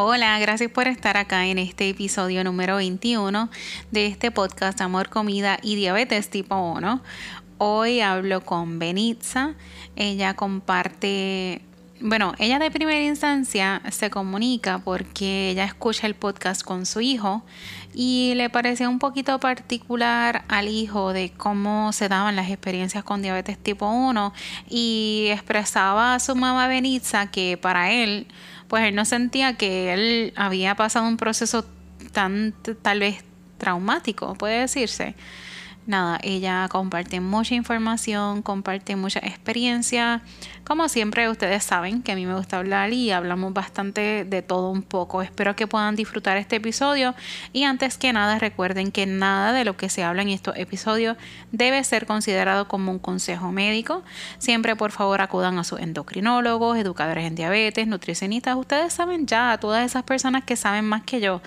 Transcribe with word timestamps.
Hola, 0.00 0.38
gracias 0.38 0.70
por 0.70 0.86
estar 0.86 1.16
acá 1.16 1.46
en 1.46 1.58
este 1.58 1.88
episodio 1.88 2.44
número 2.44 2.76
21 2.76 3.50
de 3.90 4.06
este 4.06 4.30
podcast 4.30 4.80
Amor, 4.80 5.08
Comida 5.08 5.58
y 5.60 5.74
Diabetes 5.74 6.30
tipo 6.30 6.54
1. 6.54 7.02
Hoy 7.58 8.00
hablo 8.00 8.42
con 8.42 8.78
Benitza. 8.78 9.56
Ella 9.96 10.34
comparte 10.34 11.62
bueno, 12.00 12.32
ella 12.38 12.60
de 12.60 12.70
primera 12.70 13.02
instancia 13.02 13.82
se 13.90 14.08
comunica 14.08 14.78
porque 14.78 15.50
ella 15.50 15.64
escucha 15.64 16.06
el 16.06 16.14
podcast 16.14 16.62
con 16.62 16.86
su 16.86 17.00
hijo 17.00 17.42
y 17.92 18.34
le 18.36 18.50
parecía 18.50 18.88
un 18.88 19.00
poquito 19.00 19.40
particular 19.40 20.44
al 20.46 20.68
hijo 20.68 21.12
de 21.12 21.32
cómo 21.36 21.92
se 21.92 22.08
daban 22.08 22.36
las 22.36 22.50
experiencias 22.50 23.02
con 23.02 23.20
diabetes 23.20 23.58
tipo 23.58 23.90
1 23.90 24.32
y 24.70 25.26
expresaba 25.32 26.14
a 26.14 26.20
su 26.20 26.36
mamá 26.36 26.68
Benitza 26.68 27.32
que 27.32 27.58
para 27.60 27.90
él, 27.90 28.28
pues 28.68 28.84
él 28.84 28.94
no 28.94 29.04
sentía 29.04 29.54
que 29.54 29.92
él 29.92 30.32
había 30.36 30.74
pasado 30.74 31.08
un 31.08 31.16
proceso 31.16 31.64
tan 32.12 32.54
tal 32.82 33.00
vez 33.00 33.24
traumático, 33.58 34.34
puede 34.34 34.60
decirse 34.60 35.14
nada, 35.88 36.20
ella 36.22 36.68
comparte 36.70 37.20
mucha 37.20 37.54
información, 37.54 38.42
comparte 38.42 38.94
mucha 38.94 39.20
experiencia. 39.20 40.20
Como 40.64 40.88
siempre, 40.90 41.30
ustedes 41.30 41.64
saben 41.64 42.02
que 42.02 42.12
a 42.12 42.14
mí 42.14 42.26
me 42.26 42.34
gusta 42.34 42.58
hablar 42.58 42.92
y 42.92 43.10
hablamos 43.10 43.54
bastante 43.54 44.26
de 44.26 44.42
todo 44.42 44.70
un 44.70 44.82
poco. 44.82 45.22
Espero 45.22 45.56
que 45.56 45.66
puedan 45.66 45.96
disfrutar 45.96 46.36
este 46.36 46.56
episodio 46.56 47.14
y 47.54 47.64
antes 47.64 47.96
que 47.96 48.12
nada 48.12 48.38
recuerden 48.38 48.92
que 48.92 49.06
nada 49.06 49.54
de 49.54 49.64
lo 49.64 49.78
que 49.78 49.88
se 49.88 50.04
habla 50.04 50.20
en 50.20 50.28
estos 50.28 50.56
episodios 50.58 51.16
debe 51.52 51.82
ser 51.84 52.04
considerado 52.04 52.68
como 52.68 52.92
un 52.92 52.98
consejo 52.98 53.50
médico. 53.50 54.02
Siempre 54.36 54.76
por 54.76 54.92
favor 54.92 55.22
acudan 55.22 55.58
a 55.58 55.64
sus 55.64 55.80
endocrinólogos, 55.80 56.76
educadores 56.76 57.26
en 57.26 57.34
diabetes, 57.34 57.86
nutricionistas. 57.86 58.56
Ustedes 58.56 58.92
saben 58.92 59.26
ya, 59.26 59.52
a 59.52 59.58
todas 59.58 59.86
esas 59.86 60.02
personas 60.02 60.44
que 60.44 60.56
saben 60.56 60.84
más 60.84 61.02
que 61.04 61.20
yo. 61.20 61.40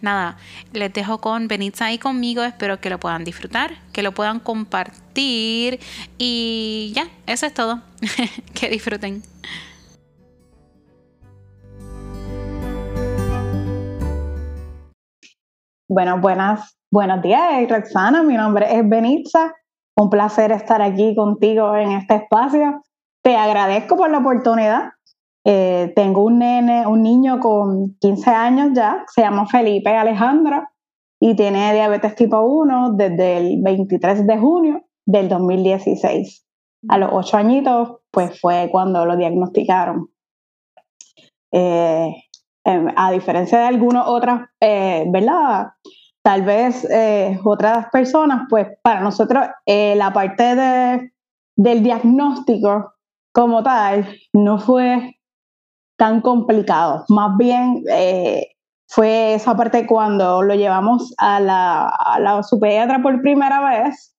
Nada, 0.00 0.36
les 0.72 0.92
dejo 0.92 1.20
con 1.20 1.48
Benitza 1.48 1.90
y 1.90 1.98
conmigo. 1.98 2.44
Espero 2.44 2.80
que 2.80 2.90
lo 2.90 3.00
puedan 3.00 3.24
disfrutar 3.24 3.87
que 3.98 4.04
lo 4.04 4.12
puedan 4.12 4.38
compartir 4.38 5.80
y 6.18 6.92
ya, 6.94 7.08
eso 7.26 7.46
es 7.46 7.52
todo. 7.52 7.80
que 8.54 8.68
disfruten. 8.68 9.22
Bueno, 15.88 16.20
buenas, 16.20 16.78
buenos 16.92 17.22
días, 17.22 17.68
Roxana. 17.68 18.22
Mi 18.22 18.36
nombre 18.36 18.66
es 18.72 18.88
Benitza. 18.88 19.52
Un 19.96 20.10
placer 20.10 20.52
estar 20.52 20.80
aquí 20.80 21.16
contigo 21.16 21.74
en 21.74 21.90
este 21.90 22.14
espacio. 22.14 22.80
Te 23.24 23.34
agradezco 23.34 23.96
por 23.96 24.10
la 24.10 24.18
oportunidad. 24.18 24.90
Eh, 25.44 25.92
tengo 25.96 26.22
un 26.22 26.38
nene, 26.38 26.86
un 26.86 27.02
niño 27.02 27.40
con 27.40 27.96
15 27.98 28.30
años 28.30 28.68
ya, 28.74 29.04
se 29.12 29.22
llama 29.22 29.46
Felipe 29.46 29.90
Alejandro 29.90 30.68
y 31.20 31.34
tiene 31.34 31.72
diabetes 31.74 32.14
tipo 32.14 32.40
1 32.40 32.92
desde 32.92 33.38
el 33.38 33.62
23 33.62 34.26
de 34.26 34.38
junio 34.38 34.84
del 35.04 35.28
2016. 35.28 36.44
A 36.88 36.98
los 36.98 37.10
8 37.12 37.36
añitos, 37.36 37.96
pues 38.10 38.40
fue 38.40 38.68
cuando 38.70 39.04
lo 39.04 39.16
diagnosticaron. 39.16 40.08
Eh, 41.50 42.14
em, 42.64 42.88
a 42.94 43.10
diferencia 43.10 43.58
de 43.58 43.64
algunas 43.64 44.06
otras, 44.06 44.48
eh, 44.60 45.04
¿verdad? 45.08 45.68
Tal 46.22 46.42
vez 46.42 46.84
eh, 46.90 47.38
otras 47.44 47.88
personas, 47.90 48.42
pues 48.48 48.68
para 48.82 49.00
nosotros 49.00 49.46
la 49.66 50.12
parte 50.12 50.54
de, 50.54 51.12
del 51.56 51.82
diagnóstico 51.82 52.94
como 53.32 53.62
tal 53.62 54.06
no 54.32 54.58
fue 54.58 55.18
tan 55.96 56.20
complicado. 56.20 57.04
Más 57.08 57.36
bien, 57.38 57.82
fue 58.88 59.34
esa 59.34 59.54
parte 59.54 59.86
cuando 59.86 60.42
lo 60.42 60.54
llevamos 60.54 61.14
a 61.18 61.40
la, 61.40 61.88
a 61.88 62.18
la 62.18 62.40
por 63.02 63.20
primera 63.20 63.60
vez, 63.60 64.16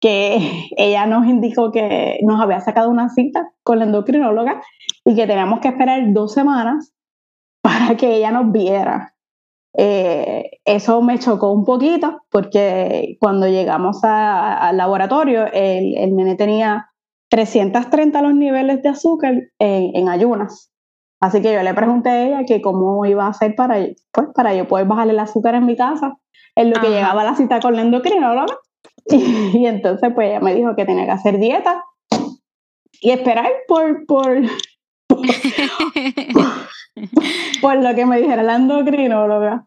que 0.00 0.68
ella 0.76 1.06
nos 1.06 1.26
indicó 1.26 1.70
que 1.70 2.18
nos 2.22 2.40
había 2.40 2.60
sacado 2.60 2.90
una 2.90 3.10
cita 3.10 3.52
con 3.62 3.78
la 3.78 3.84
endocrinóloga 3.84 4.62
y 5.04 5.14
que 5.14 5.26
teníamos 5.26 5.60
que 5.60 5.68
esperar 5.68 6.00
dos 6.12 6.32
semanas 6.32 6.92
para 7.62 7.96
que 7.96 8.16
ella 8.16 8.30
nos 8.30 8.50
viera. 8.50 9.12
Eh, 9.78 10.52
eso 10.64 11.02
me 11.02 11.18
chocó 11.18 11.52
un 11.52 11.66
poquito 11.66 12.22
porque 12.30 13.18
cuando 13.20 13.46
llegamos 13.46 14.02
al 14.02 14.74
laboratorio, 14.78 15.44
el, 15.52 15.98
el, 15.98 16.16
nene 16.16 16.34
tenía 16.34 16.90
330 17.28 18.22
los 18.22 18.34
niveles 18.34 18.82
de 18.82 18.88
azúcar 18.88 19.34
en 19.58 20.08
ayunas. 20.08 20.70
Así 21.20 21.40
que 21.40 21.52
yo 21.52 21.62
le 21.62 21.74
pregunté 21.74 22.10
a 22.10 22.26
ella 22.26 22.44
que 22.46 22.60
cómo 22.60 23.04
iba 23.06 23.24
a 23.24 23.30
hacer 23.30 23.54
para, 23.54 23.76
pues, 24.12 24.28
para 24.34 24.54
yo 24.54 24.68
poder 24.68 24.86
bajarle 24.86 25.12
el 25.12 25.18
azúcar 25.18 25.54
en 25.54 25.66
mi 25.66 25.76
casa, 25.76 26.18
en 26.54 26.70
lo 26.70 26.80
que 26.80 26.90
llegaba 26.90 27.24
la 27.24 27.34
cita 27.34 27.60
con 27.60 27.76
la 27.76 27.82
endocrinóloga. 27.82 28.52
Y, 29.08 29.58
y, 29.58 29.66
entonces 29.66 30.10
pues 30.16 30.30
ella 30.30 30.40
me 30.40 30.52
dijo 30.52 30.74
que 30.74 30.84
tenía 30.84 31.04
que 31.04 31.12
hacer 31.12 31.38
dieta 31.38 31.84
y 33.00 33.12
esperar 33.12 33.48
por, 33.68 34.04
por, 34.04 34.42
por, 37.60 37.76
lo 37.76 37.94
que 37.94 38.04
me 38.04 38.20
dijera 38.20 38.42
la 38.42 38.56
endocrinóloga. 38.56 39.62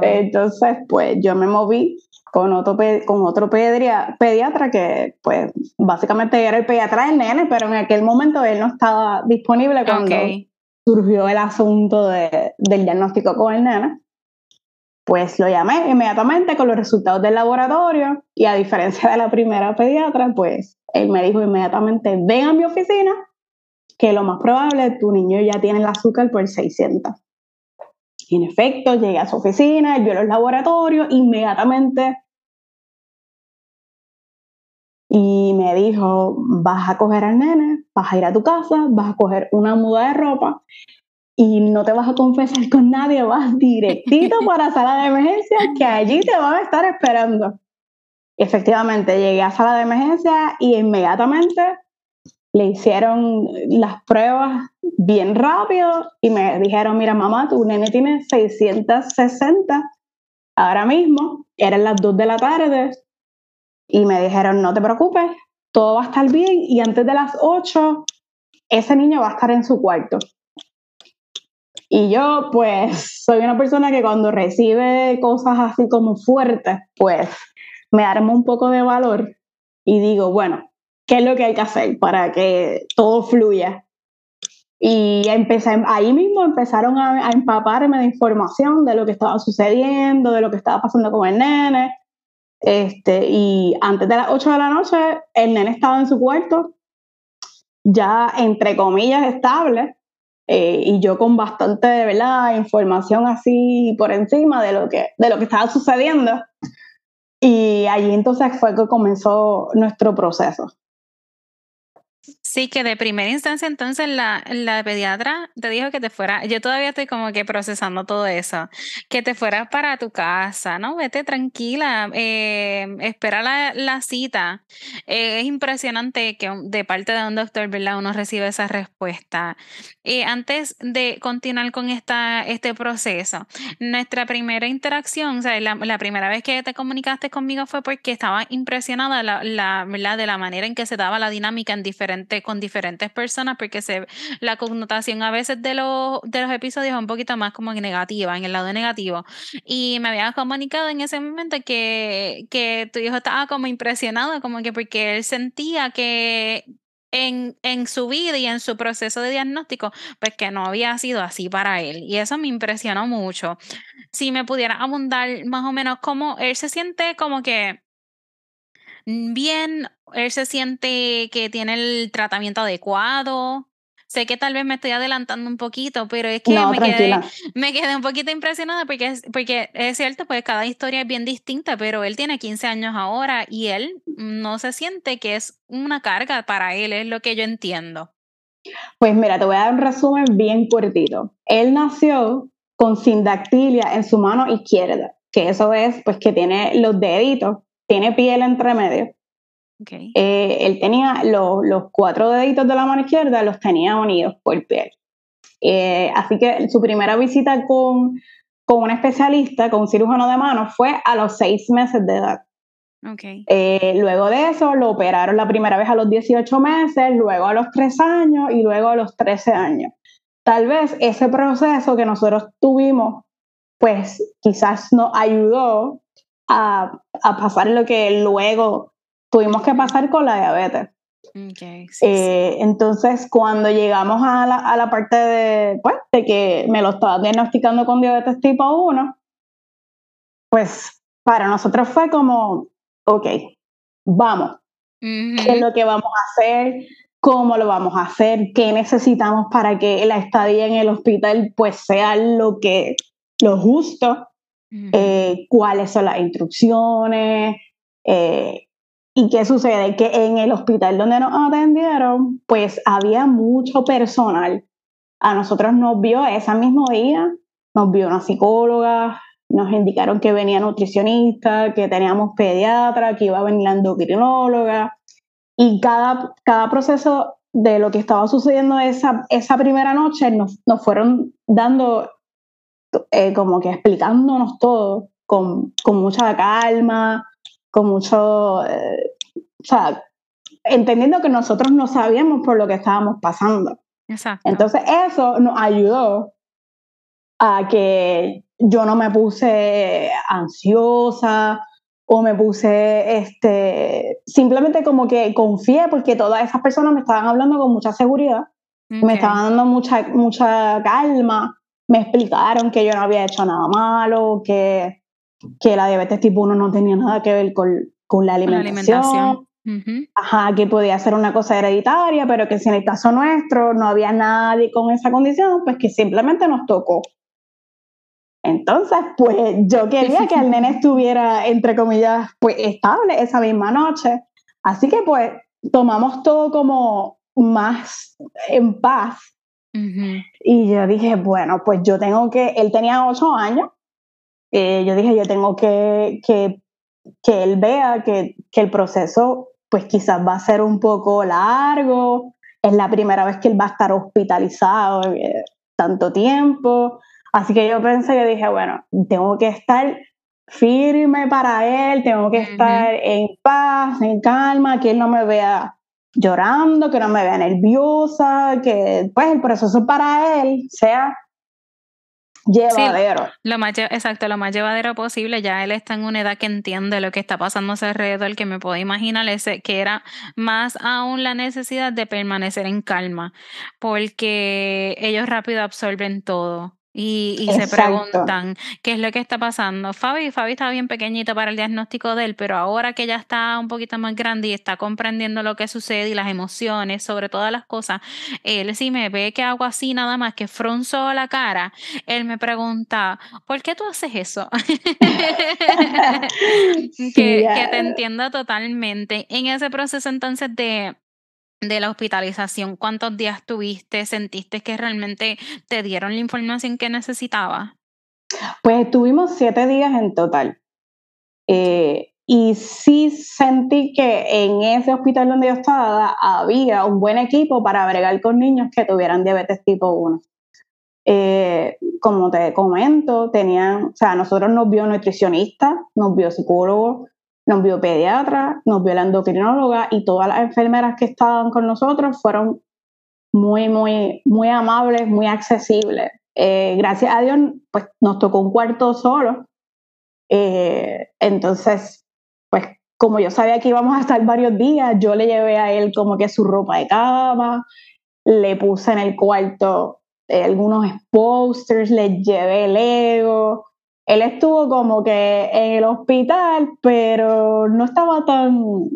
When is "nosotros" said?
222.04-222.48, 241.46-241.88, 265.34-265.72, 291.28-291.70, 434.14-434.50, 441.66-442.22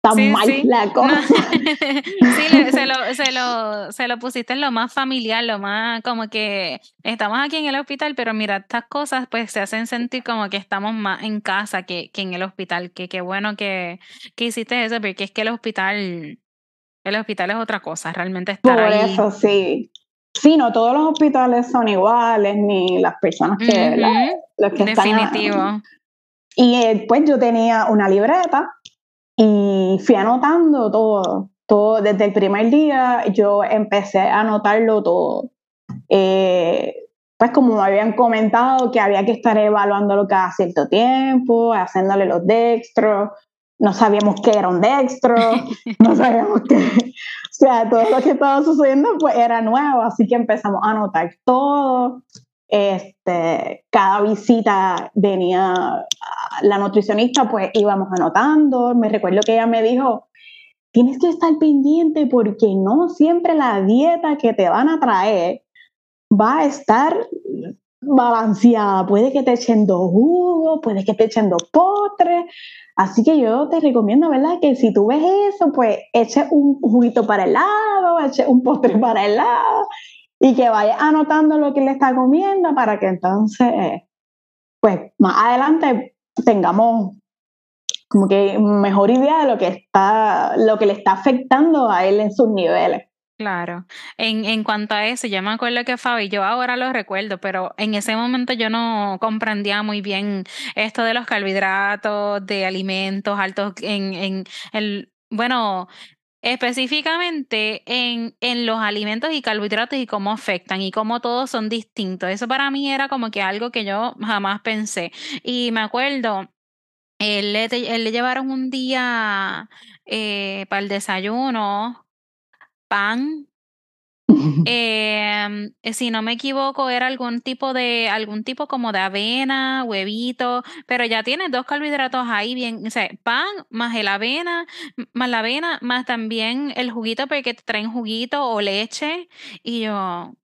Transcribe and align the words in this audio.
tan 0.00 0.30
mal 0.30 0.48
la 0.62 0.92
cosa. 0.92 1.20
sí, 1.26 2.70
se 2.70 2.86
lo, 2.86 2.94
se, 3.12 3.32
lo, 3.32 3.90
se 3.90 4.06
lo 4.06 4.18
pusiste 4.20 4.52
en 4.52 4.60
lo 4.60 4.70
más 4.70 4.92
familiar, 4.92 5.42
lo 5.42 5.58
más 5.58 6.00
como 6.02 6.28
que 6.28 6.80
estamos 7.02 7.38
aquí 7.40 7.56
en 7.56 7.66
el 7.66 7.74
hospital, 7.74 8.14
pero 8.14 8.34
mira, 8.34 8.58
estas 8.58 8.84
cosas 8.84 9.26
pues 9.28 9.50
se 9.50 9.58
hacen 9.58 9.88
sentir 9.88 10.22
como 10.22 10.48
que 10.48 10.58
estamos 10.58 10.94
más 10.94 11.24
en 11.24 11.40
casa 11.40 11.82
que, 11.82 12.12
que 12.12 12.22
en 12.22 12.34
el 12.34 12.44
hospital. 12.44 12.92
Que 12.92 13.08
qué 13.08 13.22
bueno 13.22 13.56
que, 13.56 13.98
que 14.36 14.44
hiciste 14.44 14.84
eso, 14.84 15.00
porque 15.00 15.24
es 15.24 15.32
que 15.32 15.42
el 15.42 15.48
hospital, 15.48 16.38
el 17.02 17.16
hospital 17.16 17.50
es 17.50 17.56
otra 17.56 17.80
cosa, 17.80 18.12
realmente 18.12 18.52
estar 18.52 18.76
Por 18.76 18.92
eso 18.92 19.32
sí. 19.32 19.90
Sí, 20.40 20.56
no 20.56 20.72
todos 20.72 20.92
los 20.92 21.12
hospitales 21.12 21.70
son 21.70 21.88
iguales, 21.88 22.56
ni 22.56 22.98
las 23.00 23.14
personas 23.20 23.58
que, 23.58 23.96
los 24.58 24.72
que 24.72 24.84
Definitivo. 24.84 25.80
Y 26.54 26.74
eh, 26.76 27.04
pues 27.08 27.24
yo 27.26 27.38
tenía 27.38 27.86
una 27.86 28.08
libreta 28.08 28.70
y 29.36 29.98
fui 30.04 30.14
anotando 30.14 30.90
todo, 30.90 31.50
todo 31.66 32.00
desde 32.00 32.24
el 32.24 32.32
primer 32.32 32.70
día 32.70 33.24
yo 33.32 33.62
empecé 33.62 34.20
a 34.20 34.40
anotarlo 34.40 35.02
todo. 35.02 35.50
Eh, 36.08 36.94
pues 37.38 37.50
como 37.50 37.76
me 37.76 37.82
habían 37.82 38.14
comentado 38.14 38.90
que 38.90 39.00
había 39.00 39.26
que 39.26 39.32
estar 39.32 39.58
evaluándolo 39.58 40.26
cada 40.26 40.50
cierto 40.52 40.88
tiempo, 40.88 41.74
haciéndole 41.74 42.24
los 42.24 42.46
dextros, 42.46 43.30
no 43.78 43.92
sabíamos 43.92 44.40
qué 44.42 44.50
era 44.50 44.68
un 44.68 44.80
dextro, 44.80 45.34
no 45.98 46.16
sabíamos 46.16 46.62
qué, 46.68 46.76
o 46.76 47.52
sea, 47.52 47.88
todo 47.88 48.08
lo 48.10 48.18
que 48.18 48.30
estaba 48.30 48.62
sucediendo 48.62 49.10
pues 49.18 49.34
era 49.36 49.60
nuevo, 49.62 50.02
así 50.02 50.26
que 50.26 50.34
empezamos 50.34 50.80
a 50.84 50.90
anotar 50.90 51.34
todo. 51.44 52.22
Este, 52.68 53.84
cada 53.90 54.22
visita 54.22 55.10
venía 55.14 56.04
la 56.62 56.78
nutricionista, 56.78 57.48
pues 57.48 57.70
íbamos 57.74 58.08
anotando. 58.12 58.94
Me 58.94 59.08
recuerdo 59.08 59.40
que 59.44 59.52
ella 59.52 59.66
me 59.66 59.82
dijo, 59.82 60.28
tienes 60.90 61.18
que 61.18 61.28
estar 61.28 61.56
pendiente 61.58 62.26
porque 62.26 62.74
no 62.74 63.08
siempre 63.08 63.54
la 63.54 63.82
dieta 63.82 64.36
que 64.36 64.52
te 64.52 64.68
van 64.68 64.88
a 64.88 64.98
traer 64.98 65.62
va 66.30 66.58
a 66.58 66.64
estar 66.64 67.16
balanceada. 68.06 69.06
Puede 69.06 69.32
que 69.32 69.42
te 69.42 69.52
echen 69.52 69.86
dos 69.86 70.10
jugos, 70.10 70.80
puede 70.82 71.04
que 71.04 71.14
te 71.14 71.24
echen 71.24 71.50
dos 71.50 71.68
postres, 71.72 72.46
Así 72.96 73.22
que 73.22 73.38
yo 73.38 73.68
te 73.68 73.78
recomiendo, 73.78 74.30
¿verdad? 74.30 74.58
Que 74.60 74.74
si 74.74 74.90
tú 74.90 75.06
ves 75.06 75.22
eso, 75.54 75.70
pues 75.70 75.98
eche 76.14 76.46
un 76.50 76.80
juguito 76.80 77.26
para 77.26 77.44
el 77.44 77.52
lado, 77.52 78.20
eche 78.20 78.46
un 78.46 78.62
postre 78.62 78.96
para 78.98 79.26
el 79.26 79.36
lado 79.36 79.86
y 80.40 80.54
que 80.54 80.68
vayas 80.70 80.96
anotando 80.98 81.58
lo 81.58 81.74
que 81.74 81.82
le 81.82 81.92
está 81.92 82.14
comiendo 82.14 82.74
para 82.74 82.98
que 82.98 83.06
entonces, 83.06 84.02
pues 84.80 85.12
más 85.18 85.34
adelante 85.44 86.16
tengamos 86.44 87.16
como 88.08 88.28
que 88.28 88.58
mejor 88.58 89.10
idea 89.10 89.42
de 89.42 89.48
lo 89.48 89.58
que 89.58 89.68
está, 89.68 90.56
lo 90.56 90.78
que 90.78 90.86
le 90.86 90.94
está 90.94 91.12
afectando 91.12 91.90
a 91.90 92.06
él 92.06 92.20
en 92.20 92.32
sus 92.32 92.48
niveles. 92.48 93.05
Claro. 93.38 93.84
En, 94.16 94.46
en 94.46 94.64
cuanto 94.64 94.94
a 94.94 95.06
eso, 95.08 95.26
yo 95.26 95.42
me 95.42 95.50
acuerdo 95.50 95.84
que 95.84 95.98
Fabi, 95.98 96.30
yo 96.30 96.42
ahora 96.42 96.78
lo 96.78 96.90
recuerdo, 96.90 97.38
pero 97.38 97.74
en 97.76 97.94
ese 97.94 98.16
momento 98.16 98.54
yo 98.54 98.70
no 98.70 99.18
comprendía 99.20 99.82
muy 99.82 100.00
bien 100.00 100.44
esto 100.74 101.02
de 101.02 101.12
los 101.12 101.26
carbohidratos, 101.26 102.46
de 102.46 102.64
alimentos 102.64 103.38
altos 103.38 103.74
en, 103.82 104.14
en 104.14 104.44
el, 104.72 105.12
bueno, 105.28 105.86
específicamente 106.42 107.82
en, 107.86 108.36
en 108.40 108.66
los 108.66 108.78
alimentos 108.80 109.32
y 109.32 109.42
carbohidratos 109.42 109.98
y 109.98 110.06
cómo 110.06 110.30
afectan 110.32 110.82
y 110.82 110.92
cómo 110.92 111.20
todos 111.20 111.50
son 111.50 111.68
distintos. 111.70 112.30
Eso 112.30 112.48
para 112.48 112.70
mí 112.70 112.92
era 112.92 113.08
como 113.08 113.32
que 113.32 113.42
algo 113.42 113.72
que 113.72 113.84
yo 113.84 114.14
jamás 114.22 114.62
pensé. 114.62 115.12
Y 115.42 115.72
me 115.72 115.80
acuerdo, 115.80 116.48
él 117.18 117.52
le, 117.54 117.64
él 117.66 118.04
le 118.04 118.12
llevaron 118.12 118.50
un 118.50 118.70
día 118.70 119.68
eh, 120.06 120.66
para 120.68 120.80
el 120.82 120.88
desayuno 120.88 122.05
pan. 122.88 123.48
Em, 124.66 125.72
eh, 125.82 125.92
si 125.92 126.10
no 126.10 126.22
me 126.22 126.32
equivoco, 126.32 126.90
era 126.90 127.06
algún 127.06 127.40
tipo 127.40 127.72
de, 127.72 128.08
algún 128.08 128.44
tipo 128.44 128.66
como 128.66 128.92
de 128.92 128.98
avena, 128.98 129.84
huevito, 129.84 130.62
pero 130.86 131.04
ya 131.04 131.22
tiene 131.22 131.48
dos 131.48 131.64
carbohidratos 131.66 132.26
ahí 132.28 132.54
bien, 132.54 132.86
o 132.86 132.90
sea, 132.90 133.08
pan 133.22 133.46
más 133.70 133.94
el 133.94 134.08
avena, 134.08 134.66
más 135.12 135.28
la 135.28 135.40
avena, 135.40 135.78
más 135.82 136.06
también 136.06 136.72
el 136.76 136.90
juguito 136.90 137.26
porque 137.28 137.54
te 137.54 137.62
traen 137.62 137.90
juguito 137.90 138.44
o 138.46 138.60
leche. 138.60 139.28
Y 139.62 139.82
yo, 139.82 140.34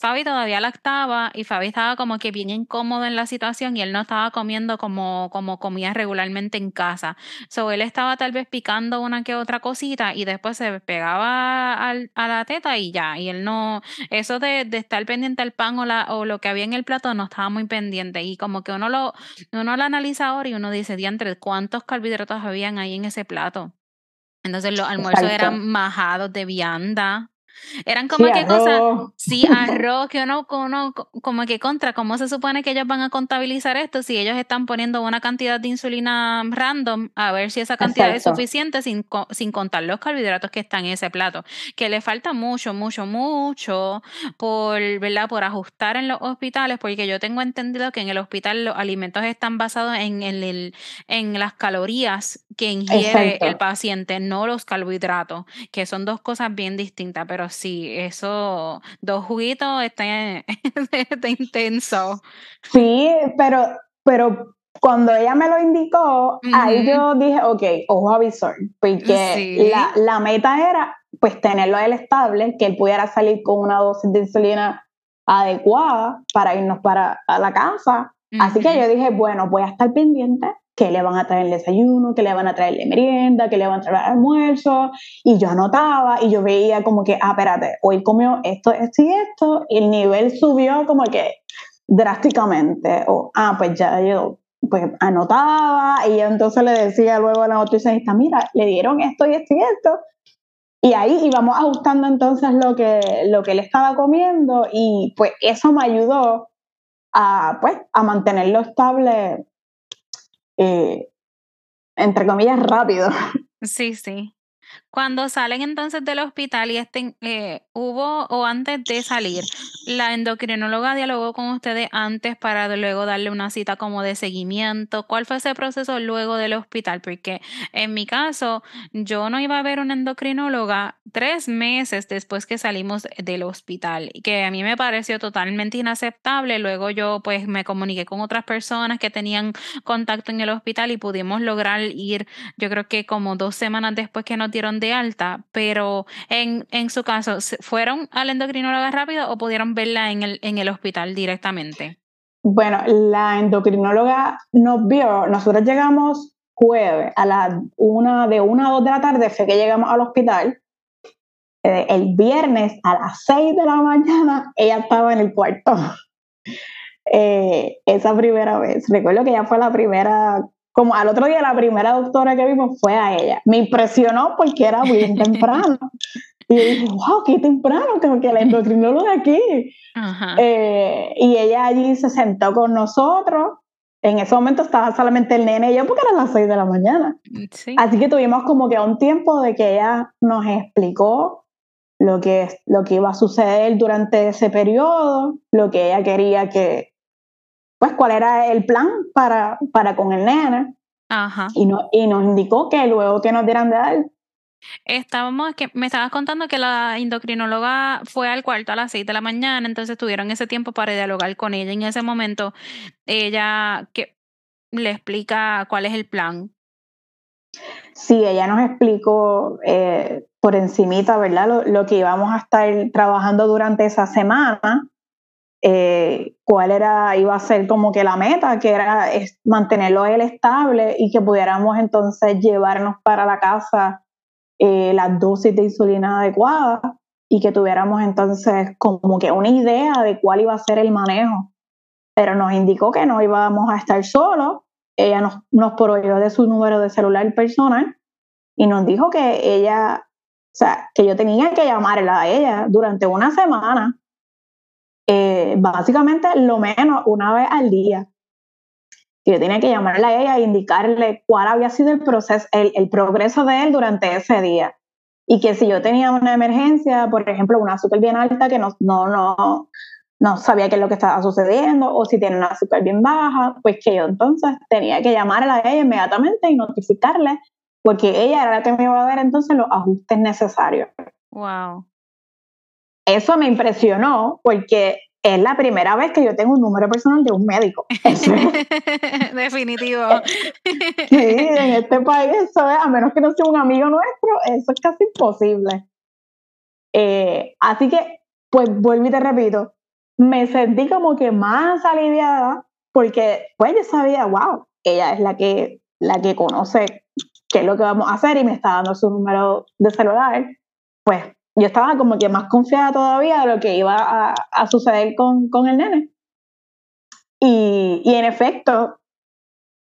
Fabi 0.00 0.24
todavía 0.24 0.60
lactaba 0.60 1.30
y 1.34 1.44
Fabi 1.44 1.66
estaba 1.66 1.94
como 1.94 2.18
que 2.18 2.30
bien 2.30 2.48
incómodo 2.48 3.04
en 3.04 3.16
la 3.16 3.26
situación 3.26 3.76
y 3.76 3.82
él 3.82 3.92
no 3.92 4.00
estaba 4.00 4.30
comiendo 4.30 4.78
como, 4.78 5.28
como 5.30 5.58
comía 5.58 5.92
regularmente 5.92 6.56
en 6.56 6.70
casa. 6.70 7.18
So 7.50 7.70
él 7.70 7.82
estaba 7.82 8.16
tal 8.16 8.32
vez 8.32 8.48
picando 8.48 9.02
una 9.02 9.22
que 9.24 9.34
otra 9.34 9.60
cosita 9.60 10.14
y 10.14 10.24
después 10.24 10.56
se 10.56 10.80
pegaba 10.80 11.74
al, 11.74 12.10
a 12.14 12.28
la 12.28 12.46
teta 12.46 12.78
y 12.78 12.92
ya. 12.92 13.18
Y 13.18 13.28
él 13.28 13.44
no, 13.44 13.82
eso 14.08 14.38
de, 14.38 14.64
de 14.64 14.78
estar 14.78 15.04
pendiente 15.04 15.42
al 15.42 15.52
pan 15.52 15.78
o, 15.78 15.84
la, 15.84 16.06
o 16.08 16.24
lo 16.24 16.40
que 16.40 16.48
había 16.48 16.64
en 16.64 16.72
el 16.72 16.84
plato 16.84 17.12
no 17.12 17.24
estaba 17.24 17.50
muy 17.50 17.66
pendiente. 17.66 18.22
Y 18.22 18.38
como 18.38 18.62
que 18.64 18.72
uno 18.72 18.88
lo, 18.88 19.12
uno 19.52 19.76
lo 19.76 19.82
analiza 19.82 20.28
ahora 20.28 20.48
y 20.48 20.54
uno 20.54 20.70
dice, 20.70 20.96
diantre, 20.96 21.38
¿cuántos 21.38 21.84
carbohidratos 21.84 22.42
habían 22.42 22.78
ahí 22.78 22.94
en 22.94 23.04
ese 23.04 23.26
plato? 23.26 23.74
Entonces 24.42 24.72
los 24.76 24.88
almuerzos 24.88 25.30
eran 25.30 25.58
majados 25.68 26.32
de 26.32 26.46
vianda. 26.46 27.29
Eran 27.84 28.08
como 28.08 28.32
que 28.32 28.46
cosas, 28.46 28.80
sí, 29.16 29.46
arroz, 29.50 30.08
que 30.08 30.22
uno, 30.22 30.46
uno, 30.50 30.92
como 31.22 31.46
que 31.46 31.58
contra, 31.58 31.92
¿cómo 31.92 32.18
se 32.18 32.28
supone 32.28 32.62
que 32.62 32.72
ellos 32.72 32.86
van 32.86 33.00
a 33.00 33.10
contabilizar 33.10 33.76
esto 33.76 34.02
si 34.02 34.16
ellos 34.16 34.36
están 34.36 34.66
poniendo 34.66 35.02
una 35.02 35.20
cantidad 35.20 35.60
de 35.60 35.68
insulina 35.68 36.42
random 36.48 37.10
a 37.14 37.32
ver 37.32 37.50
si 37.50 37.60
esa 37.60 37.76
cantidad 37.76 38.14
es 38.14 38.24
suficiente 38.24 38.82
sin, 38.82 39.06
sin 39.30 39.52
contar 39.52 39.82
los 39.84 40.00
carbohidratos 40.00 40.50
que 40.50 40.60
están 40.60 40.84
en 40.84 40.92
ese 40.92 41.10
plato? 41.10 41.44
Que 41.76 41.88
le 41.88 42.00
falta 42.00 42.32
mucho, 42.32 42.74
mucho, 42.74 43.06
mucho 43.06 44.02
por, 44.36 44.80
¿verdad? 44.98 45.28
por 45.28 45.44
ajustar 45.44 45.96
en 45.96 46.08
los 46.08 46.18
hospitales, 46.20 46.78
porque 46.78 47.06
yo 47.06 47.20
tengo 47.20 47.42
entendido 47.42 47.92
que 47.92 48.00
en 48.00 48.08
el 48.08 48.18
hospital 48.18 48.64
los 48.64 48.76
alimentos 48.76 49.24
están 49.24 49.58
basados 49.58 49.96
en, 49.98 50.22
el, 50.22 50.74
en 51.08 51.38
las 51.38 51.52
calorías 51.54 52.44
que 52.56 52.72
ingiere 52.72 53.38
el 53.40 53.56
paciente, 53.56 54.20
no 54.20 54.46
los 54.46 54.64
carbohidratos, 54.64 55.44
que 55.70 55.86
son 55.86 56.04
dos 56.04 56.20
cosas 56.20 56.54
bien 56.54 56.76
distintas, 56.76 57.26
pero 57.26 57.39
sí, 57.48 57.92
eso, 57.96 58.82
dos 59.00 59.24
juguitos 59.24 59.82
está, 59.84 61.28
intenso. 61.28 62.20
Sí, 62.70 63.10
pero, 63.36 63.68
pero 64.04 64.54
cuando 64.80 65.14
ella 65.14 65.34
me 65.34 65.48
lo 65.48 65.58
indicó, 65.58 66.40
ahí 66.52 66.86
yo 66.86 67.14
dije, 67.14 67.40
ok, 67.42 67.62
ojo 67.88 68.12
avisor, 68.12 68.54
porque 68.80 69.70
la, 69.72 69.92
la, 69.96 70.20
meta 70.20 70.70
era 70.70 70.96
pues 71.18 71.40
tenerlo 71.40 71.76
a 71.76 71.84
él 71.84 71.92
estable, 71.92 72.56
que 72.58 72.66
él 72.66 72.76
pudiera 72.76 73.06
salir 73.06 73.42
con 73.42 73.58
una 73.58 73.78
dosis 73.78 74.12
de 74.12 74.20
insulina 74.20 74.86
adecuada 75.26 76.22
para 76.32 76.54
irnos 76.54 76.78
para 76.80 77.20
la 77.26 77.52
casa. 77.52 78.14
Así 78.38 78.60
que 78.60 78.78
yo 78.78 78.88
dije, 78.88 79.10
bueno, 79.10 79.48
voy 79.48 79.62
a 79.62 79.66
estar 79.66 79.92
pendiente 79.92 80.46
que 80.80 80.90
le 80.90 81.02
van 81.02 81.18
a 81.18 81.26
traer 81.26 81.44
el 81.44 81.50
desayuno, 81.50 82.14
que 82.14 82.22
le 82.22 82.32
van 82.32 82.48
a 82.48 82.54
traer 82.54 82.74
merienda, 82.88 83.50
que 83.50 83.58
le 83.58 83.66
van 83.66 83.80
a 83.80 83.82
traer 83.82 83.98
el 83.98 84.12
almuerzo, 84.12 84.90
y 85.22 85.36
yo 85.36 85.50
anotaba 85.50 86.22
y 86.22 86.30
yo 86.30 86.42
veía 86.42 86.82
como 86.82 87.04
que, 87.04 87.18
ah, 87.20 87.32
espérate, 87.32 87.76
hoy 87.82 88.02
comió 88.02 88.40
esto, 88.44 88.72
esto 88.72 89.02
y 89.02 89.12
esto, 89.12 89.66
y 89.68 89.76
el 89.76 89.90
nivel 89.90 90.30
subió 90.38 90.86
como 90.86 91.04
que 91.04 91.34
drásticamente, 91.86 93.04
o, 93.08 93.30
ah, 93.34 93.56
pues 93.58 93.78
ya 93.78 94.00
yo 94.00 94.38
pues 94.70 94.84
anotaba 95.00 95.96
y 96.08 96.20
entonces 96.20 96.62
le 96.62 96.72
decía 96.72 97.18
luego 97.18 97.42
a 97.42 97.48
la 97.48 97.56
nutricionista, 97.56 98.14
mira, 98.14 98.48
le 98.54 98.64
dieron 98.64 99.02
esto 99.02 99.26
y 99.26 99.34
esto 99.34 99.54
y 99.54 99.62
esto, 99.62 99.98
Y 100.82 100.94
ahí 100.94 101.26
íbamos 101.26 101.56
ajustando 101.58 102.06
entonces 102.06 102.50
lo 102.54 102.74
que, 102.74 103.00
lo 103.26 103.42
que 103.42 103.52
él 103.52 103.58
estaba 103.58 103.94
comiendo 103.96 104.66
y 104.72 105.12
pues 105.16 105.32
eso 105.42 105.72
me 105.72 105.84
ayudó 105.84 106.48
a, 107.12 107.58
pues, 107.60 107.76
a 107.92 108.02
mantenerlo 108.02 108.60
estable, 108.60 109.44
eh, 110.60 111.08
entre 111.96 112.26
comillas, 112.26 112.60
rápido. 112.60 113.08
Sí, 113.62 113.94
sí. 113.94 114.34
Cuando 114.90 115.28
salen 115.28 115.62
entonces 115.62 116.04
del 116.04 116.18
hospital 116.18 116.72
y 116.72 116.76
estén, 116.76 117.16
eh, 117.20 117.62
hubo 117.72 118.26
o 118.26 118.44
antes 118.44 118.82
de 118.82 119.02
salir, 119.02 119.44
la 119.86 120.14
endocrinóloga 120.14 120.96
dialogó 120.96 121.32
con 121.32 121.48
ustedes 121.50 121.88
antes 121.92 122.36
para 122.36 122.74
luego 122.76 123.06
darle 123.06 123.30
una 123.30 123.50
cita 123.50 123.76
como 123.76 124.02
de 124.02 124.16
seguimiento. 124.16 125.04
¿Cuál 125.06 125.26
fue 125.26 125.36
ese 125.36 125.54
proceso 125.54 126.00
luego 126.00 126.36
del 126.36 126.54
hospital? 126.54 127.00
Porque 127.00 127.40
en 127.72 127.94
mi 127.94 128.04
caso, 128.04 128.64
yo 128.92 129.30
no 129.30 129.38
iba 129.38 129.60
a 129.60 129.62
ver 129.62 129.78
una 129.78 129.94
endocrinóloga 129.94 130.96
tres 131.12 131.48
meses 131.48 132.08
después 132.08 132.46
que 132.46 132.58
salimos 132.58 133.06
del 133.16 133.44
hospital, 133.44 134.10
que 134.24 134.44
a 134.44 134.50
mí 134.50 134.64
me 134.64 134.76
pareció 134.76 135.20
totalmente 135.20 135.78
inaceptable. 135.78 136.58
Luego 136.58 136.90
yo 136.90 137.20
pues 137.22 137.46
me 137.46 137.62
comuniqué 137.62 138.04
con 138.04 138.20
otras 138.20 138.44
personas 138.44 138.98
que 138.98 139.10
tenían 139.10 139.52
contacto 139.84 140.32
en 140.32 140.40
el 140.40 140.50
hospital 140.50 140.90
y 140.90 140.96
pudimos 140.96 141.40
lograr 141.40 141.80
ir, 141.80 142.26
yo 142.56 142.68
creo 142.68 142.88
que 142.88 143.06
como 143.06 143.36
dos 143.36 143.54
semanas 143.54 143.94
después 143.94 144.24
que 144.24 144.36
nos 144.36 144.50
dieron 144.50 144.79
de 144.80 144.92
alta, 144.92 145.44
pero 145.52 146.06
en, 146.28 146.66
en 146.70 146.90
su 146.90 147.04
caso, 147.04 147.38
¿fueron 147.60 148.08
a 148.10 148.24
la 148.24 148.32
endocrinóloga 148.32 148.90
rápido 148.90 149.30
o 149.30 149.38
pudieron 149.38 149.74
verla 149.74 150.10
en 150.10 150.22
el, 150.22 150.38
en 150.42 150.58
el 150.58 150.68
hospital 150.68 151.14
directamente? 151.14 151.98
Bueno, 152.42 152.82
la 152.86 153.38
endocrinóloga 153.38 154.38
nos 154.52 154.86
vio, 154.88 155.26
nosotros 155.26 155.62
llegamos 155.62 156.34
jueves 156.54 157.12
a 157.16 157.26
las 157.26 157.54
una, 157.76 158.28
de 158.28 158.40
una 158.40 158.68
a 158.68 158.70
dos 158.70 158.84
de 158.84 158.90
la 158.90 159.00
tarde, 159.00 159.30
fue 159.30 159.46
que 159.46 159.56
llegamos 159.56 159.90
al 159.90 160.00
hospital. 160.00 160.58
Eh, 161.62 161.86
el 161.90 162.14
viernes 162.16 162.78
a 162.82 162.94
las 162.94 163.22
seis 163.24 163.54
de 163.54 163.64
la 163.64 163.76
mañana 163.76 164.52
ella 164.56 164.78
estaba 164.78 165.12
en 165.12 165.20
el 165.20 165.34
cuarto. 165.34 165.74
Eh, 167.12 167.78
esa 167.86 168.14
primera 168.14 168.60
vez. 168.60 168.84
Recuerdo 168.88 169.24
que 169.24 169.30
ella 169.30 169.44
fue 169.44 169.58
la 169.58 169.72
primera 169.72 170.44
como 170.72 170.94
al 170.94 171.08
otro 171.08 171.26
día 171.26 171.42
la 171.42 171.54
primera 171.54 171.92
doctora 171.92 172.36
que 172.36 172.46
vimos 172.46 172.78
fue 172.80 172.94
a 172.94 173.16
ella. 173.16 173.42
Me 173.44 173.58
impresionó 173.58 174.34
porque 174.36 174.64
era 174.64 174.84
muy 174.84 175.14
temprano. 175.14 175.78
Y 176.48 176.56
yo 176.56 176.62
dije, 176.64 176.86
wow, 176.86 177.22
qué 177.24 177.38
temprano, 177.38 178.00
como 178.00 178.20
que 178.20 178.32
la 178.32 178.40
endocrinóloga 178.40 179.12
aquí. 179.12 179.40
Eh, 180.38 181.14
y 181.16 181.36
ella 181.36 181.66
allí 181.66 181.94
se 181.96 182.10
sentó 182.10 182.52
con 182.52 182.74
nosotros. 182.74 183.58
En 184.02 184.18
ese 184.18 184.34
momento 184.34 184.62
estaba 184.62 184.94
solamente 184.96 185.34
el 185.36 185.44
nene 185.44 185.72
y 185.72 185.76
yo 185.76 185.86
porque 185.86 186.02
eran 186.02 186.16
las 186.16 186.32
seis 186.32 186.48
de 186.48 186.56
la 186.56 186.64
mañana. 186.64 187.18
Así 187.76 187.98
que 187.98 188.08
tuvimos 188.08 188.44
como 188.44 188.68
que 188.68 188.80
un 188.80 188.98
tiempo 188.98 189.40
de 189.42 189.54
que 189.54 189.74
ella 189.74 190.14
nos 190.20 190.46
explicó 190.46 191.44
lo 192.00 192.20
que, 192.20 192.48
lo 192.66 192.82
que 192.82 192.94
iba 192.94 193.10
a 193.10 193.14
suceder 193.14 193.76
durante 193.76 194.28
ese 194.28 194.48
periodo, 194.48 195.38
lo 195.52 195.70
que 195.70 195.88
ella 195.88 196.02
quería 196.02 196.48
que, 196.48 196.89
pues 197.80 197.94
cuál 197.94 198.12
era 198.12 198.52
el 198.52 198.66
plan 198.66 198.88
para, 199.14 199.58
para 199.72 199.96
con 199.96 200.12
el 200.12 200.26
nene. 200.26 200.74
Ajá. 201.08 201.48
Y, 201.54 201.64
no, 201.64 201.88
y 201.90 202.06
nos 202.06 202.22
indicó 202.22 202.68
que 202.68 202.86
luego 202.86 203.22
que 203.22 203.32
nos 203.32 203.46
dieran 203.46 203.70
de 203.70 203.76
dar. 203.76 204.04
Estábamos, 204.84 205.54
que 205.54 205.70
me 205.72 205.86
estabas 205.86 206.10
contando 206.10 206.46
que 206.46 206.58
la 206.58 206.98
endocrinóloga 206.98 208.02
fue 208.04 208.28
al 208.28 208.42
cuarto 208.44 208.72
a 208.72 208.76
las 208.76 208.92
seis 208.92 209.06
de 209.06 209.14
la 209.14 209.22
mañana, 209.22 209.66
entonces 209.66 209.96
tuvieron 209.96 210.30
ese 210.30 210.46
tiempo 210.46 210.72
para 210.72 210.92
dialogar 210.92 211.34
con 211.36 211.54
ella. 211.54 211.72
En 211.72 211.82
ese 211.82 212.02
momento, 212.02 212.52
ella 213.06 213.88
que 213.94 214.14
le 214.70 214.90
explica 214.90 215.66
cuál 215.70 215.86
es 215.86 215.94
el 215.94 216.06
plan. 216.06 216.50
Sí, 217.94 218.22
ella 218.26 218.46
nos 218.46 218.60
explicó 218.60 219.58
eh, 219.64 220.26
por 220.38 220.54
encimita, 220.54 221.16
¿verdad? 221.16 221.48
Lo, 221.48 221.64
lo, 221.64 221.86
que 221.86 221.96
íbamos 221.96 222.30
a 222.30 222.36
estar 222.36 222.90
trabajando 222.92 223.46
durante 223.46 223.86
esa 223.86 224.06
semana 224.06 224.86
eh, 225.62 226.36
cuál 226.44 226.70
era, 226.70 227.16
iba 227.16 227.34
a 227.34 227.38
ser 227.38 227.66
como 227.66 227.92
que 227.92 228.02
la 228.02 228.16
meta, 228.16 228.58
que 228.58 228.70
era 228.70 229.06
mantenerlo 229.44 230.06
él 230.06 230.22
estable 230.22 230.96
y 230.98 231.10
que 231.10 231.20
pudiéramos 231.20 231.78
entonces 231.78 232.40
llevarnos 232.40 232.96
para 233.02 233.26
la 233.26 233.38
casa 233.38 234.04
eh, 234.58 234.92
las 234.92 235.18
dosis 235.18 235.56
de 235.56 235.64
insulina 235.64 236.20
adecuadas 236.20 236.80
y 237.30 237.40
que 237.40 237.52
tuviéramos 237.52 238.02
entonces 238.02 238.76
como 238.78 239.18
que 239.18 239.32
una 239.32 239.48
idea 239.48 240.02
de 240.02 240.20
cuál 240.20 240.42
iba 240.42 240.52
a 240.52 240.58
ser 240.58 240.78
el 240.78 240.90
manejo. 240.90 241.52
Pero 242.14 242.34
nos 242.34 242.52
indicó 242.52 242.90
que 242.90 243.06
no 243.06 243.22
íbamos 243.22 243.70
a 243.70 243.76
estar 243.76 244.04
solos. 244.04 244.62
Ella 244.98 245.20
nos, 245.20 245.38
nos 245.50 245.72
proveyó 245.74 246.16
de 246.16 246.28
su 246.28 246.46
número 246.46 246.80
de 246.80 246.90
celular 246.90 247.34
personal 247.34 247.96
y 248.56 248.66
nos 248.66 248.84
dijo 248.84 249.08
que 249.08 249.54
ella, 249.56 250.04
o 250.06 250.54
sea, 250.54 250.90
que 250.94 251.06
yo 251.06 251.16
tenía 251.16 251.54
que 251.54 251.64
llamarla 251.64 252.20
a 252.20 252.28
ella 252.28 252.66
durante 252.68 253.06
una 253.06 253.30
semana 253.30 253.99
eh, 255.12 255.56
básicamente 255.58 256.28
lo 256.36 256.58
menos 256.58 257.02
una 257.04 257.34
vez 257.34 257.48
al 257.50 257.68
día. 257.68 258.06
Yo 259.26 259.40
tenía 259.40 259.58
que 259.58 259.68
llamarle 259.68 260.06
a 260.06 260.20
ella 260.20 260.38
e 260.38 260.42
indicarle 260.42 261.24
cuál 261.26 261.48
había 261.48 261.68
sido 261.68 261.90
el 261.90 261.98
proceso, 261.98 262.46
el, 262.52 262.88
progreso 262.90 263.44
de 263.44 263.64
él 263.64 263.72
durante 263.72 264.14
ese 264.14 264.40
día. 264.40 264.76
Y 265.26 265.40
que 265.40 265.56
si 265.56 265.66
yo 265.66 265.82
tenía 265.82 266.12
una 266.12 266.32
emergencia, 266.32 267.08
por 267.10 267.28
ejemplo, 267.28 267.58
una 267.58 267.74
azúcar 267.74 267.98
bien 267.98 268.14
alta 268.14 268.48
que 268.48 268.60
no, 268.60 268.76
no, 268.78 269.08
no, 269.08 269.68
no 270.20 270.36
sabía 270.36 270.68
qué 270.68 270.76
es 270.76 270.80
lo 270.80 270.86
que 270.86 270.94
estaba 270.94 271.20
sucediendo, 271.22 271.92
o 271.92 272.04
si 272.04 272.20
tiene 272.20 272.36
una 272.36 272.46
azúcar 272.46 272.84
bien 272.84 273.02
baja, 273.02 273.56
pues 273.62 273.78
que 273.84 273.96
yo 273.96 274.04
entonces 274.04 274.52
tenía 274.68 275.02
que 275.02 275.10
llamarle 275.10 275.50
a 275.50 275.60
ella 275.72 275.82
inmediatamente 275.82 276.50
y 276.50 276.54
notificarle, 276.54 277.40
porque 277.82 278.10
ella 278.22 278.44
era 278.44 278.50
la 278.52 278.62
que 278.62 278.72
me 278.74 278.84
iba 278.84 279.02
a 279.02 279.06
dar 279.06 279.18
entonces 279.18 279.56
los 279.56 279.66
ajustes 279.72 280.18
necesarios. 280.18 280.88
Wow. 281.32 281.89
Eso 283.10 283.36
me 283.36 283.46
impresionó 283.46 284.40
porque 284.44 285.00
es 285.22 285.38
la 285.40 285.56
primera 285.56 285.96
vez 285.96 286.12
que 286.12 286.24
yo 286.24 286.36
tengo 286.36 286.54
un 286.54 286.60
número 286.60 286.88
personal 286.88 287.24
de 287.24 287.32
un 287.32 287.44
médico. 287.44 287.86
Definitivo. 289.34 290.02
sí, 291.08 291.16
en 291.16 291.74
este 291.74 292.00
país 292.02 292.30
eso 292.30 292.70
es, 292.70 292.78
a 292.78 292.88
menos 292.88 293.12
que 293.12 293.20
no 293.20 293.32
sea 293.32 293.46
un 293.46 293.56
amigo 293.56 293.90
nuestro, 293.90 294.30
eso 294.46 294.72
es 294.72 294.80
casi 294.80 295.04
imposible. 295.04 295.86
Eh, 296.92 297.54
así 297.58 297.88
que, 297.88 298.20
pues 298.48 298.68
vuelvo 298.80 299.06
y 299.06 299.10
te 299.10 299.20
repito, 299.20 299.74
me 300.16 300.46
sentí 300.46 300.88
como 300.88 301.16
que 301.16 301.32
más 301.32 301.84
aliviada 301.84 302.64
porque 302.92 303.46
pues 303.56 303.74
yo 303.74 303.82
sabía, 303.82 304.26
wow, 304.26 304.66
ella 304.84 305.14
es 305.14 305.20
la 305.20 305.36
que, 305.36 305.80
la 306.00 306.20
que 306.22 306.36
conoce 306.36 307.04
qué 307.48 307.58
es 307.58 307.64
lo 307.64 307.76
que 307.76 307.82
vamos 307.82 308.08
a 308.08 308.14
hacer 308.14 308.36
y 308.36 308.44
me 308.44 308.52
está 308.52 308.74
dando 308.74 308.94
su 308.94 309.10
número 309.10 309.66
de 309.78 309.90
celular. 309.90 310.46
Pues 311.04 311.24
yo 311.56 311.66
estaba 311.66 311.96
como 311.96 312.18
que 312.18 312.28
más 312.28 312.48
confiada 312.48 312.92
todavía 312.92 313.40
de 313.40 313.54
lo 313.54 313.60
que 313.60 313.76
iba 313.76 314.34
a, 314.34 314.66
suceder 314.66 315.14
con, 315.16 315.48
con, 315.48 315.66
el 315.66 315.76
nene. 315.76 316.10
Y, 317.40 318.02
y, 318.04 318.14
en 318.14 318.24
efecto, 318.24 319.00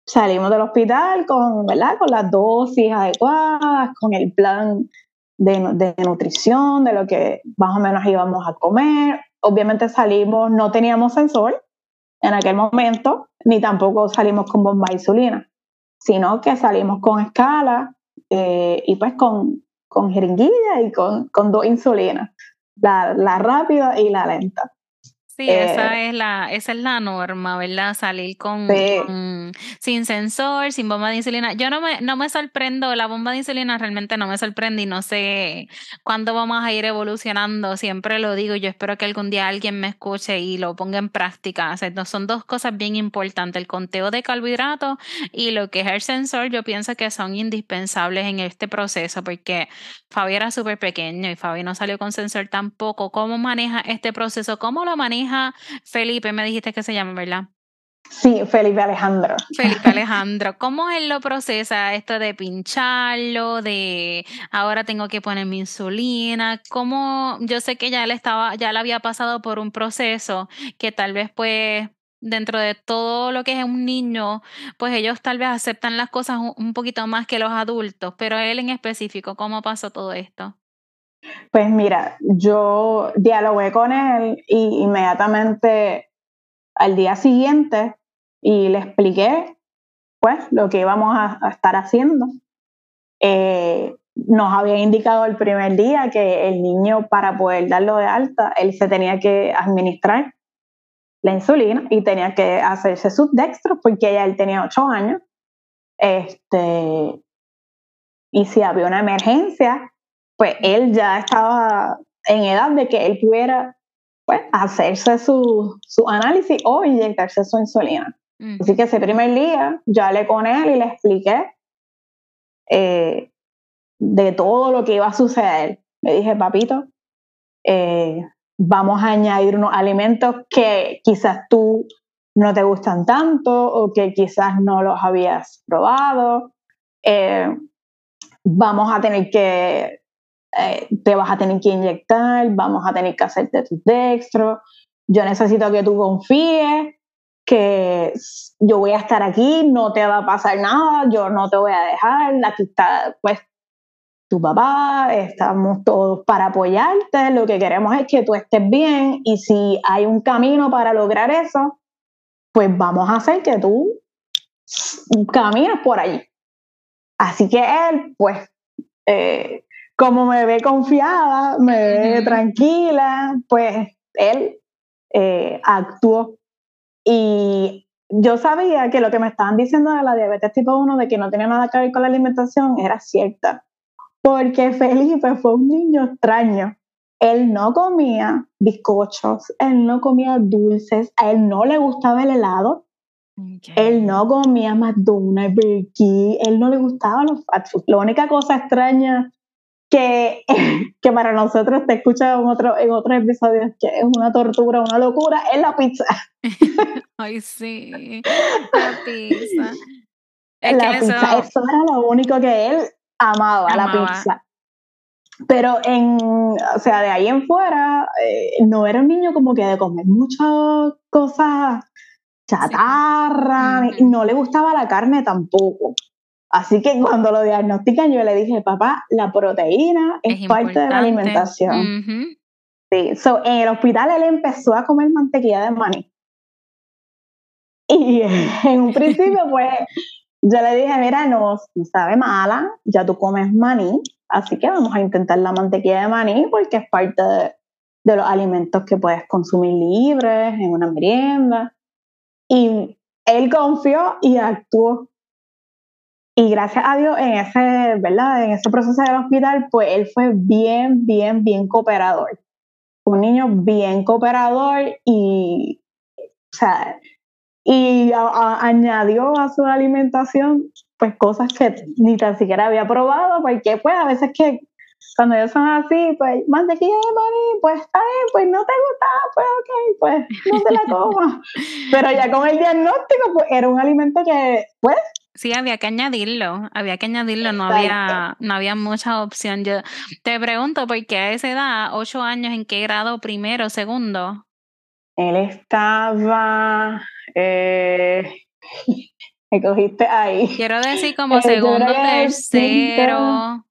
salimos 0.05 0.49
del 0.49 0.61
hospital 0.61 1.25
con, 1.25 1.65
¿verdad? 1.65 1.97
con 1.97 2.09
las 2.09 2.31
dosis 2.31 2.91
adecuadas, 2.91 3.89
con 3.99 4.13
el 4.13 4.33
plan 4.33 4.89
de, 5.37 5.73
de, 5.73 6.03
nutrición, 6.03 6.85
de 6.85 6.93
lo 6.93 7.05
que 7.05 7.41
más 7.57 7.75
o 7.75 7.79
menos 7.79 8.05
íbamos 8.05 8.47
a 8.47 8.53
comer. 8.53 9.19
Obviamente 9.41 9.89
salimos, 9.89 10.49
no 10.51 10.71
teníamos 10.71 11.13
sensor 11.13 11.63
en 12.21 12.33
aquel 12.33 12.55
momento, 12.55 13.27
ni 13.45 13.59
tampoco 13.61 14.09
salimos 14.09 14.49
con 14.49 14.63
bomba 14.63 14.85
de 14.89 14.95
insulina, 14.95 15.49
sino 15.99 16.41
que 16.41 16.55
salimos 16.55 16.99
con 17.01 17.19
escala 17.19 17.95
eh, 18.29 18.83
y 18.85 18.95
pues 18.95 19.13
con, 19.13 19.63
con 19.97 20.13
jeringuilla 20.13 20.81
y 20.85 20.91
con, 20.91 21.27
con 21.29 21.51
dos 21.51 21.65
insulinas, 21.65 22.29
la, 22.75 23.15
la 23.15 23.39
rápida 23.39 23.99
y 23.99 24.11
la 24.11 24.27
lenta. 24.27 24.71
Sí, 25.37 25.47
esa 25.51 25.99
eh, 25.99 26.09
es 26.09 26.13
la, 26.15 26.51
esa 26.51 26.71
es 26.71 26.79
la 26.79 26.99
norma, 26.99 27.59
¿verdad? 27.59 27.93
Salir 27.93 28.37
con, 28.37 28.67
sin 29.79 30.05
sensor, 30.07 30.71
sin 30.71 30.89
bomba 30.89 31.11
de 31.11 31.17
insulina. 31.17 31.53
Yo 31.53 31.69
no 31.69 31.79
me, 31.79 32.01
no 32.01 32.15
me 32.15 32.27
sorprendo, 32.27 32.95
la 32.95 33.05
bomba 33.05 33.33
de 33.33 33.37
insulina 33.37 33.77
realmente 33.77 34.17
no 34.17 34.25
me 34.25 34.39
sorprende 34.39 34.81
y 34.81 34.85
no 34.87 35.03
sé 35.03 35.67
cuándo 36.01 36.33
vamos 36.33 36.63
a 36.63 36.73
ir 36.73 36.85
evolucionando. 36.85 37.77
Siempre 37.77 38.17
lo 38.17 38.33
digo, 38.33 38.55
yo 38.55 38.67
espero 38.67 38.97
que 38.97 39.05
algún 39.05 39.29
día 39.29 39.47
alguien 39.47 39.79
me 39.79 39.89
escuche 39.89 40.39
y 40.39 40.57
lo 40.57 40.75
ponga 40.75 40.97
en 40.97 41.09
práctica. 41.09 41.71
O 41.71 41.77
sea, 41.77 41.93
son 42.05 42.25
dos 42.25 42.43
cosas 42.43 42.75
bien 42.75 42.95
importantes, 42.95 43.61
el 43.61 43.67
conteo 43.67 44.09
de 44.09 44.23
carbohidratos 44.23 44.97
y 45.31 45.51
lo 45.51 45.69
que 45.69 45.81
es 45.81 45.87
el 45.87 46.01
sensor, 46.01 46.49
yo 46.49 46.63
pienso 46.63 46.95
que 46.95 47.11
son 47.11 47.35
indispensables 47.35 48.25
en 48.25 48.39
este 48.39 48.67
proceso 48.67 49.23
porque 49.23 49.69
Fabi 50.09 50.33
era 50.33 50.49
súper 50.49 50.79
pequeño 50.79 51.29
y 51.29 51.35
Fabi 51.35 51.61
no 51.61 51.75
salió 51.75 51.99
con 51.99 52.11
sensor 52.11 52.47
tampoco. 52.47 53.11
¿Cómo 53.11 53.37
maneja 53.37 53.81
este 53.81 54.11
proceso? 54.13 54.57
¿Cómo 54.57 54.83
lo 54.83 54.97
maneja? 54.97 55.26
Felipe, 55.83 56.31
me 56.33 56.43
dijiste 56.45 56.73
que 56.73 56.83
se 56.83 56.93
llama, 56.93 57.13
¿verdad? 57.13 57.49
Sí, 58.09 58.41
Felipe 58.49 58.81
Alejandro. 58.81 59.35
Felipe 59.55 59.89
Alejandro, 59.89 60.57
¿cómo 60.57 60.89
él 60.89 61.09
lo 61.09 61.19
procesa 61.19 61.93
esto 61.93 62.19
de 62.19 62.33
pincharlo, 62.33 63.61
de 63.61 64.25
ahora 64.51 64.83
tengo 64.83 65.07
que 65.07 65.21
poner 65.21 65.45
mi 65.45 65.59
insulina? 65.59 66.61
¿Cómo 66.69 67.37
yo 67.41 67.59
sé 67.59 67.75
que 67.75 67.89
ya 67.89 68.03
él 68.03 68.11
estaba, 68.11 68.55
ya 68.55 68.71
le 68.71 68.79
había 68.79 68.99
pasado 68.99 69.41
por 69.41 69.59
un 69.59 69.71
proceso 69.71 70.49
que 70.77 70.91
tal 70.91 71.13
vez 71.13 71.29
pues 71.33 71.89
dentro 72.19 72.59
de 72.59 72.75
todo 72.75 73.31
lo 73.31 73.43
que 73.43 73.59
es 73.59 73.63
un 73.63 73.85
niño, 73.85 74.41
pues 74.77 74.93
ellos 74.93 75.21
tal 75.21 75.37
vez 75.37 75.49
aceptan 75.49 75.97
las 75.97 76.09
cosas 76.09 76.39
un 76.55 76.73
poquito 76.73 77.05
más 77.07 77.27
que 77.27 77.39
los 77.39 77.51
adultos, 77.51 78.15
pero 78.17 78.37
él 78.39 78.59
en 78.59 78.69
específico, 78.69 79.35
¿cómo 79.35 79.61
pasó 79.61 79.91
todo 79.91 80.13
esto? 80.13 80.57
Pues 81.51 81.69
mira, 81.69 82.17
yo 82.19 83.11
dialogué 83.15 83.71
con 83.71 83.91
él 83.91 84.43
y 84.47 84.81
inmediatamente 84.81 86.09
al 86.75 86.95
día 86.95 87.15
siguiente 87.15 87.95
y 88.41 88.69
le 88.69 88.79
expliqué 88.79 89.57
pues 90.19 90.51
lo 90.51 90.69
que 90.69 90.79
íbamos 90.79 91.15
a, 91.17 91.49
estar 91.49 91.75
haciendo. 91.75 92.27
Eh, 93.19 93.95
nos 94.15 94.53
había 94.53 94.77
indicado 94.77 95.25
el 95.25 95.37
primer 95.37 95.75
día 95.75 96.09
que 96.09 96.47
el 96.47 96.61
niño 96.61 97.07
para 97.07 97.37
poder 97.37 97.67
darlo 97.67 97.97
de 97.97 98.05
alta, 98.05 98.53
él 98.57 98.73
se 98.73 98.87
tenía 98.87 99.19
que 99.19 99.53
administrar 99.53 100.33
la 101.23 101.33
insulina 101.33 101.83
y 101.89 102.03
tenía 102.03 102.33
que 102.35 102.59
hacerse 102.59 103.11
subdextro 103.11 103.79
porque 103.81 104.13
ya 104.13 104.25
él 104.25 104.37
tenía 104.37 104.63
ocho 104.63 104.87
años. 104.87 105.21
Este, 105.99 107.21
y 108.31 108.45
si 108.45 108.61
había 108.61 108.87
una 108.87 108.99
emergencia, 108.99 109.93
pues 110.37 110.55
él 110.61 110.93
ya 110.93 111.19
estaba 111.19 111.99
en 112.25 112.43
edad 112.43 112.71
de 112.71 112.87
que 112.87 113.05
él 113.05 113.19
pudiera 113.19 113.75
pues, 114.25 114.41
hacerse 114.51 115.17
su, 115.17 115.79
su 115.81 116.07
análisis 116.07 116.61
o 116.65 116.83
inyectarse 116.85 117.43
su 117.43 117.57
insulina. 117.59 118.15
Así 118.59 118.75
que 118.75 118.83
ese 118.83 118.99
primer 118.99 119.33
día 119.33 119.81
ya 119.87 120.11
le 120.11 120.27
con 120.27 120.45
él 120.45 120.69
y 120.69 120.75
le 120.75 120.85
expliqué 120.85 121.55
eh, 122.69 123.31
de 123.99 124.31
todo 124.31 124.71
lo 124.71 124.83
que 124.83 124.93
iba 124.93 125.07
a 125.07 125.13
suceder. 125.13 125.79
Le 126.03 126.17
dije, 126.17 126.35
papito, 126.35 126.85
eh, 127.65 128.21
vamos 128.59 129.01
a 129.01 129.11
añadir 129.11 129.55
unos 129.55 129.73
alimentos 129.73 130.35
que 130.49 131.01
quizás 131.03 131.47
tú 131.49 131.87
no 132.35 132.53
te 132.53 132.61
gustan 132.61 133.05
tanto 133.05 133.73
o 133.73 133.91
que 133.91 134.13
quizás 134.13 134.61
no 134.61 134.83
los 134.83 134.99
habías 135.01 135.63
probado. 135.65 136.53
Eh, 137.03 137.57
vamos 138.43 138.93
a 138.93 139.01
tener 139.01 139.31
que, 139.31 140.01
eh, 140.57 140.87
te 141.03 141.15
vas 141.15 141.29
a 141.29 141.37
tener 141.37 141.59
que 141.59 141.69
inyectar, 141.69 142.47
vamos 142.51 142.83
a 142.87 142.93
tener 142.93 143.15
que 143.15 143.23
hacerte 143.23 143.63
tu 143.63 143.81
dextro. 143.85 144.61
Yo 145.07 145.23
necesito 145.23 145.71
que 145.71 145.83
tú 145.83 145.97
confíes 145.97 146.95
que 147.45 148.13
yo 148.59 148.79
voy 148.79 148.91
a 148.91 148.97
estar 148.97 149.23
aquí, 149.23 149.65
no 149.71 149.93
te 149.93 150.05
va 150.05 150.17
a 150.17 150.25
pasar 150.25 150.59
nada, 150.59 151.05
yo 151.09 151.29
no 151.29 151.49
te 151.49 151.55
voy 151.55 151.71
a 151.71 151.79
dejar, 151.91 152.35
aquí 152.45 152.63
está 152.63 153.15
pues 153.21 153.39
tu 154.29 154.41
papá, 154.41 155.13
estamos 155.13 155.85
todos 155.85 156.25
para 156.25 156.47
apoyarte, 156.47 157.31
lo 157.31 157.45
que 157.45 157.57
queremos 157.57 157.95
es 157.95 158.05
que 158.07 158.23
tú 158.23 158.35
estés 158.35 158.69
bien 158.69 159.21
y 159.23 159.37
si 159.37 159.79
hay 159.87 160.05
un 160.05 160.19
camino 160.19 160.69
para 160.69 160.93
lograr 160.93 161.31
eso, 161.31 161.79
pues 162.51 162.75
vamos 162.77 163.09
a 163.09 163.15
hacer 163.15 163.41
que 163.41 163.57
tú 163.57 163.93
camines 165.31 165.79
por 165.83 165.99
allí. 165.99 166.21
Así 167.17 167.47
que 167.49 167.59
él, 167.59 168.13
pues, 168.17 168.49
eh, 169.07 169.63
como 169.97 170.25
me 170.25 170.45
ve 170.45 170.61
confiada, 170.61 171.57
me 171.59 171.75
ve 171.75 172.21
tranquila, 172.23 173.35
pues 173.49 173.87
él 174.13 174.57
eh, 175.13 175.59
actuó. 175.63 176.37
Y 177.03 177.87
yo 178.09 178.37
sabía 178.37 178.89
que 178.89 179.01
lo 179.01 179.11
que 179.11 179.19
me 179.19 179.27
estaban 179.27 179.57
diciendo 179.57 179.91
de 179.91 180.03
la 180.03 180.15
diabetes 180.15 180.53
tipo 180.53 180.77
1, 180.77 180.97
de 180.97 181.07
que 181.07 181.17
no 181.17 181.29
tenía 181.29 181.47
nada 181.47 181.69
que 181.69 181.79
ver 181.79 181.91
con 181.91 182.03
la 182.03 182.07
alimentación, 182.09 182.77
era 182.79 182.99
cierta 182.99 183.65
porque 184.27 184.73
Felipe 184.73 185.37
fue 185.37 185.53
un 185.53 185.69
niño 185.69 186.03
extraño. 186.03 186.75
Él 187.17 187.53
no 187.53 187.71
comía 187.71 188.45
bizcochos, 188.59 189.53
él 189.57 189.85
no 189.85 190.01
comía 190.01 190.37
dulces, 190.37 191.13
a 191.15 191.31
él 191.31 191.47
no 191.47 191.63
le 191.63 191.77
gustaba 191.77 192.23
el 192.23 192.31
helado, 192.31 192.87
él 193.77 194.05
no 194.05 194.27
comía 194.27 194.75
McDonald's, 194.75 195.55
Burger 195.55 196.37
él 196.45 196.59
no 196.59 196.69
le 196.69 196.77
gustaba 196.77 197.23
los 197.23 197.45
fast 197.45 197.71
food. 197.71 197.83
La 197.87 197.99
única 197.99 198.27
cosa 198.27 198.57
extraña 198.57 199.31
que, 199.89 200.43
que 201.01 201.11
para 201.11 201.33
nosotros 201.33 201.83
te 201.87 201.95
escucha 201.95 202.33
en, 202.33 202.45
otro, 202.45 202.77
en 202.77 202.91
otros 202.91 203.23
episodios 203.23 203.71
que 203.79 203.87
es 203.87 204.03
una 204.03 204.31
tortura, 204.31 204.81
una 204.81 204.99
locura, 204.99 205.41
es 205.53 205.61
la 205.61 205.75
pizza. 205.75 206.05
Ay, 207.17 207.41
sí, 207.41 208.21
la 208.73 208.99
pizza. 209.05 209.73
la 210.61 210.99
pizza, 210.99 211.39
eso 211.39 211.61
era 211.67 211.93
lo 211.93 212.07
único 212.07 212.39
que 212.39 212.67
él 212.67 212.81
amaba, 213.19 213.75
la 213.75 213.91
pizza. 213.91 214.43
Pero 215.47 215.77
en, 215.83 216.17
o 216.19 216.79
sea, 216.79 217.01
de 217.01 217.09
ahí 217.09 217.27
en 217.27 217.45
fuera, 217.45 218.09
eh, 218.23 218.65
no 218.65 218.87
era 218.87 219.01
un 219.01 219.07
niño 219.07 219.33
como 219.33 219.53
que 219.53 219.63
de 219.63 219.77
comer 219.77 220.05
muchas 220.07 220.93
cosas 221.11 221.85
chatarra, 222.49 223.89
no 223.99 224.25
le 224.25 224.33
gustaba 224.33 224.73
la 224.73 224.87
carne 224.87 225.21
tampoco. 225.21 225.93
Así 226.57 226.81
que 226.81 226.99
cuando 226.99 227.31
lo 227.31 227.43
diagnostican, 227.43 228.11
yo 228.11 228.23
le 228.23 228.33
dije, 228.33 228.63
papá, 228.63 229.05
la 229.11 229.31
proteína 229.31 230.19
es, 230.23 230.47
parte 230.47 230.79
de 230.79 230.89
la 230.89 230.97
alimentación. 230.97 232.35
Sí, 232.91 233.15
so, 233.15 233.45
en 233.45 233.61
el 233.61 233.67
hospital 233.67 234.09
él 234.09 234.23
empezó 234.23 234.73
a 234.73 234.83
comer 234.83 235.11
mantequilla 235.11 235.65
de 235.65 235.71
maní. 235.71 236.11
Y 237.87 238.21
en 238.63 238.81
un 238.81 238.91
principio, 238.91 239.41
pues, 239.51 239.69
yo 240.41 240.61
le 240.63 240.75
dije, 240.77 240.97
mira, 240.97 241.27
no, 241.27 241.59
sabe 241.91 242.17
mala, 242.17 242.71
ya 242.85 243.05
tú 243.05 243.19
comes 243.19 243.53
maní, 243.53 244.01
así 244.27 244.57
que 244.57 244.67
vamos 244.67 244.95
a 244.95 244.99
intentar 244.99 245.37
la 245.37 245.51
mantequilla 245.51 246.01
de 246.01 246.07
maní 246.07 246.47
porque 246.49 246.77
es 246.77 246.89
parte 246.89 247.21
de, 247.21 248.15
los 248.15 248.25
alimentos 248.25 248.83
que 248.85 248.97
puedes 248.97 249.27
consumir 249.27 249.73
libres 249.73 250.55
en 250.55 250.71
una 250.71 250.89
merienda. 250.89 251.75
Y 252.49 252.97
él 253.25 253.49
confió 253.51 254.15
y 254.23 254.37
actuó. 254.37 255.07
Y 256.39 256.51
gracias 256.51 256.85
a 256.87 256.97
Dios 256.97 257.17
en 257.17 257.33
ese, 257.33 257.95
¿verdad? 257.99 258.43
En 258.43 258.51
ese 258.51 258.69
proceso 258.69 259.01
del 259.01 259.15
hospital, 259.15 259.69
pues 259.71 259.87
él 259.89 260.07
fue 260.13 260.33
bien, 260.35 261.03
bien, 261.07 261.43
bien 261.43 261.67
cooperador. 261.67 262.39
Un 263.05 263.21
niño 263.21 263.47
bien 263.49 264.03
cooperador 264.03 264.99
y, 265.03 265.81
o 266.19 266.55
sea, 266.55 266.99
y 267.63 268.11
añadió 268.13 269.35
a 269.35 269.49
su 269.49 269.65
alimentación 269.65 270.71
pues 270.99 271.15
cosas 271.17 271.51
que 271.53 271.73
ni 271.97 272.17
tan 272.17 272.37
siquiera 272.37 272.67
había 272.67 272.87
probado, 272.87 273.41
porque 273.41 273.77
pues 273.77 273.95
a 273.95 274.05
veces 274.05 274.29
que 274.31 274.59
cuando 275.15 275.35
ellos 275.35 275.49
son 275.49 275.67
así, 275.67 276.15
pues 276.19 276.43
mantequilla 276.47 276.93
de 276.93 277.15
maní, 277.15 277.61
pues 277.61 277.81
está 277.81 277.99
bien, 277.99 278.27
pues 278.31 278.47
no 278.47 278.63
te 278.63 278.73
gusta, 278.85 279.07
pues 279.33 279.47
ok, 279.59 279.69
pues 279.99 280.53
no 280.53 280.61
te 280.61 280.73
la 280.73 280.81
comas. 280.87 281.37
Pero 281.91 282.11
ya 282.11 282.31
con 282.31 282.47
el 282.47 282.59
diagnóstico, 282.59 283.33
pues 283.33 283.45
era 283.49 283.67
un 283.67 283.79
alimento 283.79 284.21
que, 284.23 284.65
pues... 284.81 284.97
Sí, 285.37 285.53
había 285.53 285.77
que 285.77 285.85
añadirlo, 285.85 286.67
había 286.73 286.97
que 286.97 287.05
añadirlo, 287.05 287.51
no 287.51 287.65
había, 287.65 288.35
no 288.39 288.53
había 288.55 288.73
mucha 288.73 289.21
opción. 289.21 289.63
Yo 289.63 289.81
te 290.23 290.39
pregunto, 290.39 290.87
porque 290.87 291.15
a 291.17 291.31
esa 291.31 291.51
edad, 291.51 291.89
ocho 291.93 292.23
años, 292.23 292.53
¿en 292.53 292.65
qué 292.65 292.81
grado 292.81 293.19
primero, 293.19 293.69
segundo? 293.69 294.47
Él 295.15 295.35
estaba 295.35 297.03
eh, 297.35 298.33
me 299.51 299.61
cogiste 299.61 300.07
ahí. 300.07 300.47
Quiero 300.55 300.81
decir 300.81 301.15
como 301.15 301.37
eh, 301.37 301.41
segundo, 301.43 301.85
tercero. 301.85 303.63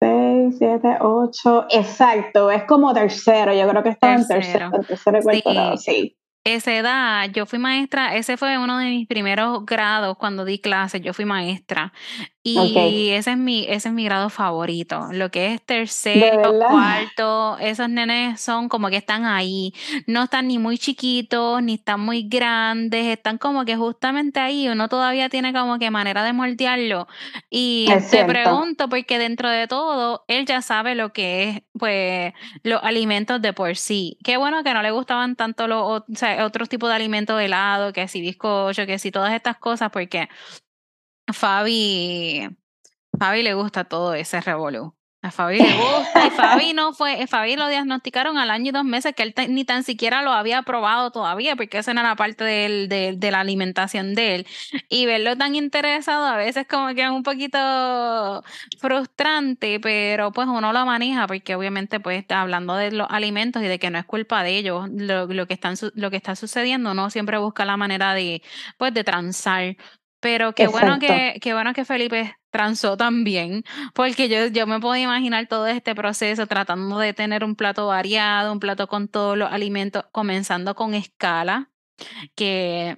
Seis, 0.00 0.56
siete, 0.58 0.96
ocho. 1.00 1.66
Exacto, 1.70 2.50
es 2.50 2.64
como 2.64 2.94
tercero. 2.94 3.52
Yo 3.52 3.68
creo 3.68 3.82
que 3.82 3.90
estaba 3.90 4.14
en 4.14 4.26
tercero, 4.26 4.70
tercero 4.86 5.18
y 5.30 5.78
sí 5.78 6.16
esa 6.54 6.74
edad, 6.76 7.28
yo 7.32 7.44
fui 7.44 7.58
maestra, 7.58 8.14
ese 8.16 8.36
fue 8.36 8.56
uno 8.56 8.78
de 8.78 8.86
mis 8.86 9.08
primeros 9.08 9.66
grados 9.66 10.16
cuando 10.16 10.44
di 10.44 10.60
clases, 10.60 11.02
yo 11.02 11.12
fui 11.12 11.24
maestra. 11.24 11.92
Y 12.48 13.10
ese 13.10 13.32
es 13.32 13.36
mi, 13.36 13.64
ese 13.68 13.88
es 13.88 13.94
mi 13.94 14.04
grado 14.04 14.30
favorito. 14.30 15.08
Lo 15.10 15.30
que 15.30 15.54
es 15.54 15.62
tercero, 15.62 16.54
cuarto, 16.58 17.58
esos 17.58 17.88
nenes 17.88 18.40
son 18.40 18.68
como 18.68 18.88
que 18.88 18.96
están 18.96 19.24
ahí. 19.24 19.74
No 20.06 20.24
están 20.24 20.46
ni 20.46 20.58
muy 20.58 20.78
chiquitos, 20.78 21.62
ni 21.62 21.74
están 21.74 22.00
muy 22.00 22.28
grandes, 22.28 23.06
están 23.06 23.38
como 23.38 23.64
que 23.64 23.76
justamente 23.76 24.38
ahí. 24.38 24.68
Uno 24.68 24.88
todavía 24.88 25.28
tiene 25.28 25.52
como 25.52 25.78
que 25.78 25.90
manera 25.90 26.22
de 26.22 26.32
moldearlo. 26.32 27.08
Y 27.50 27.88
te 28.10 28.24
pregunto, 28.24 28.88
porque 28.88 29.18
dentro 29.18 29.50
de 29.50 29.66
todo, 29.66 30.24
él 30.28 30.46
ya 30.46 30.62
sabe 30.62 30.94
lo 30.94 31.12
que 31.12 31.48
es, 31.48 31.62
pues, 31.78 32.32
los 32.62 32.80
alimentos 32.82 33.42
de 33.42 33.52
por 33.52 33.76
sí. 33.76 34.18
Qué 34.22 34.36
bueno 34.36 34.62
que 34.62 34.72
no 34.72 34.82
le 34.82 34.92
gustaban 34.92 35.34
tanto 35.34 35.66
los, 35.66 35.82
o 35.82 36.04
sea, 36.14 36.44
otros 36.44 36.68
tipos 36.68 36.88
de 36.88 36.94
alimentos 36.94 37.40
helado, 37.40 37.92
que 37.92 38.06
si 38.06 38.20
bizcocho, 38.20 38.86
que 38.86 38.98
si 38.98 39.10
todas 39.10 39.32
estas 39.32 39.56
cosas, 39.58 39.90
porque 39.90 40.28
Fabi, 41.32 42.48
Fabi 43.18 43.42
le 43.42 43.54
gusta 43.54 43.84
todo 43.84 44.14
ese 44.14 44.40
revolú. 44.40 44.96
A 45.22 45.30
Fabi 45.32 45.58
le 45.58 45.72
gusta 45.76 46.26
y 46.26 46.30
Fabi 46.30 46.72
no 46.72 46.92
fue, 46.92 47.26
Fabi 47.26 47.56
lo 47.56 47.66
diagnosticaron 47.68 48.38
al 48.38 48.50
año 48.50 48.68
y 48.68 48.72
dos 48.72 48.84
meses 48.84 49.12
que 49.14 49.24
él 49.24 49.34
ni 49.48 49.64
tan 49.64 49.82
siquiera 49.82 50.22
lo 50.22 50.30
había 50.30 50.62
probado 50.62 51.10
todavía 51.10 51.56
porque 51.56 51.78
esa 51.78 51.90
era 51.90 52.02
la 52.04 52.14
parte 52.14 52.44
del, 52.44 52.88
de, 52.88 53.30
la 53.30 53.40
alimentación 53.40 54.14
de 54.14 54.36
él. 54.36 54.46
Y 54.88 55.06
verlo 55.06 55.36
tan 55.36 55.56
interesado 55.56 56.26
a 56.26 56.36
veces 56.36 56.66
como 56.68 56.94
que 56.94 57.02
es 57.02 57.10
un 57.10 57.24
poquito 57.24 58.44
frustrante, 58.78 59.80
pero 59.80 60.30
pues 60.32 60.46
uno 60.46 60.72
lo 60.72 60.86
maneja 60.86 61.26
porque 61.26 61.56
obviamente 61.56 61.98
pues 61.98 62.18
está 62.20 62.42
hablando 62.42 62.76
de 62.76 62.92
los 62.92 63.08
alimentos 63.10 63.62
y 63.62 63.66
de 63.66 63.78
que 63.80 63.90
no 63.90 63.98
es 63.98 64.04
culpa 64.04 64.44
de 64.44 64.56
ellos 64.58 64.88
lo, 64.90 65.46
que, 65.46 65.54
están, 65.54 65.74
lo 65.94 66.10
que 66.10 66.18
está 66.18 66.36
sucediendo, 66.36 66.92
uno 66.92 67.10
siempre 67.10 67.38
busca 67.38 67.64
la 67.64 67.76
manera 67.76 68.14
de 68.14 68.42
pues 68.78 68.94
de 68.94 69.02
transar 69.02 69.76
Pero 70.20 70.54
qué 70.54 70.66
bueno 70.66 70.98
que, 70.98 71.38
qué 71.40 71.52
bueno 71.52 71.72
que 71.74 71.84
Felipe 71.84 72.36
transó 72.50 72.96
también, 72.96 73.64
porque 73.94 74.28
yo, 74.28 74.46
yo 74.46 74.66
me 74.66 74.80
puedo 74.80 74.96
imaginar 74.96 75.46
todo 75.46 75.66
este 75.66 75.94
proceso 75.94 76.46
tratando 76.46 76.98
de 76.98 77.12
tener 77.12 77.44
un 77.44 77.54
plato 77.54 77.86
variado, 77.86 78.52
un 78.52 78.60
plato 78.60 78.86
con 78.88 79.08
todos 79.08 79.36
los 79.36 79.52
alimentos, 79.52 80.04
comenzando 80.12 80.74
con 80.74 80.94
escala, 80.94 81.70
que 82.34 82.96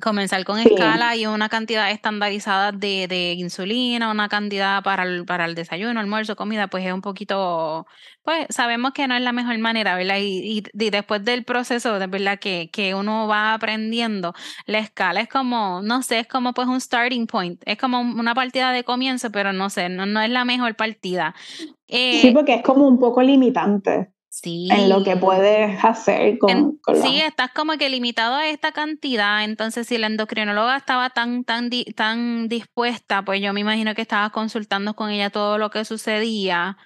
comenzar 0.00 0.44
con 0.44 0.58
escala 0.58 1.14
y 1.16 1.26
una 1.26 1.48
cantidad 1.48 1.90
estandarizada 1.90 2.72
de, 2.72 3.06
de, 3.08 3.32
insulina, 3.34 4.10
una 4.10 4.28
cantidad 4.28 4.82
para 4.82 5.04
el, 5.04 5.24
para 5.24 5.44
el 5.44 5.54
desayuno, 5.54 6.00
almuerzo, 6.00 6.36
comida, 6.36 6.66
pues 6.68 6.84
es 6.84 6.92
un 6.92 7.00
poquito, 7.00 7.86
pues 8.22 8.46
sabemos 8.50 8.92
que 8.92 9.06
no 9.06 9.14
es 9.14 9.22
la 9.22 9.32
mejor 9.32 9.56
manera, 9.58 9.94
¿verdad? 9.94 10.16
Y, 10.20 10.62
y, 10.74 10.90
después 10.90 11.24
del 11.24 11.44
proceso, 11.44 11.98
de 11.98 12.06
verdad, 12.06 12.38
que, 12.38 12.70
que 12.72 12.94
uno 12.94 13.28
va 13.28 13.54
aprendiendo, 13.54 14.34
la 14.66 14.78
escala 14.78 15.20
es 15.20 15.28
como, 15.28 15.80
no 15.82 16.02
sé, 16.02 16.20
es 16.20 16.26
como 16.26 16.54
pues 16.54 16.66
un 16.66 16.80
starting 16.80 17.26
point, 17.26 17.62
es 17.64 17.78
como 17.78 18.00
una 18.00 18.34
partida 18.34 18.72
de 18.72 18.84
comienzo, 18.84 19.30
pero 19.30 19.52
no 19.52 19.70
sé, 19.70 19.88
no, 19.88 20.06
no 20.06 20.20
es 20.20 20.30
la 20.30 20.44
mejor 20.44 20.74
partida. 20.74 21.34
sí, 21.56 21.74
eh, 21.88 22.32
porque 22.34 22.54
es 22.54 22.62
como 22.62 22.88
un 22.88 22.98
poco 22.98 23.22
limitante. 23.22 24.13
Sí. 24.42 24.66
En 24.72 24.88
lo 24.88 25.04
que 25.04 25.16
puedes 25.16 25.84
hacer 25.84 26.38
con, 26.38 26.80
Sí, 27.04 27.20
estás 27.20 27.52
como 27.52 27.74
que 27.78 27.88
limitado 27.88 28.34
a 28.34 28.48
esta 28.48 28.72
cantidad. 28.72 29.44
Entonces, 29.44 29.86
si 29.86 29.96
la 29.96 30.08
endocrinóloga 30.08 30.76
estaba 30.76 31.10
tan, 31.10 31.44
tan, 31.44 31.70
tan 31.94 32.48
dispuesta, 32.48 33.24
pues 33.24 33.40
yo 33.40 33.52
me 33.52 33.60
imagino 33.60 33.94
que 33.94 34.02
estaba 34.02 34.30
consultando 34.30 34.94
con 34.94 35.10
ella 35.10 35.30
todo 35.30 35.56
lo 35.56 35.70
que 35.70 35.84
sucedía. 35.84 36.76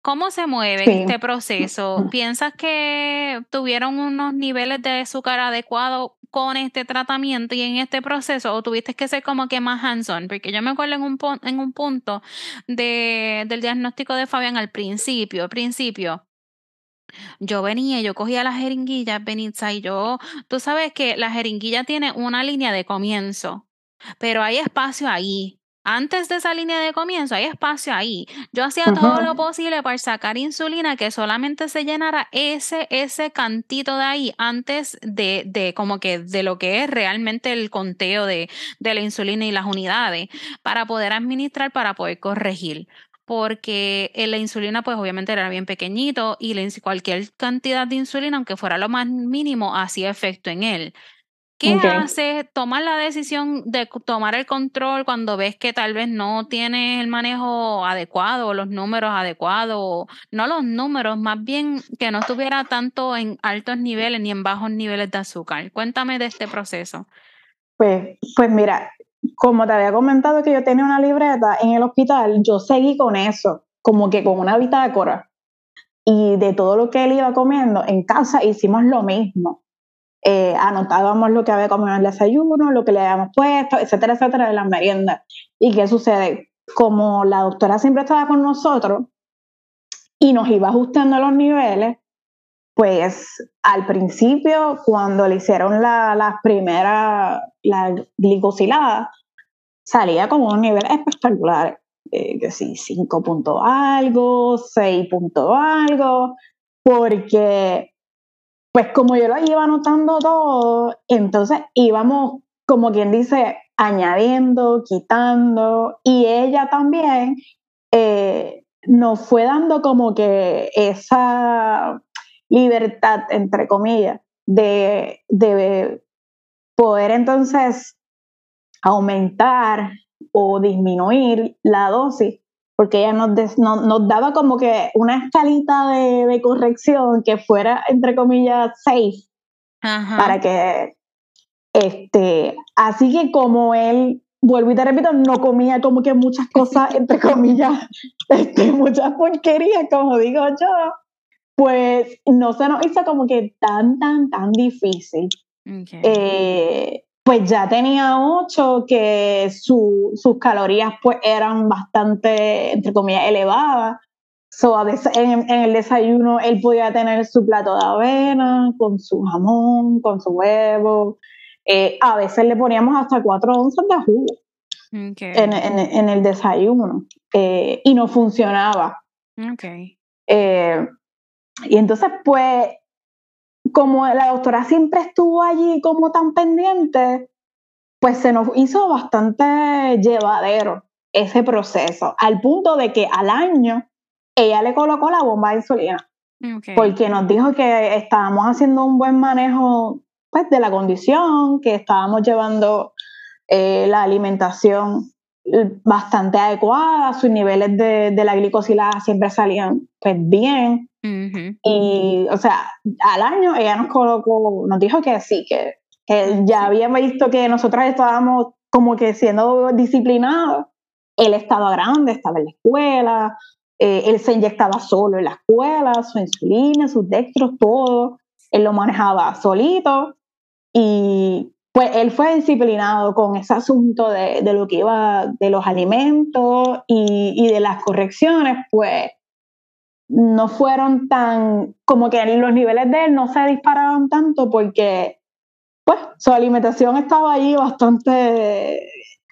¿Cómo 0.00 0.30
se 0.30 0.46
mueve 0.46 1.02
este 1.02 1.18
proceso? 1.18 2.06
¿Piensas 2.10 2.54
que 2.54 3.42
tuvieron 3.50 3.98
unos 3.98 4.32
niveles 4.32 4.80
de 4.80 5.00
azúcar 5.00 5.40
adecuados 5.40 6.12
con 6.30 6.56
este 6.56 6.86
tratamiento 6.86 7.54
y 7.54 7.60
en 7.60 7.76
este 7.76 8.00
proceso? 8.00 8.54
¿O 8.54 8.62
tuviste 8.62 8.94
que 8.94 9.08
ser 9.08 9.22
como 9.22 9.46
que 9.48 9.60
más 9.60 9.84
hands-on? 9.84 10.26
Porque 10.26 10.52
yo 10.52 10.62
me 10.62 10.70
acuerdo 10.70 10.94
en 10.94 11.02
un, 11.02 11.18
en 11.42 11.58
un 11.58 11.74
punto 11.74 12.22
de, 12.66 13.44
del 13.46 13.60
diagnóstico 13.60 14.14
de 14.14 14.26
Fabián 14.26 14.56
al 14.56 14.70
principio, 14.70 15.42
al 15.42 15.50
principio 15.50 16.24
yo 17.40 17.62
venía, 17.62 18.00
yo 18.00 18.14
cogía 18.14 18.44
las 18.44 18.56
jeringuillas, 18.56 19.22
Benitza, 19.24 19.72
y 19.72 19.80
yo, 19.80 20.18
tú 20.48 20.60
sabes 20.60 20.92
que 20.92 21.16
la 21.16 21.30
jeringuilla 21.30 21.84
tiene 21.84 22.12
una 22.12 22.42
línea 22.44 22.72
de 22.72 22.84
comienzo, 22.84 23.66
pero 24.18 24.42
hay 24.42 24.58
espacio 24.58 25.08
ahí. 25.08 25.58
Antes 25.90 26.28
de 26.28 26.36
esa 26.36 26.52
línea 26.52 26.80
de 26.80 26.92
comienzo, 26.92 27.34
hay 27.34 27.44
espacio 27.44 27.94
ahí. 27.94 28.26
Yo 28.52 28.62
hacía 28.62 28.92
todo 28.92 29.22
lo 29.22 29.34
posible 29.36 29.82
para 29.82 29.96
sacar 29.96 30.36
insulina 30.36 30.96
que 30.96 31.10
solamente 31.10 31.70
se 31.70 31.86
llenara 31.86 32.28
ese, 32.30 32.86
ese 32.90 33.30
cantito 33.30 33.96
de 33.96 34.04
ahí 34.04 34.34
antes 34.36 34.98
de, 35.00 35.44
de 35.46 35.72
como 35.72 35.98
que 35.98 36.18
de 36.18 36.42
lo 36.42 36.58
que 36.58 36.84
es 36.84 36.90
realmente 36.90 37.54
el 37.54 37.70
conteo 37.70 38.26
de, 38.26 38.50
de 38.80 38.92
la 38.92 39.00
insulina 39.00 39.46
y 39.46 39.50
las 39.50 39.64
unidades 39.64 40.28
para 40.62 40.84
poder 40.84 41.14
administrar, 41.14 41.72
para 41.72 41.94
poder 41.94 42.20
corregir 42.20 42.86
porque 43.28 44.10
eh, 44.14 44.26
la 44.26 44.38
insulina 44.38 44.82
pues 44.82 44.96
obviamente 44.96 45.32
era 45.32 45.50
bien 45.50 45.66
pequeñito 45.66 46.38
y 46.40 46.54
cualquier 46.80 47.30
cantidad 47.36 47.86
de 47.86 47.96
insulina, 47.96 48.38
aunque 48.38 48.56
fuera 48.56 48.78
lo 48.78 48.88
más 48.88 49.06
mínimo, 49.06 49.76
hacía 49.76 50.08
efecto 50.08 50.48
en 50.48 50.62
él. 50.62 50.94
¿Qué 51.58 51.74
hace? 51.74 52.48
Tomar 52.52 52.84
la 52.84 52.96
decisión 52.96 53.64
de 53.66 53.88
tomar 54.04 54.36
el 54.36 54.46
control 54.46 55.04
cuando 55.04 55.36
ves 55.36 55.56
que 55.56 55.72
tal 55.72 55.92
vez 55.92 56.08
no 56.08 56.46
tienes 56.46 57.00
el 57.00 57.08
manejo 57.08 57.84
adecuado, 57.84 58.54
los 58.54 58.68
números 58.68 59.10
adecuados, 59.12 60.06
no 60.30 60.46
los 60.46 60.62
números, 60.62 61.18
más 61.18 61.42
bien 61.42 61.82
que 61.98 62.12
no 62.12 62.20
estuviera 62.20 62.64
tanto 62.64 63.16
en 63.16 63.38
altos 63.42 63.76
niveles 63.76 64.20
ni 64.20 64.30
en 64.30 64.44
bajos 64.44 64.70
niveles 64.70 65.10
de 65.10 65.18
azúcar. 65.18 65.70
Cuéntame 65.72 66.18
de 66.18 66.26
este 66.26 66.46
proceso. 66.46 67.08
Pues, 67.76 68.16
pues 68.36 68.50
mira, 68.50 68.92
como 69.36 69.66
te 69.66 69.72
había 69.72 69.92
comentado 69.92 70.42
que 70.42 70.52
yo 70.52 70.64
tenía 70.64 70.84
una 70.84 71.00
libreta 71.00 71.58
en 71.60 71.70
el 71.70 71.82
hospital, 71.82 72.40
yo 72.42 72.58
seguí 72.58 72.96
con 72.96 73.16
eso, 73.16 73.64
como 73.82 74.10
que 74.10 74.24
con 74.24 74.38
una 74.38 74.58
bitácora. 74.58 75.30
Y 76.04 76.36
de 76.36 76.52
todo 76.54 76.76
lo 76.76 76.90
que 76.90 77.04
él 77.04 77.12
iba 77.12 77.32
comiendo, 77.32 77.84
en 77.86 78.02
casa 78.04 78.42
hicimos 78.42 78.84
lo 78.84 79.02
mismo. 79.02 79.62
Eh, 80.24 80.54
anotábamos 80.58 81.30
lo 81.30 81.44
que 81.44 81.52
había 81.52 81.68
comido 81.68 81.90
en 81.90 81.96
el 81.96 82.10
desayuno, 82.10 82.72
lo 82.72 82.84
que 82.84 82.92
le 82.92 83.00
habíamos 83.00 83.28
puesto, 83.34 83.78
etcétera, 83.78 84.14
etcétera, 84.14 84.48
de 84.48 84.54
las 84.54 84.66
meriendas. 84.66 85.22
¿Y 85.58 85.74
qué 85.74 85.86
sucede? 85.86 86.50
Como 86.74 87.24
la 87.24 87.42
doctora 87.42 87.78
siempre 87.78 88.02
estaba 88.02 88.26
con 88.26 88.42
nosotros 88.42 89.02
y 90.18 90.32
nos 90.32 90.48
iba 90.48 90.68
ajustando 90.68 91.18
los 91.18 91.32
niveles, 91.32 91.98
pues 92.74 93.26
al 93.62 93.86
principio, 93.86 94.78
cuando 94.84 95.26
le 95.26 95.36
hicieron 95.36 95.82
las 95.82 96.16
la 96.16 96.40
primeras, 96.42 97.40
la 97.62 97.94
glicosilada, 98.16 99.10
salía 99.88 100.28
como 100.28 100.48
un 100.48 100.60
nivel 100.60 100.84
espectacular, 100.84 101.80
eh, 102.10 102.38
que 102.38 102.50
sí, 102.50 102.76
5 102.76 103.22
punto 103.22 103.62
algo, 103.62 104.58
6 104.58 105.08
punto 105.08 105.54
algo, 105.54 106.34
porque 106.82 107.94
pues 108.70 108.88
como 108.92 109.16
yo 109.16 109.28
lo 109.28 109.38
iba 109.38 109.64
anotando 109.64 110.18
todo, 110.18 110.94
entonces 111.08 111.60
íbamos, 111.72 112.42
como 112.66 112.92
quien 112.92 113.10
dice, 113.10 113.56
añadiendo, 113.78 114.84
quitando, 114.86 115.98
y 116.04 116.26
ella 116.26 116.68
también 116.70 117.36
eh, 117.90 118.64
nos 118.86 119.26
fue 119.26 119.44
dando 119.44 119.80
como 119.80 120.14
que 120.14 120.70
esa 120.76 122.02
libertad, 122.50 123.20
entre 123.30 123.66
comillas, 123.66 124.20
de, 124.46 125.20
de 125.28 126.02
poder 126.76 127.10
entonces 127.10 127.97
aumentar 128.82 129.92
o 130.32 130.60
disminuir 130.60 131.56
la 131.62 131.90
dosis, 131.90 132.40
porque 132.76 132.98
ella 132.98 133.12
nos, 133.12 133.58
nos, 133.58 134.08
daba 134.08 134.32
como 134.32 134.56
que 134.56 134.90
una 134.94 135.24
escalita 135.24 135.90
de, 135.90 136.40
corrección 136.40 137.22
que 137.24 137.38
fuera, 137.38 137.82
entre 137.88 138.14
comillas, 138.14 138.72
safe, 138.82 139.24
para 139.80 140.40
que, 140.40 140.96
este, 141.72 142.56
así 142.76 143.12
que 143.12 143.32
como 143.32 143.74
él, 143.74 144.22
vuelvo 144.40 144.70
y 144.70 144.74
te 144.74 144.84
repito, 144.84 145.12
no 145.12 145.40
comía 145.40 145.80
como 145.80 146.02
que 146.02 146.14
muchas 146.14 146.48
cosas, 146.50 146.94
entre 146.94 147.18
comillas, 147.18 147.88
este, 148.28 148.70
muchas 148.72 149.12
porquerías, 149.14 149.86
como 149.90 150.18
digo 150.18 150.46
yo, 150.48 150.92
pues 151.56 152.20
no 152.26 152.52
se 152.52 152.68
nos 152.68 152.86
hizo 152.86 153.04
como 153.04 153.26
que 153.26 153.56
tan, 153.58 153.98
tan, 153.98 154.30
tan 154.30 154.52
difícil. 154.52 155.28
Eh, 155.66 157.02
pues 157.28 157.44
ya 157.44 157.68
tenía 157.68 158.18
ocho, 158.18 158.86
que 158.88 159.50
sus 159.50 160.38
calorías 160.40 160.94
pues 161.02 161.18
eran 161.22 161.68
bastante, 161.68 162.72
entre 162.72 162.94
comillas, 162.94 163.28
elevadas. 163.28 163.98
So, 164.48 164.74
a 164.78 164.84
veces 164.84 165.14
en, 165.14 165.50
el 165.50 165.74
desayuno 165.74 166.40
él 166.40 166.58
podía 166.62 166.90
tener 166.90 167.26
su 167.26 167.44
plato 167.44 167.76
de 167.76 167.84
avena 167.84 168.72
con 168.78 168.98
su 168.98 169.20
jamón, 169.24 170.00
con 170.00 170.22
su 170.22 170.30
huevo. 170.30 171.18
Eh, 171.66 171.98
a 172.00 172.16
veces 172.16 172.46
le 172.46 172.56
poníamos 172.56 172.96
hasta 172.96 173.22
cuatro 173.22 173.52
onzas 173.52 173.84
de 173.86 173.96
jugo 174.04 174.34
en, 174.90 176.08
el 176.08 176.22
desayuno 176.22 177.04
eh, 177.34 177.82
y 177.84 177.92
no 177.92 178.08
funcionaba. 178.08 179.02
Okay. 179.52 179.98
Y 180.26 181.76
entonces, 181.76 182.08
pues, 182.24 182.68
como 183.72 184.06
la 184.06 184.28
doctora 184.28 184.64
siempre 184.64 185.00
estuvo 185.00 185.42
allí 185.42 185.80
como 185.80 186.10
tan 186.12 186.34
pendiente, 186.34 187.30
pues 188.00 188.18
se 188.18 188.32
nos 188.32 188.48
hizo 188.54 188.88
bastante 188.88 189.98
llevadero 190.00 190.84
ese 191.12 191.42
proceso, 191.42 192.14
al 192.18 192.40
punto 192.40 192.76
de 192.76 192.92
que 192.92 193.08
al 193.10 193.30
año 193.30 193.88
ella 194.36 194.62
le 194.62 194.74
colocó 194.74 195.10
la 195.10 195.22
bomba 195.22 195.50
de 195.50 195.56
insulina, 195.56 196.10
porque 196.76 197.08
nos 197.08 197.26
dijo 197.26 197.52
que 197.54 197.96
estábamos 197.96 198.44
haciendo 198.46 198.84
un 198.84 198.98
buen 198.98 199.18
manejo 199.18 200.00
pues, 200.30 200.48
de 200.50 200.60
la 200.60 200.70
condición, 200.70 201.60
que 201.60 201.74
estábamos 201.74 202.22
llevando 202.22 202.92
eh, 203.48 203.86
la 203.88 204.02
alimentación 204.02 205.12
bastante 205.84 206.38
adecuada, 206.38 207.14
sus 207.14 207.30
niveles 207.30 207.76
de, 207.76 208.10
de 208.10 208.24
la 208.24 208.36
glicosilada 208.36 209.00
siempre 209.00 209.30
salían 209.30 209.88
pues 210.00 210.16
bien, 210.18 210.88
y, 211.02 212.26
o 212.30 212.36
sea, 212.36 212.72
al 213.00 213.22
año 213.22 213.54
ella 213.56 213.76
nos 213.76 213.88
colocó, 213.88 214.66
nos 214.66 214.78
dijo 214.78 215.00
que 215.00 215.20
sí, 215.20 215.46
que, 215.48 215.74
ya 216.44 216.66
había 216.66 216.88
visto 216.88 217.30
que 217.30 217.48
nosotras 217.48 217.90
estábamos 217.90 218.54
como 218.70 218.96
que 218.96 219.14
siendo 219.14 219.72
disciplinados. 219.72 220.66
Él 221.16 221.34
estaba 221.34 221.70
grande, 221.72 222.12
estaba 222.12 222.38
en 222.38 222.44
la 222.46 222.50
escuela, 222.50 223.38
eh, 223.78 224.04
él 224.06 224.18
se 224.18 224.32
inyectaba 224.32 224.80
solo 224.80 225.18
en 225.18 225.24
la 225.24 225.32
escuela, 225.32 225.92
su 226.02 226.18
insulina, 226.18 226.88
sus 226.88 227.08
dextros, 227.08 227.52
todo. 227.58 228.18
Él 228.50 228.64
lo 228.64 228.72
manejaba 228.72 229.34
solito 229.34 230.16
y 230.72 231.52
pues 231.78 231.94
él 231.94 232.10
fue 232.10 232.34
disciplinado 232.34 233.14
con 233.14 233.36
ese 233.36 233.54
asunto 233.54 234.10
de, 234.10 234.42
de 234.42 234.52
lo 234.52 234.66
que 234.66 234.78
iba, 234.78 235.32
de 235.38 235.48
los 235.48 235.64
alimentos 235.64 236.80
y, 236.88 237.34
y 237.36 237.46
de 237.52 237.60
las 237.60 237.84
correcciones, 237.84 238.66
pues 238.68 239.12
no 240.08 240.48
fueron 240.48 241.06
tan, 241.06 241.76
como 241.84 242.10
que 242.10 242.36
los 242.36 242.52
niveles 242.52 242.90
de 242.90 243.04
él 243.04 243.14
no 243.14 243.32
se 243.32 243.46
dispararon 243.46 244.08
tanto 244.08 244.50
porque 244.50 245.20
pues 245.84 246.00
su 246.18 246.32
alimentación 246.32 246.96
estaba 246.96 247.34
ahí 247.34 247.54
bastante 247.54 248.80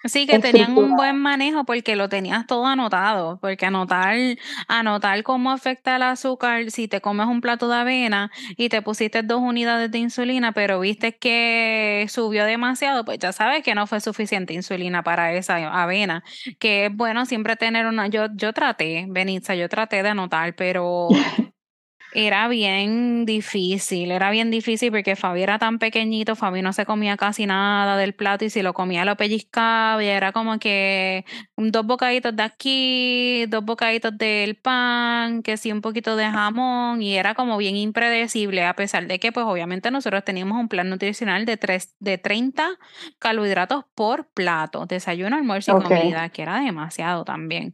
Sí, 0.07 0.25
que 0.25 0.39
tenían 0.39 0.77
un 0.77 0.95
buen 0.95 1.17
manejo 1.17 1.65
porque 1.65 1.95
lo 1.95 2.09
tenías 2.09 2.47
todo 2.47 2.65
anotado, 2.65 3.39
porque 3.39 3.65
anotar, 3.65 4.15
anotar 4.67 5.23
cómo 5.23 5.51
afecta 5.51 5.95
el 5.95 6.03
azúcar 6.03 6.71
si 6.71 6.87
te 6.87 7.01
comes 7.01 7.27
un 7.27 7.41
plato 7.41 7.67
de 7.67 7.75
avena 7.75 8.31
y 8.55 8.69
te 8.69 8.81
pusiste 8.81 9.23
dos 9.23 9.41
unidades 9.41 9.91
de 9.91 9.99
insulina, 9.99 10.51
pero 10.53 10.79
viste 10.79 11.17
que 11.17 12.05
subió 12.09 12.45
demasiado, 12.45 13.05
pues 13.05 13.19
ya 13.19 13.31
sabes 13.33 13.63
que 13.63 13.75
no 13.75 13.87
fue 13.87 13.99
suficiente 14.01 14.53
insulina 14.53 15.03
para 15.03 15.33
esa 15.33 15.57
avena, 15.81 16.23
que 16.59 16.85
es 16.85 16.95
bueno 16.95 17.25
siempre 17.25 17.55
tener 17.55 17.85
una, 17.85 18.07
yo, 18.07 18.27
yo 18.33 18.53
traté, 18.53 19.05
Benitza, 19.09 19.55
yo 19.55 19.69
traté 19.69 20.03
de 20.03 20.09
anotar, 20.09 20.55
pero 20.55 21.09
era 22.13 22.47
bien 22.47 23.25
difícil, 23.25 24.11
era 24.11 24.31
bien 24.31 24.49
difícil 24.49 24.91
porque 24.91 25.15
Fabi 25.15 25.41
era 25.41 25.59
tan 25.59 25.77
pequeñito, 25.77 26.35
Fabi 26.35 26.61
no 26.61 26.73
se 26.73 26.85
comía 26.85 27.17
casi 27.17 27.45
nada 27.45 27.97
del 27.97 28.13
plato 28.13 28.45
y 28.45 28.49
si 28.49 28.61
lo 28.61 28.73
comía 28.73 29.05
lo 29.05 29.17
pellizcaba 29.17 30.03
y 30.03 30.07
era 30.07 30.31
como 30.31 30.57
que 30.59 31.25
dos 31.57 31.85
bocaditos 31.85 32.35
de 32.35 32.43
aquí, 32.43 33.45
dos 33.47 33.63
bocaditos 33.63 34.17
del 34.17 34.55
pan, 34.55 35.43
que 35.43 35.57
sí 35.57 35.71
un 35.71 35.81
poquito 35.81 36.15
de 36.15 36.25
jamón 36.25 37.01
y 37.01 37.15
era 37.15 37.35
como 37.35 37.57
bien 37.57 37.75
impredecible 37.75 38.63
a 38.65 38.75
pesar 38.75 39.07
de 39.07 39.19
que 39.19 39.31
pues 39.31 39.45
obviamente 39.45 39.91
nosotros 39.91 40.23
teníamos 40.23 40.59
un 40.59 40.69
plan 40.69 40.89
nutricional 40.89 41.45
de, 41.45 41.57
tres, 41.57 41.95
de 41.99 42.17
30 42.17 42.77
carbohidratos 43.19 43.85
por 43.95 44.27
plato, 44.27 44.85
desayuno, 44.85 45.35
almuerzo 45.35 45.77
y 45.77 45.83
comida, 45.83 46.29
que 46.29 46.41
era 46.41 46.59
demasiado 46.59 47.25
también. 47.25 47.73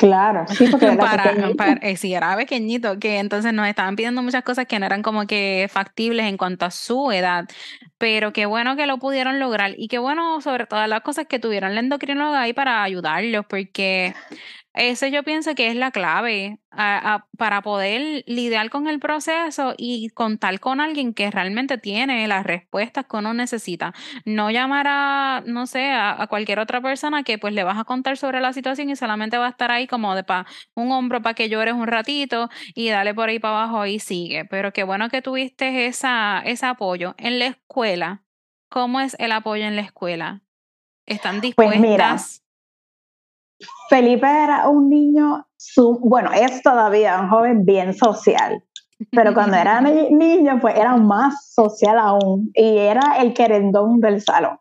Claro, 0.00 0.46
sí, 0.48 0.66
porque 0.70 0.86
era 0.86 0.96
para, 0.96 1.74
eh, 1.82 1.94
sí, 1.94 2.14
era 2.14 2.34
pequeñito, 2.34 2.98
que 2.98 3.18
entonces 3.18 3.52
nos 3.52 3.68
estaban 3.68 3.96
pidiendo 3.96 4.22
muchas 4.22 4.42
cosas 4.42 4.64
que 4.64 4.78
no 4.78 4.86
eran 4.86 5.02
como 5.02 5.26
que 5.26 5.68
factibles 5.70 6.24
en 6.24 6.38
cuanto 6.38 6.64
a 6.64 6.70
su 6.70 7.12
edad, 7.12 7.46
pero 7.98 8.32
qué 8.32 8.46
bueno 8.46 8.76
que 8.76 8.86
lo 8.86 8.96
pudieron 8.96 9.38
lograr 9.38 9.74
y 9.76 9.88
qué 9.88 9.98
bueno 9.98 10.40
sobre 10.40 10.64
todas 10.64 10.88
las 10.88 11.02
cosas 11.02 11.26
que 11.26 11.38
tuvieron 11.38 11.74
la 11.74 11.80
endocrinóloga 11.80 12.40
ahí 12.40 12.54
para 12.54 12.82
ayudarlos, 12.82 13.44
porque 13.44 14.14
eso 14.72 15.08
yo 15.08 15.24
pienso 15.24 15.56
que 15.56 15.68
es 15.68 15.74
la 15.74 15.90
clave 15.90 16.60
para 17.36 17.60
poder 17.62 18.22
lidiar 18.26 18.70
con 18.70 18.86
el 18.86 19.00
proceso 19.00 19.74
y 19.76 20.10
contar 20.10 20.60
con 20.60 20.80
alguien 20.80 21.12
que 21.12 21.28
realmente 21.30 21.76
tiene 21.76 22.28
las 22.28 22.46
respuestas 22.46 23.06
que 23.06 23.16
uno 23.16 23.34
necesita. 23.34 23.92
No 24.24 24.50
llamar 24.50 24.86
a, 24.88 25.42
no 25.44 25.66
sé, 25.66 25.90
a, 25.90 26.24
cualquier 26.28 26.60
otra 26.60 26.80
persona 26.80 27.24
que 27.24 27.36
pues 27.36 27.52
le 27.52 27.64
vas 27.64 27.78
a 27.78 27.84
contar 27.84 28.16
sobre 28.16 28.40
la 28.40 28.52
situación 28.52 28.90
y 28.90 28.96
solamente 28.96 29.38
va 29.38 29.46
a 29.46 29.50
estar 29.50 29.72
ahí 29.72 29.88
como 29.88 30.14
de 30.14 30.22
pa, 30.22 30.46
un 30.74 30.92
hombro 30.92 31.20
para 31.20 31.34
que 31.34 31.48
llores 31.48 31.74
un 31.74 31.88
ratito 31.88 32.48
y 32.74 32.90
dale 32.90 33.12
por 33.12 33.28
ahí 33.28 33.40
para 33.40 33.64
abajo 33.64 33.86
y 33.86 33.98
sigue. 33.98 34.44
Pero 34.44 34.72
qué 34.72 34.84
bueno 34.84 35.08
que 35.08 35.20
tuviste 35.20 35.86
esa, 35.86 36.42
ese 36.44 36.66
apoyo. 36.66 37.16
En 37.18 37.40
la 37.40 37.46
escuela, 37.46 38.22
¿cómo 38.68 39.00
es 39.00 39.16
el 39.18 39.32
apoyo 39.32 39.64
en 39.64 39.74
la 39.74 39.82
escuela? 39.82 40.42
¿Están 41.06 41.40
dispuestas? 41.40 41.80
Pues 41.80 41.90
mira 41.90 42.16
Felipe 43.88 44.26
era 44.26 44.68
un 44.68 44.88
niño, 44.88 45.46
bueno, 46.00 46.30
es 46.32 46.62
todavía 46.62 47.20
un 47.20 47.28
joven 47.28 47.64
bien 47.64 47.94
social, 47.94 48.62
pero 49.10 49.34
cuando 49.34 49.56
era 49.56 49.80
niño, 50.10 50.58
pues 50.60 50.76
era 50.76 50.96
más 50.96 51.52
social 51.52 51.98
aún 51.98 52.50
y 52.54 52.78
era 52.78 53.18
el 53.20 53.34
querendón 53.34 54.00
del 54.00 54.20
salón. 54.22 54.58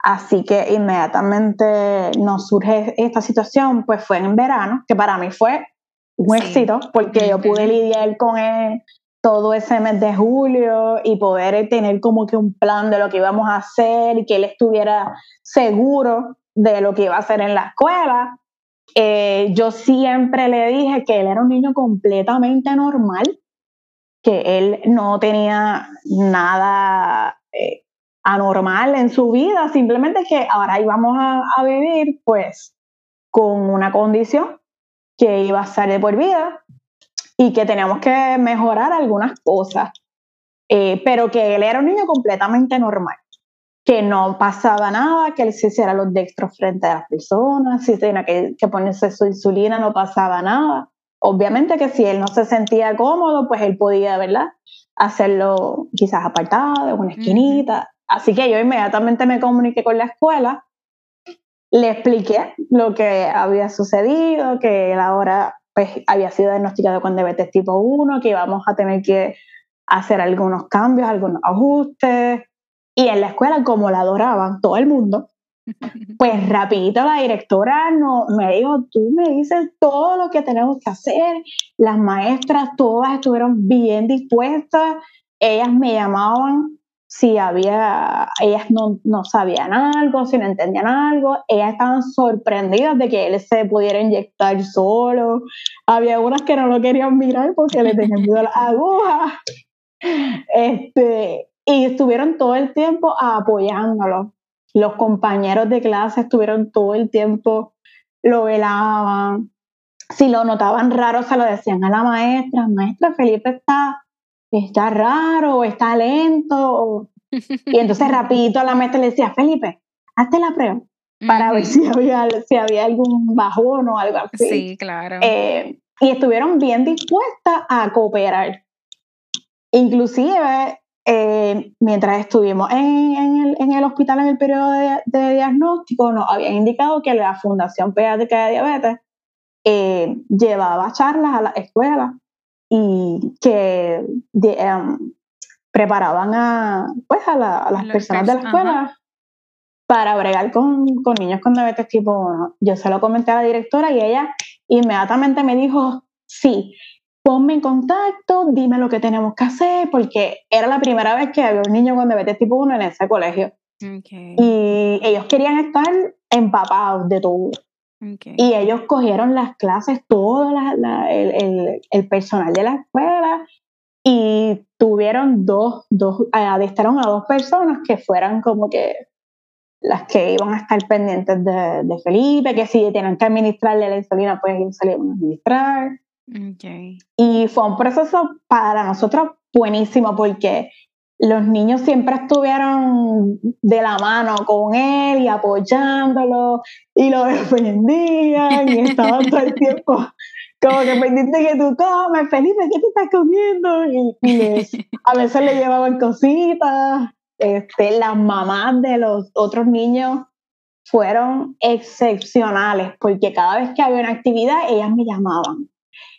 Así 0.00 0.44
que 0.44 0.72
inmediatamente 0.72 2.12
nos 2.18 2.48
surge 2.48 2.94
esta 2.96 3.20
situación, 3.20 3.84
pues 3.84 4.04
fue 4.04 4.18
en 4.18 4.36
verano, 4.36 4.84
que 4.86 4.94
para 4.94 5.18
mí 5.18 5.30
fue 5.30 5.66
un 6.16 6.36
éxito, 6.36 6.80
porque 6.92 7.28
yo 7.28 7.40
pude 7.40 7.66
lidiar 7.66 8.16
con 8.16 8.38
él 8.38 8.82
todo 9.20 9.52
ese 9.52 9.80
mes 9.80 10.00
de 10.00 10.14
julio 10.14 11.00
y 11.02 11.16
poder 11.16 11.68
tener 11.68 12.00
como 12.00 12.26
que 12.26 12.36
un 12.36 12.54
plan 12.54 12.90
de 12.90 12.98
lo 12.98 13.08
que 13.08 13.16
íbamos 13.16 13.48
a 13.48 13.56
hacer 13.56 14.18
y 14.18 14.24
que 14.24 14.36
él 14.36 14.44
estuviera 14.44 15.12
seguro 15.42 16.36
de 16.58 16.80
lo 16.80 16.92
que 16.92 17.04
iba 17.04 17.14
a 17.14 17.20
hacer 17.20 17.40
en 17.40 17.54
la 17.54 17.68
escuela. 17.68 18.40
Eh, 18.94 19.50
yo 19.52 19.70
siempre 19.70 20.48
le 20.48 20.66
dije 20.68 21.04
que 21.04 21.20
él 21.20 21.28
era 21.28 21.40
un 21.40 21.48
niño 21.48 21.72
completamente 21.72 22.74
normal, 22.74 23.38
que 24.22 24.58
él 24.58 24.80
no 24.86 25.20
tenía 25.20 25.88
nada 26.04 27.40
eh, 27.52 27.84
anormal 28.24 28.96
en 28.96 29.08
su 29.08 29.30
vida, 29.30 29.68
simplemente 29.68 30.24
que 30.28 30.48
ahora 30.50 30.80
íbamos 30.80 31.16
a, 31.16 31.42
a, 31.56 31.62
vivir 31.62 32.20
pues 32.24 32.74
con 33.30 33.70
una 33.70 33.92
condición 33.92 34.60
que 35.16 35.44
iba 35.44 35.60
a 35.60 35.66
ser 35.66 35.88
de 35.88 36.00
por 36.00 36.16
vida 36.16 36.64
y 37.36 37.52
que 37.52 37.66
teníamos 37.66 38.00
que 38.00 38.36
mejorar 38.38 38.92
algunas 38.92 39.38
cosas, 39.40 39.90
eh, 40.68 41.00
pero 41.04 41.30
que 41.30 41.54
él 41.54 41.62
era 41.62 41.78
un 41.78 41.86
niño 41.86 42.04
completamente 42.06 42.80
normal 42.80 43.16
que 43.88 44.02
no 44.02 44.36
pasaba 44.36 44.90
nada, 44.90 45.34
que 45.34 45.44
él 45.44 45.54
se 45.54 45.68
hiciera 45.68 45.94
los 45.94 46.12
dextros 46.12 46.54
frente 46.54 46.86
a 46.86 46.96
las 46.96 47.08
personas, 47.08 47.86
si 47.86 47.96
tenía 47.96 48.22
que, 48.22 48.54
que 48.58 48.68
ponerse 48.68 49.10
su 49.10 49.24
insulina, 49.24 49.78
no 49.78 49.94
pasaba 49.94 50.42
nada. 50.42 50.90
Obviamente 51.20 51.78
que 51.78 51.88
si 51.88 52.04
él 52.04 52.20
no 52.20 52.28
se 52.28 52.44
sentía 52.44 52.94
cómodo, 52.96 53.48
pues 53.48 53.62
él 53.62 53.78
podía, 53.78 54.18
¿verdad? 54.18 54.48
Hacerlo 54.94 55.86
quizás 55.96 56.22
apartado, 56.22 56.90
en 56.90 56.98
una 56.98 57.12
esquinita. 57.12 57.90
Así 58.06 58.34
que 58.34 58.50
yo 58.50 58.58
inmediatamente 58.58 59.24
me 59.24 59.40
comuniqué 59.40 59.82
con 59.82 59.96
la 59.96 60.04
escuela, 60.04 60.66
le 61.70 61.88
expliqué 61.88 62.52
lo 62.68 62.94
que 62.94 63.24
había 63.24 63.70
sucedido, 63.70 64.58
que 64.58 64.92
él 64.92 65.00
ahora 65.00 65.54
pues, 65.72 65.88
había 66.06 66.30
sido 66.30 66.50
diagnosticado 66.50 67.00
con 67.00 67.16
diabetes 67.16 67.50
tipo 67.50 67.78
1, 67.78 68.20
que 68.20 68.28
íbamos 68.28 68.68
a 68.68 68.76
tener 68.76 69.00
que 69.00 69.36
hacer 69.86 70.20
algunos 70.20 70.68
cambios, 70.68 71.08
algunos 71.08 71.40
ajustes, 71.42 72.42
y 72.98 73.06
en 73.06 73.20
la 73.20 73.28
escuela, 73.28 73.62
como 73.62 73.92
la 73.92 74.00
adoraban 74.00 74.60
todo 74.60 74.76
el 74.76 74.88
mundo, 74.88 75.28
pues 76.18 76.48
rapidito 76.48 77.04
la 77.04 77.22
directora 77.22 77.92
no, 77.92 78.26
me 78.36 78.56
dijo, 78.56 78.86
tú 78.90 79.12
me 79.14 79.36
dices 79.36 79.70
todo 79.78 80.16
lo 80.16 80.30
que 80.30 80.42
tenemos 80.42 80.78
que 80.84 80.90
hacer. 80.90 81.36
Las 81.76 81.96
maestras 81.96 82.70
todas 82.76 83.14
estuvieron 83.14 83.68
bien 83.68 84.08
dispuestas. 84.08 84.96
Ellas 85.38 85.72
me 85.72 85.92
llamaban 85.92 86.76
si 87.06 87.38
había, 87.38 88.28
ellas 88.40 88.68
no, 88.68 88.98
no 89.04 89.22
sabían 89.22 89.72
algo, 89.72 90.26
si 90.26 90.36
no 90.36 90.46
entendían 90.46 90.88
algo. 90.88 91.38
Ellas 91.46 91.74
estaban 91.74 92.02
sorprendidas 92.02 92.98
de 92.98 93.08
que 93.08 93.28
él 93.28 93.38
se 93.38 93.64
pudiera 93.64 94.00
inyectar 94.00 94.60
solo. 94.64 95.42
Había 95.86 96.18
unas 96.18 96.42
que 96.42 96.56
no 96.56 96.66
lo 96.66 96.80
querían 96.80 97.16
mirar 97.16 97.52
porque 97.54 97.80
le 97.80 97.94
tenían 97.94 98.22
miedo 98.22 98.40
a 98.40 98.42
las 98.42 98.56
agujas. 98.56 99.32
Este, 100.54 101.47
y 101.68 101.84
estuvieron 101.84 102.38
todo 102.38 102.54
el 102.54 102.72
tiempo 102.72 103.14
apoyándolo. 103.20 104.32
Los 104.72 104.94
compañeros 104.94 105.68
de 105.68 105.82
clase 105.82 106.22
estuvieron 106.22 106.72
todo 106.72 106.94
el 106.94 107.10
tiempo, 107.10 107.74
lo 108.22 108.44
velaban. 108.44 109.50
Si 110.08 110.28
lo 110.28 110.44
notaban 110.44 110.90
raro, 110.90 111.22
se 111.22 111.36
lo 111.36 111.44
decían 111.44 111.84
a 111.84 111.90
la 111.90 112.02
maestra, 112.02 112.66
maestra 112.68 113.12
Felipe 113.12 113.50
está, 113.50 114.02
está 114.50 114.88
raro, 114.88 115.62
está 115.62 115.94
lento. 115.94 117.10
Y 117.30 117.78
entonces 117.78 118.08
rapidito 118.08 118.60
a 118.60 118.64
la 118.64 118.74
maestra 118.74 119.00
le 119.00 119.10
decía, 119.10 119.34
Felipe, 119.34 119.82
hazte 120.16 120.38
la 120.38 120.54
prueba 120.54 120.80
para 121.26 121.52
ver 121.52 121.66
si 121.66 121.86
había, 121.86 122.28
si 122.48 122.56
había 122.56 122.86
algún 122.86 123.34
bajón 123.36 123.88
o 123.90 123.98
algo 123.98 124.18
así. 124.18 124.48
Sí, 124.48 124.76
claro. 124.78 125.18
Eh, 125.20 125.78
y 126.00 126.08
estuvieron 126.08 126.58
bien 126.58 126.86
dispuestas 126.86 127.64
a 127.68 127.92
cooperar. 127.92 128.64
Inclusive 129.70 130.78
eh, 131.10 131.72
mientras 131.80 132.20
estuvimos 132.20 132.70
en, 132.70 133.72
el, 133.72 133.84
hospital 133.84 134.18
en 134.18 134.26
el 134.26 134.36
periodo 134.36 134.72
de, 135.06 135.34
diagnóstico, 135.34 136.12
nos 136.12 136.26
habían 136.28 136.52
indicado 136.52 137.00
que 137.00 137.14
la 137.14 137.34
Fundación 137.34 137.94
Pediátrica 137.94 138.44
de 138.44 138.50
Diabetes 138.50 138.96
eh, 139.64 140.18
llevaba 140.28 140.92
charlas 140.92 141.34
a 141.34 141.40
la 141.40 141.50
escuela 141.50 142.14
y 142.68 143.34
que 143.40 144.04
em, 144.34 145.12
preparaban 145.72 146.34
a, 146.34 146.92
pues, 147.06 147.26
a, 147.26 147.36
las 147.36 147.84
personas 147.86 148.26
de 148.26 148.34
la 148.34 148.40
escuela 148.40 148.98
para 149.86 150.14
bregar 150.14 150.52
con, 150.52 150.84
niños 151.18 151.40
con 151.40 151.54
diabetes 151.54 151.88
tipo 151.88 152.12
1. 152.18 152.56
Yo 152.60 152.76
se 152.76 152.90
lo 152.90 153.00
comenté 153.00 153.30
a 153.30 153.36
la 153.36 153.42
directora 153.44 153.90
y 153.92 153.98
ella 153.98 154.34
inmediatamente 154.68 155.42
me 155.42 155.56
dijo, 155.56 156.04
sí, 156.26 156.74
ponme 157.28 157.52
en 157.52 157.60
contacto, 157.60 158.46
dime 158.52 158.78
lo 158.78 158.88
que 158.88 159.00
tenemos 159.00 159.34
que 159.34 159.44
hacer, 159.44 159.90
porque 159.90 160.46
era 160.48 160.66
la 160.66 160.80
primera 160.80 161.14
vez 161.14 161.28
que 161.30 161.42
había 161.42 161.60
un 161.60 161.74
niño 161.74 161.94
con 161.94 162.08
diabetes 162.08 162.38
tipo 162.38 162.56
1 162.56 162.76
en 162.76 162.80
ese 162.80 163.06
colegio. 163.06 163.52
Y 163.82 164.98
ellos 165.02 165.26
querían 165.26 165.58
estar 165.58 165.92
empapados 166.30 167.06
de 167.10 167.20
todo. 167.20 167.50
Y 168.00 168.54
ellos 168.54 168.80
cogieron 168.86 169.34
las 169.34 169.58
clases, 169.58 170.00
todo 170.08 170.48
el, 171.10 171.82
el, 171.90 172.08
personal 172.08 172.54
de 172.54 172.62
la 172.62 172.74
escuela, 172.76 173.46
y 174.02 174.64
tuvieron 174.78 175.44
dos, 175.44 175.86
dos, 175.90 176.28
adestaron 176.32 176.98
a 176.98 177.02
dos 177.02 177.26
personas 177.26 177.80
que 177.86 177.98
fueran 177.98 178.40
como 178.40 178.70
que 178.70 178.94
las 179.82 180.04
que 180.04 180.32
iban 180.32 180.54
a 180.54 180.60
estar 180.60 180.78
pendientes 180.88 181.44
de, 181.44 181.82
de 181.84 181.98
Felipe, 181.98 182.54
que 182.54 182.64
si 182.64 182.90
tenían 182.90 183.18
que 183.18 183.26
administrarle 183.26 183.90
la 183.90 183.98
insulina, 183.98 184.40
pues 184.40 184.56
ellos 184.56 184.78
se 184.78 184.90
a 184.90 184.94
administrar. 184.94 185.90
Y 187.16 187.48
fue 187.48 187.66
un 187.66 187.76
proceso 187.76 188.30
para 188.46 188.84
nosotros 188.84 189.30
buenísimo 189.52 190.14
porque 190.14 190.70
los 191.18 191.44
niños 191.46 191.80
siempre 191.80 192.14
estuvieron 192.14 193.40
de 193.42 193.82
la 193.82 193.98
mano 193.98 194.36
con 194.46 194.74
él 194.74 195.22
y 195.22 195.28
apoyándolo 195.28 196.62
y 196.94 197.10
lo 197.10 197.24
defendían 197.24 198.68
y 198.68 198.80
estaban 198.80 199.24
todo 199.24 199.40
el 199.40 199.54
tiempo 199.54 200.06
como 200.60 200.80
que 200.80 200.96
pendiente 201.00 201.46
que 201.46 201.56
tú 201.56 201.76
comes, 201.76 202.28
Felipe, 202.30 202.68
¿qué 202.72 202.80
te 202.80 202.86
estás 202.88 203.08
comiendo? 203.10 203.84
Y, 204.22 204.66
a 205.04 205.14
veces 205.14 205.42
le 205.42 205.54
llevaban 205.54 205.98
cositas. 205.98 207.10
Este, 207.38 207.98
las 207.98 208.16
mamás 208.16 208.82
de 208.82 208.98
los 208.98 209.30
otros 209.34 209.66
niños 209.66 210.26
fueron 210.84 211.56
excepcionales 211.60 212.94
porque 212.98 213.32
cada 213.32 213.60
vez 213.60 213.70
que 213.76 213.82
había 213.82 214.00
una 214.00 214.10
actividad 214.10 214.68
ellas 214.68 214.90
me 214.90 215.04
llamaban 215.04 215.68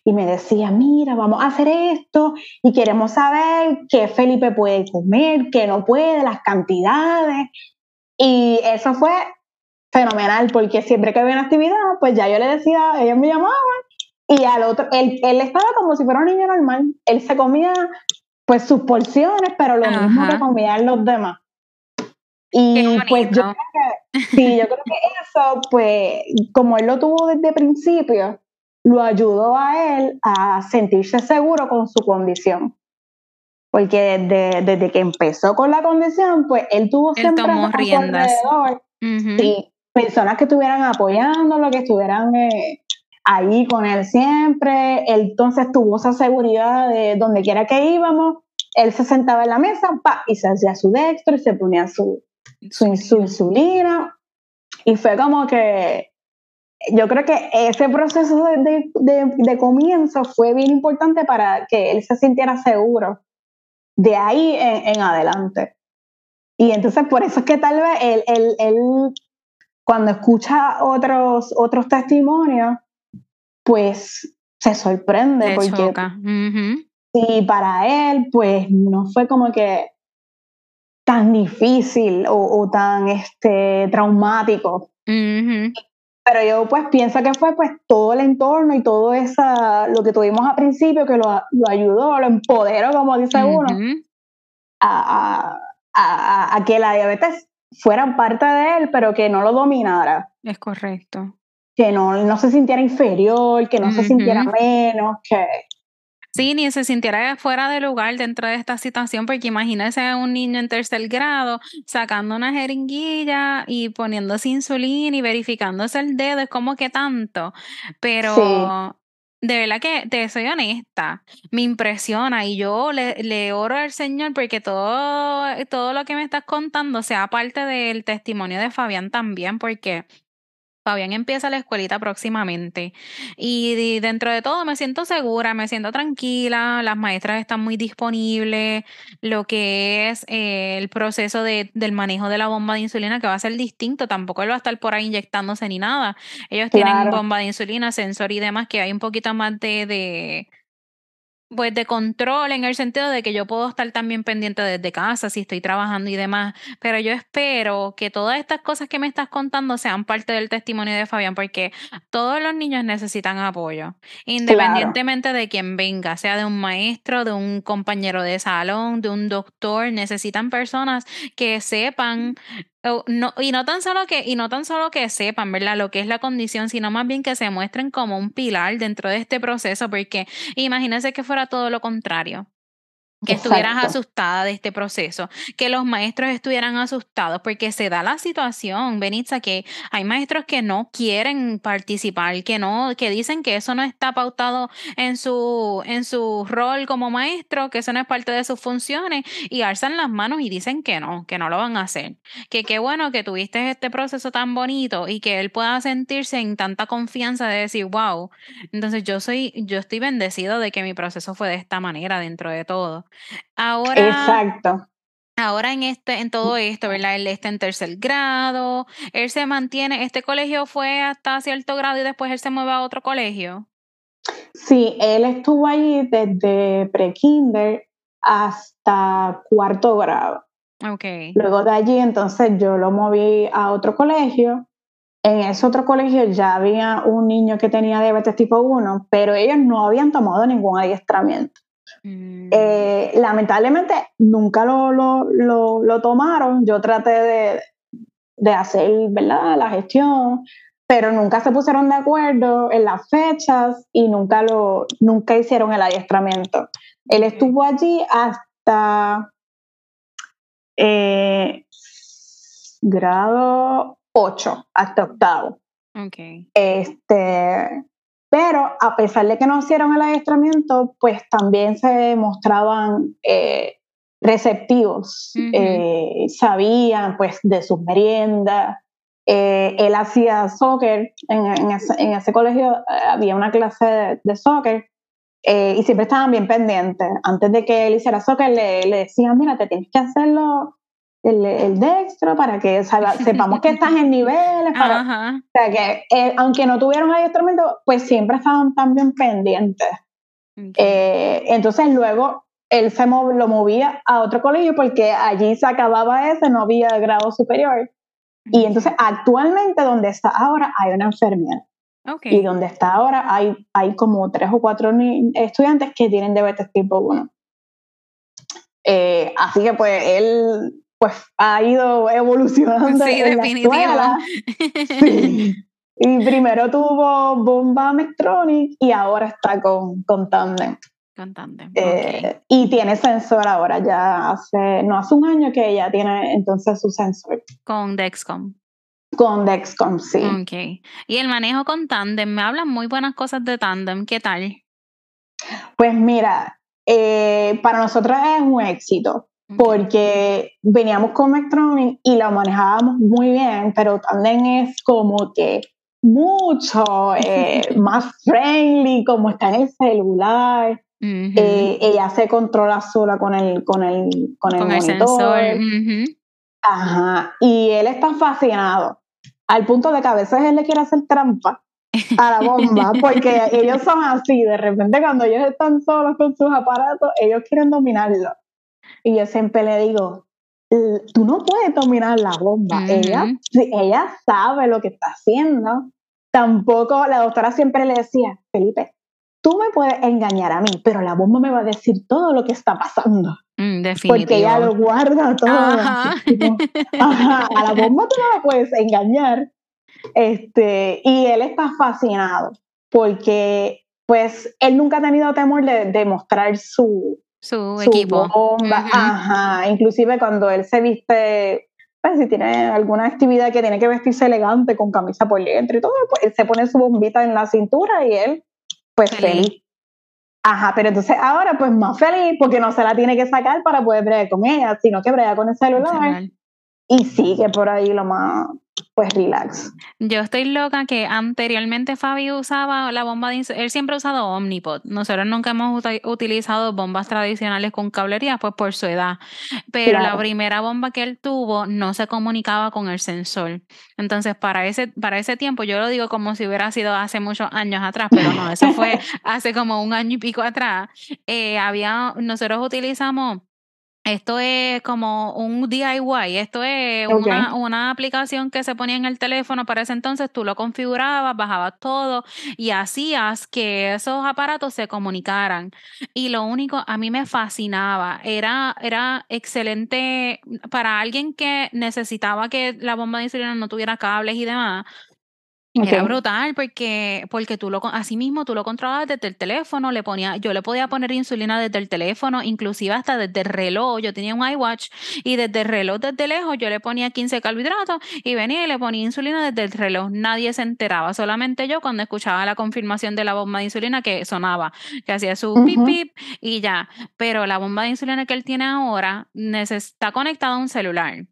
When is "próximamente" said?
132.00-132.94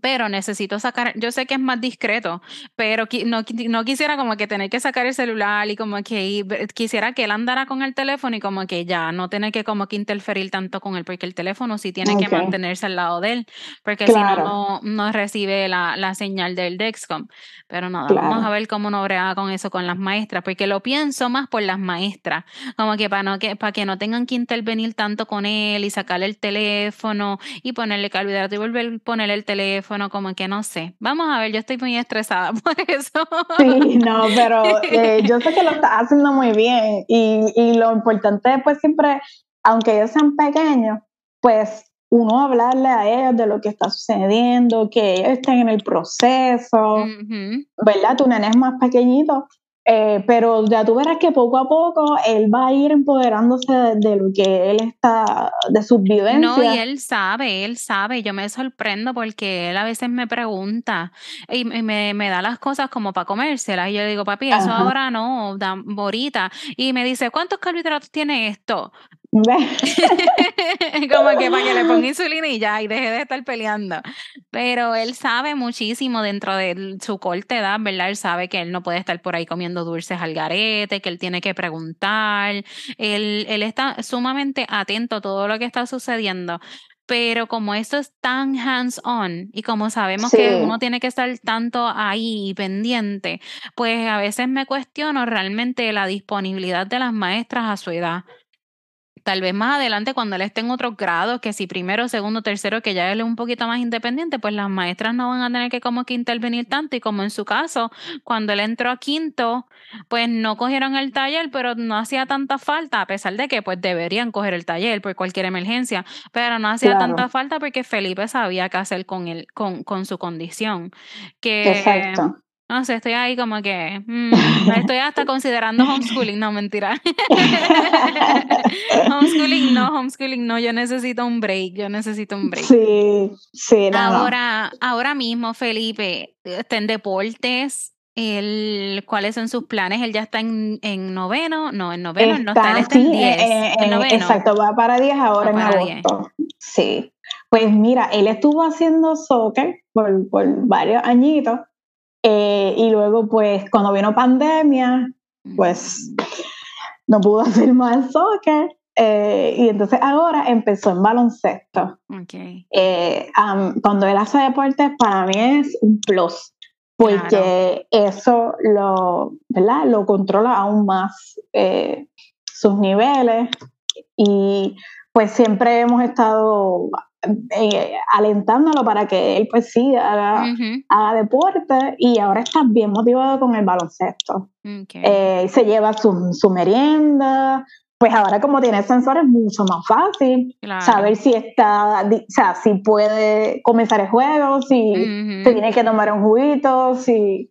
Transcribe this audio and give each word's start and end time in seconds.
pero 0.00 0.28
necesito 0.28 0.78
sacar, 0.78 1.12
yo 1.16 1.32
sé 1.32 1.46
que 1.46 1.54
es 1.54 1.60
más 1.60 1.80
discreto, 1.80 2.42
pero 2.76 3.06
no, 3.26 3.44
no, 3.68 3.84
quisiera 3.84 4.16
como 4.16 4.36
que 4.36 4.46
tener 4.46 4.70
que 4.70 4.80
sacar 4.80 5.06
el 5.06 5.14
celular 5.14 5.68
y 5.68 5.76
como 5.76 6.02
que 6.02 6.66
quisiera 6.74 7.12
que 7.12 7.24
él 7.24 7.30
andara 7.30 7.66
con 7.66 7.82
el 7.82 7.94
teléfono 7.94 8.36
y 8.36 8.40
como 8.40 8.66
que 8.66 8.84
ya 8.84 9.12
no 9.12 9.28
tener 9.28 9.52
que 9.52 9.64
como 9.64 9.86
que 9.86 9.96
interferir 9.96 10.50
tanto 10.50 10.80
con 10.80 10.96
él, 10.96 11.04
porque 11.04 11.26
el 11.26 11.34
teléfono 11.34 11.78
sí 11.78 11.92
tiene 11.92 12.16
que 12.16 12.28
mantenerse 12.28 12.86
al 12.86 12.96
lado 12.96 13.20
de 13.20 13.32
él, 13.32 13.46
porque 13.82 14.06
si 14.06 14.12
no, 14.12 14.80
no 14.82 15.12
recibe 15.12 15.68
la, 15.68 15.96
la, 15.96 16.14
señal 16.14 16.54
del 16.54 16.78
Dexcom. 16.78 17.26
Pero 17.66 17.90
nada, 17.90 18.08
vamos 18.12 18.44
a 18.44 18.50
ver 18.50 18.66
cómo 18.66 18.90
no 18.90 19.02
brega 19.02 19.34
con 19.34 19.50
eso 19.50 19.70
con 19.70 19.86
las 19.86 19.98
maestras, 19.98 20.42
porque 20.42 20.66
lo 20.66 20.80
pienso 20.80 21.28
más 21.28 21.48
por 21.48 21.62
las 21.62 21.78
maestras, 21.78 22.44
como 22.76 22.96
que 22.96 23.10
para, 23.10 23.22
no, 23.22 23.38
que 23.38 23.56
para 23.56 23.72
que 23.72 23.84
no 23.84 23.98
tengan 23.98 24.26
que 24.26 24.34
intervenir 24.34 24.94
tanto 24.94 25.26
con 25.26 25.44
él 25.44 25.84
y 25.84 25.90
sacarle 25.90 26.26
el 26.26 26.38
teléfono 26.38 27.38
y 27.62 27.72
ponerle 27.72 28.10
carbohidrato 28.10 28.54
y 28.54 28.58
volver 28.58 28.86
a 28.94 28.98
ponerle 29.04 29.34
el 29.34 29.44
teléfono 29.44 29.87
como 30.10 30.34
que 30.34 30.48
no 30.48 30.62
sé. 30.62 30.94
Vamos 31.00 31.26
a 31.28 31.40
ver, 31.40 31.52
yo 31.52 31.58
estoy 31.58 31.78
muy 31.78 31.96
estresada 31.96 32.52
por 32.64 32.74
eso. 32.86 33.26
Sí, 33.58 33.98
no, 33.98 34.26
pero 34.34 34.62
eh, 34.90 35.22
yo 35.24 35.40
sé 35.40 35.54
que 35.54 35.62
lo 35.62 35.70
estás 35.70 35.90
haciendo 36.02 36.32
muy 36.32 36.52
bien 36.52 37.04
y, 37.08 37.40
y 37.56 37.74
lo 37.74 37.92
importante 37.92 38.54
es 38.54 38.62
pues 38.62 38.78
siempre, 38.78 39.20
aunque 39.62 39.96
ellos 39.96 40.10
sean 40.10 40.36
pequeños, 40.36 40.98
pues 41.40 41.84
uno 42.10 42.40
hablarle 42.40 42.88
a 42.88 43.08
ellos 43.08 43.36
de 43.36 43.46
lo 43.46 43.60
que 43.60 43.68
está 43.68 43.90
sucediendo, 43.90 44.88
que 44.90 45.14
ellos 45.14 45.28
estén 45.30 45.58
en 45.58 45.68
el 45.68 45.82
proceso, 45.82 47.04
¿verdad? 47.84 48.16
Tu 48.16 48.26
nene 48.26 48.48
es 48.48 48.56
más 48.56 48.74
pequeñito, 48.80 49.46
eh, 49.90 50.22
pero 50.26 50.66
ya 50.66 50.84
tú 50.84 50.94
verás 50.96 51.16
que 51.16 51.32
poco 51.32 51.56
a 51.56 51.66
poco 51.66 52.18
él 52.26 52.52
va 52.52 52.66
a 52.66 52.72
ir 52.74 52.92
empoderándose 52.92 53.72
de, 53.96 54.16
lo 54.16 54.30
que 54.34 54.70
él 54.70 54.82
está, 54.82 55.50
de 55.70 55.82
sus 55.82 56.02
vivencias. 56.02 56.40
No, 56.40 56.62
y 56.62 56.76
él 56.76 57.00
sabe, 57.00 57.64
él 57.64 57.78
sabe. 57.78 58.22
Yo 58.22 58.34
me 58.34 58.46
sorprendo 58.50 59.14
porque 59.14 59.70
él 59.70 59.78
a 59.78 59.84
veces 59.84 60.10
me 60.10 60.26
pregunta 60.26 61.10
y 61.48 61.64
me, 61.64 62.12
me 62.12 62.28
da 62.28 62.42
las 62.42 62.58
cosas 62.58 62.90
como 62.90 63.14
para 63.14 63.24
comérselas. 63.24 63.88
Y 63.88 63.94
yo 63.94 64.00
le 64.00 64.08
digo, 64.08 64.26
papi, 64.26 64.52
eso 64.52 64.70
ahora 64.70 65.10
no, 65.10 65.56
da, 65.56 65.74
ahorita. 65.96 66.52
Y 66.76 66.92
me 66.92 67.02
dice, 67.02 67.30
¿cuántos 67.30 67.58
carbohidratos 67.58 68.10
tiene 68.10 68.48
esto? 68.48 68.92
como 69.32 69.44
que 71.38 71.50
para 71.50 71.62
que 71.62 71.74
le 71.74 71.84
ponga 71.84 72.06
insulina 72.06 72.48
y 72.48 72.58
ya, 72.58 72.80
y 72.80 72.88
deje 72.88 73.10
de 73.10 73.22
estar 73.22 73.44
peleando. 73.44 73.96
Pero 74.50 74.94
él 74.94 75.14
sabe 75.14 75.54
muchísimo 75.54 76.22
dentro 76.22 76.56
de 76.56 76.96
su 77.02 77.18
corta 77.18 77.58
edad, 77.58 77.78
¿verdad? 77.80 78.08
Él 78.08 78.16
sabe 78.16 78.48
que 78.48 78.62
él 78.62 78.72
no 78.72 78.82
puede 78.82 78.98
estar 78.98 79.20
por 79.20 79.36
ahí 79.36 79.44
comiendo 79.44 79.84
dulces 79.84 80.20
al 80.20 80.34
garete, 80.34 81.00
que 81.00 81.08
él 81.08 81.18
tiene 81.18 81.40
que 81.40 81.54
preguntar. 81.54 82.64
Él, 82.96 83.46
él 83.48 83.62
está 83.62 84.02
sumamente 84.02 84.66
atento 84.68 85.16
a 85.16 85.20
todo 85.20 85.46
lo 85.46 85.58
que 85.58 85.66
está 85.66 85.86
sucediendo 85.86 86.58
pero 87.08 87.46
como 87.46 87.74
esto 87.74 87.96
es 87.96 88.12
tan 88.20 88.58
hands-on 88.58 89.48
y 89.54 89.62
como 89.62 89.88
sabemos 89.88 90.30
que 90.30 90.60
uno 90.62 90.78
tiene 90.78 91.00
que 91.00 91.06
estar 91.06 91.38
tanto 91.38 91.88
ahí 91.88 92.52
pendiente, 92.54 93.40
pues 93.74 94.06
a 94.06 94.18
veces 94.18 94.46
me 94.46 94.66
cuestiono 94.66 95.24
realmente 95.24 95.90
la 95.94 96.06
disponibilidad 96.06 96.86
de 96.86 96.98
las 96.98 97.14
maestras 97.14 97.64
a 97.64 97.78
su 97.78 97.92
edad 97.92 98.24
tal 99.22 99.40
vez 99.40 99.54
más 99.54 99.76
adelante 99.76 100.14
cuando 100.14 100.36
él 100.36 100.42
esté 100.42 100.60
en 100.60 100.70
otros 100.70 100.96
grados, 100.96 101.40
que 101.40 101.52
si 101.52 101.66
primero, 101.66 102.08
segundo, 102.08 102.42
tercero, 102.42 102.82
que 102.82 102.94
ya 102.94 103.10
él 103.12 103.20
es 103.20 103.26
un 103.26 103.36
poquito 103.36 103.66
más 103.66 103.80
independiente, 103.80 104.38
pues 104.38 104.54
las 104.54 104.68
maestras 104.68 105.14
no 105.14 105.30
van 105.30 105.42
a 105.42 105.46
tener 105.46 105.70
que 105.70 105.80
como 105.80 106.04
que 106.04 106.14
intervenir 106.14 106.68
tanto 106.68 106.96
y 106.96 107.00
como 107.00 107.22
en 107.22 107.30
su 107.30 107.44
caso, 107.44 107.90
cuando 108.24 108.52
él 108.52 108.60
entró 108.60 108.90
a 108.90 108.98
quinto, 108.98 109.66
pues 110.08 110.28
no 110.28 110.56
cogieron 110.56 110.96
el 110.96 111.12
taller, 111.12 111.50
pero 111.50 111.74
no 111.74 111.96
hacía 111.96 112.26
tanta 112.26 112.58
falta, 112.58 113.00
a 113.00 113.06
pesar 113.06 113.34
de 113.36 113.48
que 113.48 113.62
pues 113.62 113.80
deberían 113.80 114.32
coger 114.32 114.54
el 114.54 114.64
taller 114.64 115.00
por 115.00 115.14
cualquier 115.14 115.46
emergencia, 115.46 116.04
pero 116.32 116.58
no 116.58 116.68
hacía 116.68 116.98
tanta 116.98 117.28
falta 117.28 117.58
porque 117.58 117.84
Felipe 117.84 118.28
sabía 118.28 118.68
qué 118.68 118.76
hacer 118.78 119.06
con 119.06 119.28
él, 119.28 119.46
con, 119.54 119.84
con 119.84 120.06
su 120.06 120.18
condición. 120.18 120.90
Que, 121.40 121.70
Exacto. 121.70 122.36
No 122.68 122.84
sé, 122.84 122.96
estoy 122.96 123.12
ahí 123.12 123.34
como 123.34 123.62
que. 123.62 124.02
Mm, 124.06 124.32
estoy 124.76 124.98
hasta 124.98 125.24
considerando 125.24 125.84
homeschooling. 125.84 126.38
No, 126.38 126.52
mentira. 126.52 127.00
homeschooling 129.10 129.72
no, 129.72 129.88
homeschooling 129.98 130.46
no. 130.46 130.58
Yo 130.58 130.74
necesito 130.74 131.24
un 131.24 131.40
break. 131.40 131.74
Yo 131.74 131.88
necesito 131.88 132.36
un 132.36 132.50
break. 132.50 132.66
Sí, 132.66 133.30
sí, 133.54 133.90
no, 133.90 133.98
Ahora, 133.98 134.70
ahora 134.82 135.14
mismo, 135.14 135.54
Felipe, 135.54 136.36
está 136.44 136.76
en 136.76 136.86
deportes. 136.86 137.94
El, 138.14 139.02
¿Cuáles 139.06 139.36
son 139.36 139.48
sus 139.48 139.64
planes? 139.64 140.02
Él 140.02 140.12
ya 140.12 140.22
está 140.22 140.40
en, 140.40 140.80
en 140.82 141.14
noveno, 141.14 141.70
no, 141.70 141.92
en 141.92 142.02
noveno, 142.02 142.36
no 142.40 142.50
está, 142.50 142.72
él 142.72 142.78
está 142.78 142.98
en 142.98 143.12
10. 143.12 143.40
Eh, 143.40 143.74
eh, 143.78 144.08
exacto, 144.10 144.56
va 144.56 144.74
para 144.74 144.98
10 144.98 145.16
ahora 145.16 145.50
en 145.52 145.58
agosto. 145.58 146.32
Sí. 146.58 147.12
Pues 147.48 147.70
mira, 147.70 148.10
él 148.12 148.26
estuvo 148.26 148.64
haciendo 148.64 149.14
soccer 149.14 149.84
por, 149.92 150.28
por 150.28 150.66
varios 150.66 151.00
añitos 151.04 151.60
eh, 152.22 152.74
y 152.76 152.90
luego, 152.90 153.28
pues, 153.28 153.70
cuando 153.70 153.92
vino 153.92 154.14
pandemia, 154.14 155.08
pues 155.56 156.14
no 157.06 157.20
pudo 157.20 157.40
hacer 157.42 157.72
más 157.74 158.12
soccer. 158.12 158.76
Eh, 159.00 159.54
y 159.56 159.68
entonces 159.68 160.00
ahora 160.02 160.48
empezó 160.48 160.90
en 160.90 161.02
baloncesto. 161.02 161.98
Okay. 162.22 162.66
Eh, 162.72 163.30
cuando 163.80 164.06
él 164.08 164.16
hace 164.16 164.38
deporte, 164.38 164.92
para 164.98 165.24
mí 165.26 165.34
es 165.36 165.78
un 165.82 166.00
plus, 166.00 166.52
porque 166.96 167.86
eso 167.92 168.54
lo, 168.60 169.34
¿verdad? 169.48 169.84
lo 169.86 170.04
controla 170.04 170.56
aún 170.56 170.84
más 170.84 171.38
sus 172.44 172.74
niveles. 172.78 173.48
Y 174.16 174.76
pues 175.12 175.30
siempre 175.30 175.80
hemos 175.80 176.02
estado 176.02 176.90
eh, 177.22 177.94
alentándolo 178.12 178.84
para 178.84 179.08
que 179.08 179.36
él 179.38 179.48
pues 179.50 179.72
sí 179.72 179.94
haga, 179.96 180.44
deporte 181.14 181.96
y 181.98 182.18
ahora 182.18 182.40
está 182.40 182.62
bien 182.64 182.90
motivado 182.90 183.40
con 183.40 183.54
el 183.56 183.64
baloncesto. 183.64 184.50
Eh, 184.62 185.46
se 185.48 185.64
lleva 185.64 185.94
su, 185.94 186.32
su, 186.32 186.50
merienda, 186.50 187.66
pues 187.98 188.14
ahora 188.14 188.40
como 188.40 188.60
tiene 188.60 188.82
sensores 188.82 189.24
es 189.24 189.28
mucho 189.28 189.64
más 189.64 189.84
fácil 189.86 190.56
saber 190.80 191.16
si 191.16 191.32
está, 191.32 192.02
o 192.02 192.24
sea, 192.28 192.54
si 192.54 192.74
puede 192.74 193.62
comenzar 193.62 194.00
el 194.00 194.08
juego, 194.08 194.62
si 194.62 195.42
se 195.42 195.52
tiene 195.52 195.72
que 195.72 195.82
tomar 195.82 196.12
un 196.12 196.22
juguito, 196.22 196.94
si 196.94 197.50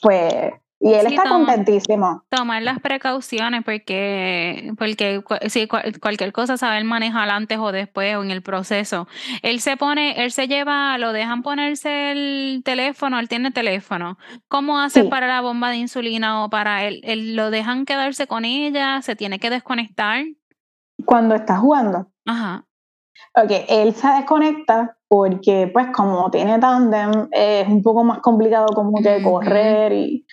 pues 0.00 0.52
y 0.84 0.92
él 0.92 1.06
está 1.06 1.26
contentísimo. 1.26 2.24
Tomar 2.28 2.62
las 2.62 2.78
precauciones 2.78 3.64
porque, 3.64 4.70
porque 4.76 5.24
si 5.48 5.66
cualquier 5.66 6.30
cosa 6.30 6.58
saber 6.58 6.84
manejar 6.84 7.30
antes 7.30 7.58
o 7.58 7.72
después 7.72 8.14
o 8.16 8.22
en 8.22 8.30
el 8.30 8.42
proceso. 8.42 9.08
Él 9.40 9.60
se 9.60 9.78
pone, 9.78 10.22
él 10.22 10.30
se 10.30 10.46
lleva, 10.46 10.98
lo 10.98 11.14
dejan 11.14 11.42
ponerse 11.42 12.12
el 12.12 12.62
teléfono, 12.66 13.18
él 13.18 13.30
tiene 13.30 13.50
teléfono. 13.50 14.18
¿Cómo 14.48 14.78
hace 14.78 15.04
para 15.04 15.26
la 15.26 15.40
bomba 15.40 15.70
de 15.70 15.76
insulina 15.76 16.44
o 16.44 16.50
para 16.50 16.84
él, 16.84 17.00
él? 17.04 17.34
¿Lo 17.34 17.50
dejan 17.50 17.86
quedarse 17.86 18.26
con 18.26 18.44
ella? 18.44 19.00
¿Se 19.00 19.16
tiene 19.16 19.38
que 19.38 19.48
desconectar? 19.48 20.22
Cuando 21.06 21.34
está 21.34 21.56
jugando. 21.56 22.08
Ajá. 22.26 22.66
Ok, 23.36 23.50
él 23.70 23.94
se 23.94 24.08
desconecta 24.08 24.98
porque 25.08 25.70
pues 25.72 25.86
como 25.94 26.30
tiene 26.30 26.58
tándem 26.58 27.28
es 27.32 27.66
un 27.68 27.82
poco 27.82 28.04
más 28.04 28.18
complicado 28.18 28.66
como 28.74 29.00
que 29.02 29.22
correr 29.22 29.92
y 29.94 30.26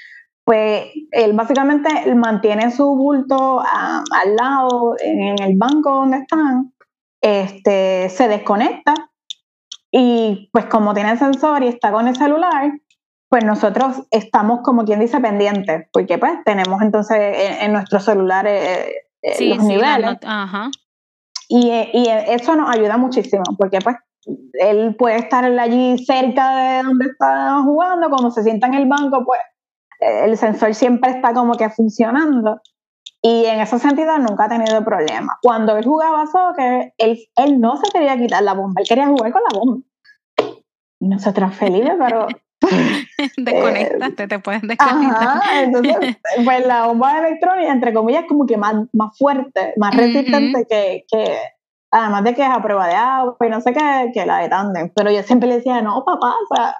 pues 0.44 0.86
él 1.12 1.34
básicamente 1.34 2.14
mantiene 2.16 2.72
su 2.72 2.96
bulto 2.96 3.62
al 3.62 4.36
lado, 4.36 4.96
en, 5.00 5.42
el 5.42 5.58
banco 5.58 5.92
donde 5.92 6.18
están, 6.18 6.74
este, 7.22 8.10
se 8.10 8.28
desconecta 8.28 8.94
y 9.92 10.50
pues 10.52 10.66
como 10.66 10.94
tiene 10.94 11.12
el 11.12 11.20
sensor 11.20 11.64
y 11.64 11.68
está 11.68 11.92
con 11.92 12.08
el 12.08 12.16
celular, 12.16 12.72
pues 13.30 13.46
nosotros 13.46 14.04
estamos 14.10 14.60
como 14.64 14.84
quien 14.84 15.00
dice 15.00 15.20
pendientes, 15.20 15.88
porque 15.94 16.18
pues 16.18 16.34
tenemos 16.44 16.82
entonces 16.82 17.18
en, 17.62 17.74
nuestro 17.74 18.00
celular 18.00 18.46
eh, 18.48 18.94
eh, 19.22 19.50
los 19.56 19.64
niveles. 19.64 20.18
Y, 21.48 21.70
y 21.70 22.08
eso 22.28 22.56
nos 22.56 22.70
ayuda 22.74 22.98
muchísimo, 22.98 23.44
porque 23.58 23.80
pues 23.80 23.98
él 24.54 24.96
puede 24.98 25.18
estar 25.18 25.44
allí 25.44 25.98
cerca 26.06 26.56
de 26.56 26.84
donde 26.84 27.06
está 27.06 27.62
jugando, 27.64 28.10
como 28.10 28.32
se 28.32 28.44
sienta 28.44 28.68
en 28.68 28.76
el 28.76 28.88
banco, 28.88 29.24
pues 29.26 29.40
el 30.02 30.36
sensor 30.38 30.74
siempre 30.74 31.12
está 31.12 31.34
como 31.34 31.54
que 31.54 31.70
funcionando. 31.70 32.62
Y 33.22 33.46
en 33.46 33.60
ese 33.60 33.78
sentido 33.78 34.18
nunca 34.18 34.46
ha 34.46 34.50
tenido 34.50 34.84
problemas. 34.84 35.38
Cuando 35.44 35.78
él 35.78 35.86
jugaba 35.86 36.26
soccer, 36.26 36.94
él, 36.98 37.20
él 37.36 37.60
no 37.60 37.78
se 37.78 37.92
quería 37.92 38.18
quitar 38.18 38.42
la 38.42 38.54
bomba, 38.54 38.82
él 38.82 38.88
quería 38.88 39.08
jugar 39.08 39.32
con 39.32 39.42
la 39.44 39.60
bomba. 39.60 39.82
Y 41.00 41.08
nosotros 41.08 41.56
felices, 41.56 41.94
pero... 42.00 42.28
Desconectaste, 43.38 44.28
te 44.28 44.40
puedes 44.40 44.62
desconectar. 44.64 45.38
Ajá, 45.38 45.62
entonces, 45.62 46.18
pues 46.46 46.66
la 46.66 46.88
bomba 46.88 47.20
electrónica, 47.20 47.72
entre 47.72 47.94
comillas, 47.94 48.26
como 48.28 48.48
que 48.48 48.58
más, 48.58 48.76
más 48.94 49.16
fuerte, 49.18 49.74
más 49.78 49.96
resistente 49.96 50.66
que, 50.68 51.06
que, 51.12 51.38
además 51.92 52.24
de 52.24 52.34
que 52.34 52.42
es 52.42 52.50
a 52.50 52.62
prueba 52.62 52.88
de 52.88 52.96
agua 52.96 53.36
y 53.40 53.50
no 53.50 53.62
sé 53.62 53.74
qué, 53.74 54.12
que 54.14 54.26
la 54.26 54.40
de 54.40 54.50
tandem. 54.50 54.92
Pero 54.96 55.12
yo 55.12 55.22
siempre 55.22 55.50
le 55.50 55.56
decía, 55.58 55.82
no, 55.82 56.04
papá, 56.06 56.34
o 56.34 56.56
sea, 56.56 56.76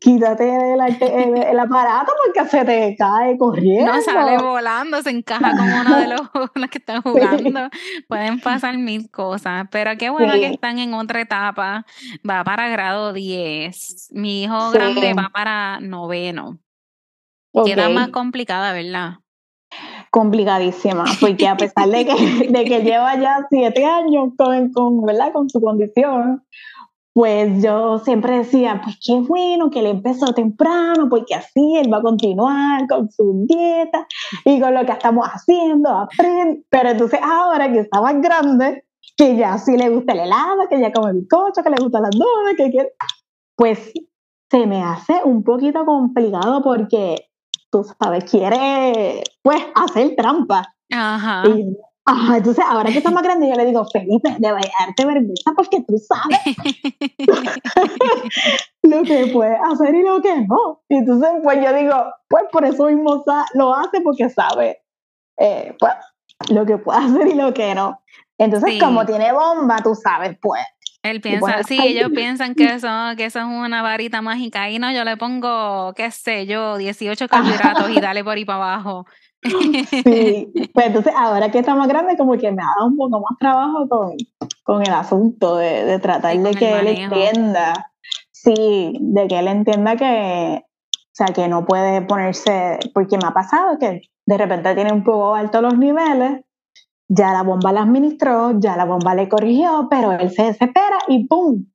quítate 0.00 0.74
el, 0.74 1.58
aparato 1.58 2.12
porque 2.24 2.48
se 2.48 2.64
te 2.64 2.96
cae 2.96 3.36
corriendo. 3.38 3.92
No 3.92 4.00
sale 4.02 4.38
volando, 4.38 5.02
se 5.02 5.10
encaja 5.10 5.50
con 5.56 5.72
uno 5.72 5.96
de 5.96 6.08
los, 6.08 6.70
que 6.70 6.78
están 6.78 7.02
jugando. 7.02 7.68
Pueden 8.08 8.40
pasar 8.40 8.76
mil 8.76 9.10
cosas, 9.10 9.66
pero 9.70 9.96
qué 9.98 10.10
bueno 10.10 10.34
que 10.34 10.46
están 10.46 10.78
en 10.78 10.94
otra 10.94 11.20
etapa. 11.20 11.86
Va 12.28 12.44
para 12.44 12.68
grado 12.68 13.12
10. 13.12 14.10
Mi 14.12 14.44
hijo 14.44 14.70
grande 14.70 15.14
va 15.14 15.30
para 15.32 15.80
noveno. 15.80 16.58
Queda 17.64 17.88
más 17.88 18.08
complicada, 18.08 18.72
¿verdad? 18.72 19.18
complicadísima, 20.14 21.04
porque 21.20 21.48
a 21.48 21.56
pesar 21.56 21.88
de 21.88 22.06
que, 22.06 22.48
de 22.48 22.64
que 22.64 22.80
lleva 22.84 23.18
ya 23.18 23.44
siete 23.50 23.84
años 23.84 24.28
con, 24.36 24.72
con, 24.72 25.04
¿verdad? 25.04 25.32
con 25.32 25.50
su 25.50 25.60
condición, 25.60 26.44
pues 27.14 27.62
yo 27.62 28.00
siempre 28.00 28.38
decía, 28.38 28.80
pues 28.82 28.98
qué 29.04 29.14
bueno 29.20 29.70
que 29.70 29.78
él 29.78 29.86
empezó 29.86 30.34
temprano, 30.34 31.08
porque 31.08 31.36
así 31.36 31.76
él 31.76 31.90
va 31.90 31.98
a 31.98 32.02
continuar 32.02 32.88
con 32.88 33.08
su 33.08 33.46
dieta 33.46 34.06
y 34.44 34.60
con 34.60 34.74
lo 34.74 34.84
que 34.84 34.92
estamos 34.92 35.24
haciendo, 35.28 35.90
aprende. 35.90 36.64
Pero 36.68 36.90
entonces 36.90 37.20
ahora 37.22 37.72
que 37.72 37.78
está 37.78 38.00
más 38.00 38.20
grande, 38.20 38.84
que 39.16 39.36
ya 39.36 39.56
sí 39.58 39.76
le 39.76 39.90
gusta 39.90 40.12
el 40.12 40.20
helado, 40.20 40.68
que 40.68 40.80
ya 40.80 40.92
come 40.92 41.12
bizcocho, 41.12 41.62
que 41.62 41.70
le 41.70 41.80
gustan 41.80 42.02
las 42.02 42.10
donas, 42.10 42.54
que 42.56 42.70
quiere, 42.72 42.92
pues 43.54 43.92
se 44.50 44.66
me 44.66 44.82
hace 44.82 45.20
un 45.24 45.44
poquito 45.44 45.84
complicado 45.84 46.62
porque, 46.62 47.30
tú 47.70 47.86
sabes, 48.00 48.24
quiere 48.28 49.22
pues 49.40 49.62
hacer 49.76 50.16
trampa. 50.16 50.74
Ajá. 50.92 51.44
Ajá, 52.06 52.36
entonces 52.36 52.62
ahora 52.68 52.92
que 52.92 52.98
está 52.98 53.10
más 53.10 53.22
grande, 53.22 53.48
yo 53.48 53.54
le 53.54 53.64
digo, 53.64 53.86
Felipe, 53.90 54.36
debe 54.38 54.60
darte 54.78 55.06
vergüenza 55.06 55.52
porque 55.56 55.82
tú 55.88 55.96
sabes 55.98 56.38
lo 58.82 59.02
que 59.04 59.28
puede 59.28 59.56
hacer 59.56 59.94
y 59.94 60.02
lo 60.02 60.20
que 60.20 60.42
no. 60.42 60.82
Y 60.90 60.96
entonces, 60.96 61.30
pues 61.42 61.64
yo 61.64 61.72
digo, 61.72 61.94
pues 62.28 62.44
por 62.52 62.66
eso 62.66 62.86
mismo 62.86 63.24
lo 63.54 63.74
hace 63.74 64.02
porque 64.02 64.28
sabe 64.28 64.82
eh, 65.38 65.74
pues, 65.78 65.94
lo 66.50 66.66
que 66.66 66.76
puede 66.76 66.98
hacer 66.98 67.28
y 67.28 67.34
lo 67.34 67.54
que 67.54 67.74
no. 67.74 68.02
Entonces, 68.36 68.74
como 68.78 69.06
tiene 69.06 69.32
bomba, 69.32 69.78
tú 69.82 69.94
sabes, 69.94 70.36
pues. 70.42 70.62
Él 71.02 71.20
piensa, 71.20 71.62
sí, 71.62 71.78
ellos 71.80 72.10
piensan 72.14 72.54
que 72.54 72.66
eso, 72.66 72.88
que 73.16 73.26
eso 73.26 73.38
es 73.38 73.44
una 73.44 73.82
varita 73.82 74.20
mágica. 74.20 74.68
Y 74.68 74.78
no, 74.78 74.92
yo 74.92 75.04
le 75.04 75.16
pongo, 75.16 75.94
qué 75.94 76.10
sé 76.10 76.46
yo, 76.46 76.76
18 76.76 77.28
carbohidratos 77.28 77.90
y 77.90 78.00
dale 78.00 78.24
por 78.24 78.36
ahí 78.36 78.44
para 78.44 78.74
abajo. 78.74 79.06
Sí, 79.44 80.52
pues 80.72 80.86
entonces 80.86 81.12
ahora 81.16 81.50
que 81.50 81.58
está 81.58 81.74
más 81.74 81.88
grande, 81.88 82.16
como 82.16 82.32
que 82.36 82.50
me 82.50 82.62
ha 82.62 82.66
dado 82.78 82.88
un 82.88 82.96
poco 82.96 83.20
más 83.20 83.38
trabajo 83.38 83.88
con, 83.88 84.16
con 84.62 84.82
el 84.82 84.92
asunto 84.92 85.56
de, 85.56 85.84
de 85.84 85.98
tratar 85.98 86.36
de 86.36 86.50
que 86.52 86.78
él 86.78 86.86
entienda, 86.88 87.92
sí, 88.30 88.96
de 89.00 89.28
que 89.28 89.38
él 89.38 89.48
entienda 89.48 89.96
que, 89.96 90.64
o 90.64 91.12
sea, 91.12 91.26
que 91.26 91.48
no 91.48 91.66
puede 91.66 92.02
ponerse, 92.02 92.78
porque 92.94 93.18
me 93.18 93.28
ha 93.28 93.32
pasado 93.32 93.78
que 93.78 94.02
de 94.26 94.38
repente 94.38 94.74
tiene 94.74 94.92
un 94.92 95.04
poco 95.04 95.34
alto 95.34 95.60
los 95.60 95.76
niveles, 95.78 96.40
ya 97.08 97.32
la 97.32 97.42
bomba 97.42 97.72
la 97.72 97.82
administró, 97.82 98.58
ya 98.58 98.76
la 98.76 98.86
bomba 98.86 99.14
le 99.14 99.28
corrigió, 99.28 99.88
pero 99.90 100.12
él 100.12 100.30
se 100.30 100.44
desespera 100.44 100.98
y 101.08 101.26
¡pum! 101.26 101.66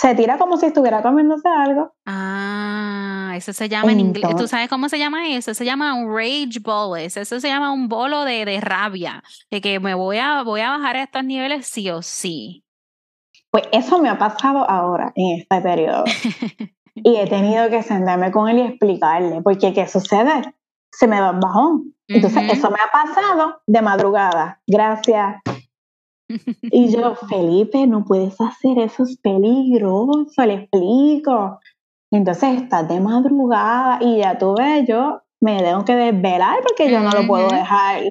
Se 0.00 0.14
tira 0.14 0.38
como 0.38 0.56
si 0.56 0.66
estuviera 0.66 1.02
comiéndose 1.02 1.48
algo. 1.48 1.92
Ah, 2.06 3.32
eso 3.34 3.52
se 3.52 3.68
llama 3.68 3.90
en 3.90 3.98
inglés. 3.98 4.30
¿Tú 4.36 4.46
sabes 4.46 4.68
cómo 4.68 4.88
se 4.88 4.96
llama 4.96 5.28
eso? 5.30 5.54
Se 5.54 5.64
llama 5.64 5.92
un 5.94 6.16
rage 6.16 6.60
ball. 6.62 7.00
Eso 7.00 7.24
se 7.24 7.48
llama 7.48 7.72
un 7.72 7.88
bolo 7.88 8.24
de, 8.24 8.44
de 8.44 8.60
rabia. 8.60 9.24
De 9.50 9.60
que 9.60 9.80
me 9.80 9.94
voy 9.94 10.18
a, 10.18 10.44
voy 10.44 10.60
a 10.60 10.70
bajar 10.70 10.94
a 10.94 11.02
estos 11.02 11.24
niveles 11.24 11.66
sí 11.66 11.90
o 11.90 12.00
sí. 12.00 12.64
Pues 13.50 13.64
eso 13.72 13.98
me 13.98 14.08
ha 14.08 14.16
pasado 14.16 14.70
ahora, 14.70 15.10
en 15.16 15.40
este 15.40 15.60
periodo. 15.60 16.04
y 16.94 17.16
he 17.16 17.26
tenido 17.26 17.68
que 17.68 17.82
sentarme 17.82 18.30
con 18.30 18.48
él 18.48 18.58
y 18.58 18.62
explicarle, 18.62 19.42
porque 19.42 19.72
¿qué 19.72 19.88
sucede? 19.88 20.54
Se 20.92 21.08
me 21.08 21.18
da 21.18 21.32
un 21.32 21.40
bajón. 21.40 21.94
Entonces, 22.06 22.44
eso 22.52 22.70
me 22.70 22.78
ha 22.78 22.92
pasado 22.92 23.62
de 23.66 23.82
madrugada. 23.82 24.60
Gracias. 24.64 25.42
Y 26.62 26.88
yo, 26.88 27.14
Felipe, 27.14 27.86
no 27.86 28.04
puedes 28.04 28.40
hacer 28.40 28.78
eso, 28.78 29.04
es 29.04 29.16
peligroso, 29.18 30.44
le 30.44 30.54
explico. 30.54 31.58
Entonces 32.10 32.62
estás 32.62 32.88
de 32.88 33.00
madrugada 33.00 33.98
y 34.00 34.18
ya 34.18 34.38
tú 34.38 34.54
ves, 34.54 34.86
yo 34.86 35.22
me 35.40 35.62
tengo 35.62 35.84
que 35.84 35.94
desvelar 35.94 36.58
porque 36.62 36.90
yo 36.90 37.00
no 37.00 37.10
lo 37.10 37.26
puedo 37.26 37.48
dejar 37.48 38.02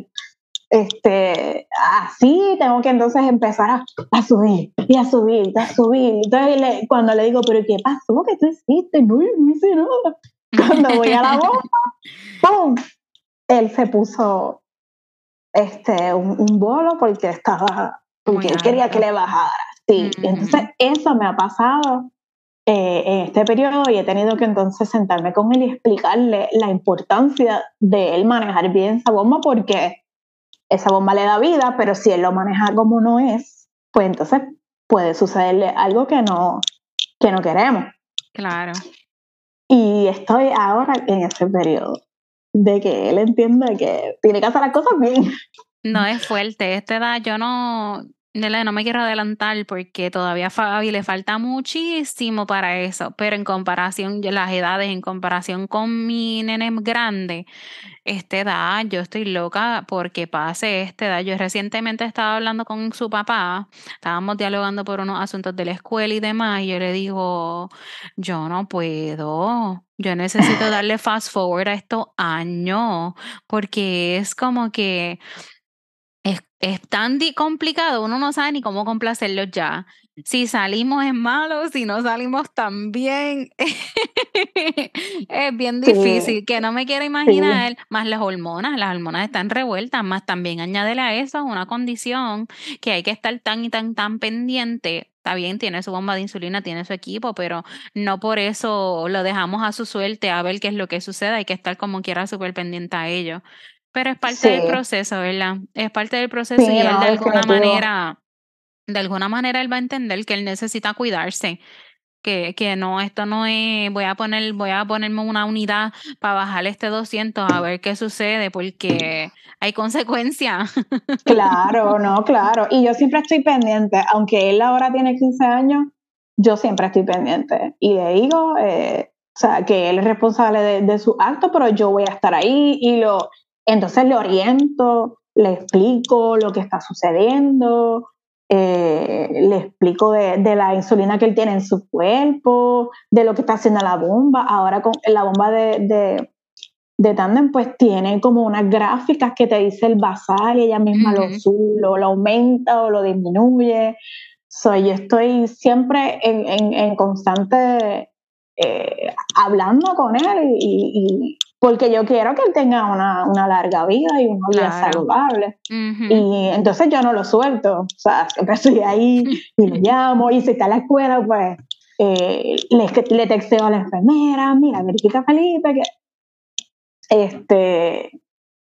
este, 0.69 1.67
así, 2.03 2.57
tengo 2.59 2.81
que 2.81 2.89
entonces 2.89 3.23
empezar 3.23 3.69
a, 4.11 4.21
subir 4.21 4.73
y 4.75 4.97
a 4.97 5.05
subir 5.05 5.53
y 5.55 5.59
a 5.59 5.67
subir. 5.67 6.21
Entonces 6.23 6.85
cuando 6.87 7.13
le 7.15 7.25
digo, 7.25 7.41
pero 7.45 7.61
¿qué 7.65 7.77
pasó? 7.83 8.23
¿Qué 8.27 8.37
tú 8.37 8.47
hiciste? 8.47 9.01
No, 9.01 9.15
no 9.15 9.51
hice 9.51 9.75
nada. 9.75 10.17
Cuando 10.67 10.89
voy 10.95 11.11
a 11.11 11.21
la 11.21 11.37
bomba, 11.37 11.79
¡pum! 12.41 12.75
Él 13.49 13.69
se 13.69 13.85
puso 13.87 14.61
este, 15.53 16.13
un, 16.13 16.59
bolo 16.59 16.97
porque 16.97 17.29
estaba, 17.29 18.01
porque 18.27 18.47
él 18.49 18.61
quería 18.61 18.89
que 18.89 18.99
le 18.99 19.11
bajara. 19.11 19.51
Sí, 19.87 20.11
entonces 20.21 20.69
eso 20.77 21.15
me 21.15 21.25
ha 21.25 21.35
pasado 21.35 22.11
eh, 22.65 23.03
en 23.05 23.19
este 23.21 23.45
periodo 23.45 23.89
y 23.89 23.97
he 23.97 24.03
tenido 24.03 24.35
que 24.35 24.43
entonces 24.43 24.89
sentarme 24.89 25.31
con 25.31 25.53
él 25.55 25.63
y 25.63 25.71
explicarle 25.71 26.49
la 26.51 26.69
importancia 26.69 27.63
de 27.79 28.15
él 28.15 28.25
manejar 28.25 28.73
bien 28.73 28.97
esa 28.97 29.11
bomba 29.11 29.39
porque 29.41 30.03
esa 30.69 30.89
bomba 30.89 31.13
le 31.13 31.23
da 31.23 31.39
vida, 31.39 31.75
pero 31.77 31.95
si 31.95 32.11
él 32.11 32.21
lo 32.21 32.33
maneja 32.33 32.75
como 32.75 32.99
no 32.99 33.19
es, 33.19 33.69
pues 33.93 34.07
entonces 34.07 34.41
puede 34.87 35.13
sucederle 35.13 35.69
algo 35.69 36.07
que 36.07 36.21
no, 36.21 36.59
que 37.19 37.31
no 37.31 37.41
queremos. 37.41 37.85
Claro. 38.33 38.73
Y 39.69 40.07
estoy 40.07 40.49
ahora 40.57 40.95
en 41.07 41.23
ese 41.23 41.47
periodo 41.47 42.01
de 42.53 42.81
que 42.81 43.09
él 43.09 43.19
entienda 43.19 43.67
que 43.77 44.17
tiene 44.21 44.41
que 44.41 44.47
hacer 44.47 44.61
las 44.61 44.73
cosas 44.73 44.99
bien. 44.99 45.31
No 45.83 46.05
es 46.05 46.27
fuerte, 46.27 46.73
esta 46.73 46.97
edad 46.97 47.21
yo 47.21 47.37
no, 47.37 48.03
no 48.37 48.71
me 48.71 48.83
quiero 48.83 49.01
adelantar 49.01 49.65
porque 49.65 50.11
todavía 50.11 50.47
a 50.47 50.49
Fabi 50.49 50.91
le 50.91 51.03
falta 51.03 51.37
muchísimo 51.37 52.45
para 52.45 52.79
eso, 52.79 53.11
pero 53.17 53.35
en 53.35 53.43
comparación, 53.43 54.21
las 54.21 54.51
edades, 54.51 54.89
en 54.89 55.01
comparación 55.01 55.67
con 55.67 56.05
mi 56.05 56.43
nene 56.43 56.69
grande, 56.81 57.45
esta 58.05 58.37
edad, 58.37 58.85
yo 58.87 59.01
estoy 59.01 59.25
loca 59.25 59.85
porque 59.87 60.27
pase 60.27 60.81
esta 60.83 61.07
edad. 61.07 61.21
Yo 61.21 61.37
recientemente 61.37 62.05
estaba 62.05 62.35
hablando 62.37 62.65
con 62.65 62.93
su 62.93 63.09
papá, 63.09 63.69
estábamos 63.95 64.37
dialogando 64.37 64.83
por 64.85 64.99
unos 64.99 65.19
asuntos 65.19 65.55
de 65.55 65.65
la 65.65 65.71
escuela 65.71 66.13
y 66.13 66.19
demás, 66.19 66.61
y 66.61 66.67
yo 66.67 66.79
le 66.79 66.93
digo, 66.93 67.69
yo 68.15 68.47
no 68.49 68.67
puedo, 68.67 69.83
yo 69.97 70.15
necesito 70.15 70.69
darle 70.69 70.97
fast 70.97 71.31
forward 71.31 71.69
a 71.69 71.73
estos 71.73 72.07
años, 72.17 73.13
porque 73.47 74.17
es 74.17 74.35
como 74.35 74.71
que 74.71 75.19
es, 76.59 76.81
tan 76.81 77.19
complicado, 77.35 78.03
uno 78.03 78.19
no 78.19 78.33
sabe 78.33 78.51
ni 78.51 78.61
cómo 78.61 78.85
complacerlos 78.85 79.49
ya. 79.51 79.85
Si 80.25 80.47
salimos 80.47 81.05
es 81.05 81.13
malo, 81.13 81.69
si 81.69 81.85
no 81.85 82.01
salimos 82.01 82.51
también 82.51 83.49
es 85.29 85.57
bien 85.57 85.79
difícil, 85.81 86.43
que 86.43 86.59
no 86.59 86.71
me 86.71 86.87
quiero 86.87 87.05
imaginar, 87.05 87.77
más 87.89 88.07
las 88.07 88.21
hormonas, 88.21 88.79
las 88.79 88.95
hormonas 88.95 89.25
están 89.25 89.51
revueltas, 89.51 90.03
más 90.03 90.25
también 90.25 90.59
añádele 90.59 91.01
a 91.01 91.13
eso 91.13 91.43
una 91.43 91.67
condición 91.67 92.47
que 92.81 92.93
hay 92.93 93.03
que 93.03 93.11
estar 93.11 93.39
tan 93.39 93.63
y 93.63 93.69
tan, 93.69 93.93
tan 93.93 94.17
pendiente. 94.17 95.11
Está 95.17 95.35
bien, 95.35 95.59
tiene 95.59 95.83
su 95.83 95.91
bomba 95.91 96.15
de 96.15 96.21
insulina, 96.21 96.63
tiene 96.63 96.83
su 96.85 96.93
equipo, 96.93 97.35
pero 97.35 97.63
no 97.93 98.19
por 98.19 98.39
eso 98.39 99.07
lo 99.09 99.21
dejamos 99.21 99.61
a 99.61 99.71
su 99.71 99.85
suerte 99.85 100.31
a 100.31 100.41
ver 100.41 100.59
qué 100.59 100.69
es 100.69 100.73
lo 100.73 100.87
que 100.87 101.01
sucede, 101.01 101.35
hay 101.35 101.45
que 101.45 101.53
estar 101.53 101.77
como 101.77 102.01
quiera 102.01 102.25
súper 102.25 102.53
pendiente 102.55 102.95
a 102.95 103.07
ello. 103.09 103.43
Pero 103.97 104.11
es 104.11 104.19
parte 104.19 104.51
del 104.51 104.67
proceso, 104.67 105.19
¿verdad? 105.19 105.57
Es 105.73 105.89
parte 105.89 106.17
del 106.17 106.29
proceso 106.29 106.61
y 106.61 106.77
él 106.77 106.87
de 106.99 107.07
alguna 107.07 107.41
manera, 107.47 108.19
de 108.85 108.99
alguna 108.99 109.27
manera 109.27 109.59
él 109.59 109.71
va 109.71 109.77
a 109.77 109.79
entender 109.79 110.23
que 110.23 110.35
él 110.35 110.45
necesita 110.45 110.93
cuidarse. 110.93 111.59
Que, 112.21 112.53
que 112.53 112.75
no, 112.75 113.01
esto 113.01 113.25
no 113.25 113.47
es, 113.47 113.91
voy 113.91 114.03
a 114.03 114.13
poner, 114.13 114.53
voy 114.53 114.69
a 114.69 114.85
ponerme 114.85 115.21
una 115.21 115.45
unidad 115.45 115.93
para 116.19 116.35
bajar 116.35 116.67
este 116.67 116.89
200 116.89 117.51
a 117.51 117.59
ver 117.59 117.81
qué 117.81 117.95
sucede, 117.95 118.51
porque 118.51 119.31
hay 119.59 119.73
consecuencias. 119.73 120.75
Claro, 121.25 121.97
no, 121.99 122.23
claro. 122.23 122.67
Y 122.69 122.85
yo 122.85 122.93
siempre 122.93 123.21
estoy 123.21 123.41
pendiente, 123.41 123.99
aunque 124.13 124.51
él 124.51 124.61
ahora 124.61 124.91
tiene 124.91 125.15
15 125.15 125.43
años, 125.43 125.87
yo 126.39 126.55
siempre 126.55 126.85
estoy 126.85 127.01
pendiente. 127.01 127.73
Y 127.79 127.95
le 127.95 128.13
digo, 128.13 128.57
eh, 128.59 129.11
o 129.35 129.39
sea, 129.39 129.65
que 129.65 129.89
él 129.89 129.97
es 129.97 130.05
responsable 130.05 130.59
de, 130.59 130.81
de 130.83 130.99
su 130.99 131.15
acto, 131.17 131.51
pero 131.51 131.69
yo 131.69 131.89
voy 131.89 132.03
a 132.07 132.13
estar 132.13 132.35
ahí 132.35 132.77
y 132.79 132.97
lo, 132.97 133.31
entonces 133.67 134.05
le 134.05 134.15
oriento, 134.15 135.19
le 135.35 135.53
explico 135.53 136.37
lo 136.37 136.51
que 136.51 136.61
está 136.61 136.81
sucediendo, 136.81 138.07
eh, 138.49 139.27
le 139.33 139.57
explico 139.57 140.13
de, 140.13 140.55
la 140.55 140.73
insulina 140.73 141.19
que 141.19 141.25
él 141.25 141.35
tiene 141.35 141.51
en 141.51 141.61
su 141.61 141.87
cuerpo, 141.89 142.91
de 143.11 143.25
lo 143.25 143.35
que 143.35 143.41
está 143.41 143.53
haciendo 143.53 143.81
la 143.81 143.97
bomba. 143.97 144.45
Ahora 144.47 144.81
con 144.81 144.93
la 145.05 145.23
bomba 145.23 145.51
de, 145.51 146.29
de, 146.97 147.13
Tandem, 147.13 147.51
pues 147.51 147.75
tiene 147.77 148.21
como 148.21 148.43
unas 148.43 148.69
gráficas 148.69 149.33
que 149.35 149.47
te 149.47 149.59
dice 149.59 149.85
el 149.85 149.95
basal 149.95 150.59
y 150.59 150.63
ella 150.63 150.79
misma 150.79 151.13
lo 151.13 151.29
sube, 151.37 151.81
lo, 151.81 151.95
aumenta 152.05 152.83
o 152.83 152.89
lo 152.89 153.03
disminuye. 153.03 153.97
So, 154.47 154.75
yo 154.75 154.93
estoy 154.93 155.47
siempre 155.47 156.19
en, 156.23 156.95
constante 156.95 158.11
eh, 158.55 159.13
hablando 159.35 159.93
con 159.93 160.15
él 160.15 160.55
y, 160.57 161.37
porque 161.59 161.91
yo 161.91 162.05
quiero 162.05 162.35
que 162.35 162.43
él 162.43 162.53
tenga 162.53 162.91
una, 162.91 163.25
una 163.25 163.47
larga 163.47 163.85
vida 163.85 164.21
y 164.21 164.27
una 164.27 164.47
vida 164.49 164.71
saludable. 164.71 165.59
Y 165.69 166.49
entonces 166.53 166.87
yo 166.89 167.01
no 167.01 167.13
lo 167.13 167.23
suelto, 167.23 167.81
o 167.81 167.87
sea, 167.97 168.27
siempre 168.29 168.55
estoy 168.55 168.79
ahí 168.79 169.23
y 169.57 169.67
lo 169.67 169.75
llamo, 169.81 170.29
y 170.29 170.41
si 170.41 170.51
está 170.51 170.65
en 170.65 170.71
la 170.71 170.77
escuela, 170.77 171.23
pues 171.25 171.57
eh, 171.99 172.55
le, 172.69 173.15
le 173.15 173.27
texteo 173.27 173.65
a 173.65 173.71
la 173.71 173.77
enfermera, 173.77 174.53
mira, 174.55 174.83
verifica 174.83 175.23
Felipe, 175.23 175.73
que... 175.73 175.81
Este, 177.09 178.11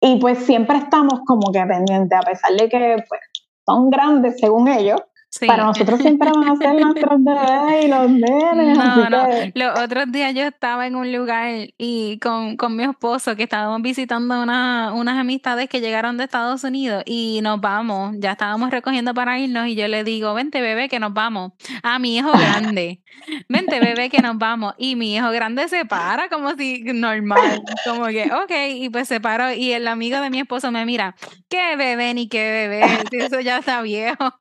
y 0.00 0.18
pues 0.20 0.38
siempre 0.38 0.78
estamos 0.78 1.20
como 1.26 1.50
que 1.52 1.64
pendientes, 1.66 2.18
a 2.18 2.22
pesar 2.22 2.52
de 2.52 2.68
que 2.68 3.04
pues, 3.08 3.20
son 3.66 3.90
grandes 3.90 4.38
según 4.38 4.68
ellos, 4.68 5.00
para 5.46 5.64
nosotros 5.64 6.00
siempre 6.00 6.30
van 6.30 6.48
a 6.48 6.56
ser 6.56 6.74
nuestros 6.80 7.22
bebés 7.22 7.84
y 7.84 7.88
los 7.88 8.10
nenes. 8.10 8.78
No, 8.78 9.10
no. 9.10 9.26
Los 9.54 9.78
otros 9.80 10.10
días 10.12 10.34
yo 10.34 10.42
estaba 10.42 10.86
en 10.86 10.96
un 10.96 11.12
lugar 11.12 11.68
y 11.78 12.18
con, 12.20 12.56
con 12.56 12.76
mi 12.76 12.84
esposo 12.84 13.36
que 13.36 13.42
estábamos 13.42 13.82
visitando 13.82 14.42
una, 14.42 14.92
unas 14.94 15.18
amistades 15.18 15.68
que 15.68 15.80
llegaron 15.80 16.16
de 16.16 16.24
Estados 16.24 16.64
Unidos 16.64 17.02
y 17.06 17.40
nos 17.42 17.60
vamos. 17.60 18.16
Ya 18.18 18.32
estábamos 18.32 18.70
recogiendo 18.70 19.14
para 19.14 19.38
irnos 19.38 19.66
y 19.66 19.74
yo 19.74 19.88
le 19.88 20.04
digo, 20.04 20.34
vente 20.34 20.60
bebé 20.60 20.88
que 20.88 21.00
nos 21.00 21.12
vamos. 21.12 21.52
A 21.82 21.98
mi 21.98 22.16
hijo 22.16 22.30
grande. 22.32 23.00
Vente 23.48 23.80
bebé 23.80 24.10
que 24.10 24.20
nos 24.20 24.36
vamos. 24.36 24.74
Y 24.78 24.94
mi 24.96 25.16
hijo 25.16 25.30
grande 25.30 25.68
se 25.68 25.84
para 25.84 26.28
como 26.28 26.54
si 26.54 26.82
normal. 26.84 27.62
Como 27.84 28.06
que, 28.06 28.24
ok. 28.32 28.52
Y 28.74 28.90
pues 28.90 29.08
se 29.08 29.20
paró 29.20 29.52
y 29.52 29.72
el 29.72 29.88
amigo 29.88 30.20
de 30.20 30.30
mi 30.30 30.40
esposo 30.40 30.70
me 30.70 30.84
mira, 30.84 31.16
qué 31.48 31.76
bebé 31.76 32.14
ni 32.14 32.28
qué 32.28 32.50
bebé. 32.50 32.82
Eso 33.12 33.40
ya 33.40 33.58
está 33.58 33.82
viejo. 33.82 34.32